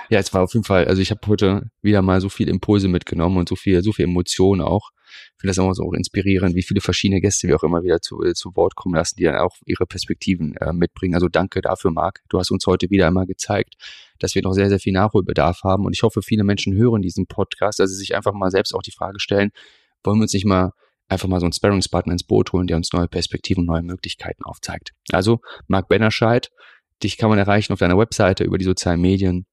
Ja, 0.09 0.18
es 0.18 0.33
war 0.35 0.43
auf 0.43 0.53
jeden 0.55 0.64
Fall, 0.64 0.87
also 0.87 1.01
ich 1.01 1.11
habe 1.11 1.20
heute 1.26 1.70
wieder 1.83 2.03
mal 2.03 2.20
so 2.20 2.28
viel 2.28 2.49
Impulse 2.49 2.89
mitgenommen 2.89 3.39
und 3.39 3.49
so 3.49 3.57
viel, 3.57 3.83
so 3.83 3.93
viel 3.93 4.05
Emotionen 4.05 4.61
auch. 4.61 4.91
Ich 5.11 5.41
finde 5.41 5.51
das 5.51 5.59
immer 5.59 5.74
so 5.74 5.85
auch 5.85 5.93
inspirierend, 5.93 6.55
wie 6.55 6.62
viele 6.62 6.81
verschiedene 6.81 7.20
Gäste 7.20 7.49
wir 7.49 7.57
auch 7.57 7.62
immer 7.62 7.83
wieder 7.83 8.01
zu, 8.01 8.22
äh, 8.22 8.35
zu 8.35 8.55
Wort 8.55 8.76
kommen 8.76 8.95
lassen, 8.95 9.16
die 9.18 9.24
dann 9.24 9.37
auch 9.37 9.57
ihre 9.64 9.87
Perspektiven 9.87 10.55
äh, 10.57 10.72
mitbringen. 10.72 11.14
Also 11.14 11.28
danke 11.28 11.61
dafür, 11.62 11.91
Marc. 11.91 12.20
Du 12.28 12.39
hast 12.39 12.51
uns 12.51 12.66
heute 12.66 12.91
wieder 12.91 13.07
einmal 13.07 13.26
gezeigt, 13.26 13.74
dass 14.18 14.35
wir 14.35 14.43
noch 14.43 14.53
sehr, 14.53 14.68
sehr 14.68 14.78
viel 14.78 14.93
Nachholbedarf 14.93 15.62
haben. 15.64 15.85
Und 15.85 15.95
ich 15.95 16.03
hoffe, 16.03 16.22
viele 16.22 16.45
Menschen 16.45 16.74
hören 16.74 17.03
diesen 17.03 17.26
Podcast, 17.26 17.78
dass 17.81 17.91
sie 17.91 17.97
sich 17.97 18.14
einfach 18.14 18.33
mal 18.33 18.51
selbst 18.51 18.74
auch 18.74 18.83
die 18.83 18.93
Frage 18.93 19.18
stellen, 19.18 19.51
wollen 20.05 20.18
wir 20.18 20.22
uns 20.22 20.33
nicht 20.33 20.47
mal 20.47 20.72
einfach 21.09 21.28
mal 21.28 21.41
so 21.41 21.47
einen 21.47 21.53
Sparringspartner 21.53 22.12
ins 22.12 22.24
Boot 22.24 22.53
holen, 22.53 22.66
der 22.66 22.76
uns 22.76 22.93
neue 22.93 23.09
Perspektiven, 23.09 23.64
neue 23.64 23.83
Möglichkeiten 23.83 24.45
aufzeigt. 24.45 24.93
Also, 25.11 25.41
Marc 25.66 25.89
Bennerscheid, 25.89 26.51
dich 27.03 27.16
kann 27.16 27.31
man 27.31 27.39
erreichen 27.39 27.72
auf 27.72 27.81
deiner 27.81 27.99
Webseite 27.99 28.45
über 28.45 28.59
die 28.59 28.64
sozialen 28.64 29.01
Medien 29.01 29.47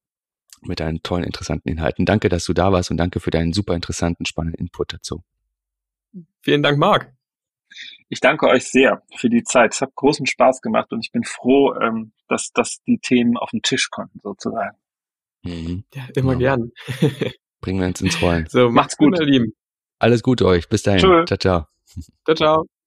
mit 0.62 0.80
deinen 0.80 1.02
tollen, 1.02 1.24
interessanten 1.24 1.68
Inhalten. 1.68 2.04
Danke, 2.04 2.28
dass 2.28 2.44
du 2.44 2.52
da 2.52 2.72
warst 2.72 2.90
und 2.90 2.96
danke 2.96 3.20
für 3.20 3.30
deinen 3.30 3.52
super 3.52 3.74
interessanten, 3.74 4.26
spannenden 4.26 4.60
Input 4.60 4.92
dazu. 4.92 5.22
Vielen 6.42 6.62
Dank, 6.62 6.78
Marc. 6.78 7.12
Ich 8.08 8.20
danke 8.20 8.46
euch 8.46 8.64
sehr 8.64 9.02
für 9.16 9.28
die 9.28 9.42
Zeit. 9.42 9.74
Es 9.74 9.80
hat 9.80 9.94
großen 9.94 10.26
Spaß 10.26 10.62
gemacht 10.62 10.92
und 10.92 11.04
ich 11.04 11.12
bin 11.12 11.24
froh, 11.24 11.74
ähm, 11.74 12.12
dass, 12.28 12.52
dass 12.52 12.78
die 12.86 12.98
Themen 12.98 13.36
auf 13.36 13.50
den 13.50 13.62
Tisch 13.62 13.90
konnten, 13.90 14.20
sozusagen. 14.22 14.76
Mhm. 15.42 15.84
Ja, 15.94 16.02
immer 16.16 16.32
ja. 16.32 16.38
gern. 16.38 16.72
Bringen 17.60 17.80
wir 17.80 17.88
uns 17.88 18.00
ins 18.00 18.20
Rollen. 18.22 18.46
So, 18.48 18.70
macht's 18.70 18.96
gut, 18.96 19.18
ihr 19.18 19.26
Lieben. 19.26 19.54
Alles 19.98 20.22
Gute 20.22 20.46
euch. 20.46 20.68
Bis 20.68 20.82
dahin. 20.82 21.00
Tschö. 21.00 21.24
Ciao, 21.26 21.38
ciao. 21.38 21.66
Ciao, 22.24 22.34
ciao. 22.34 22.77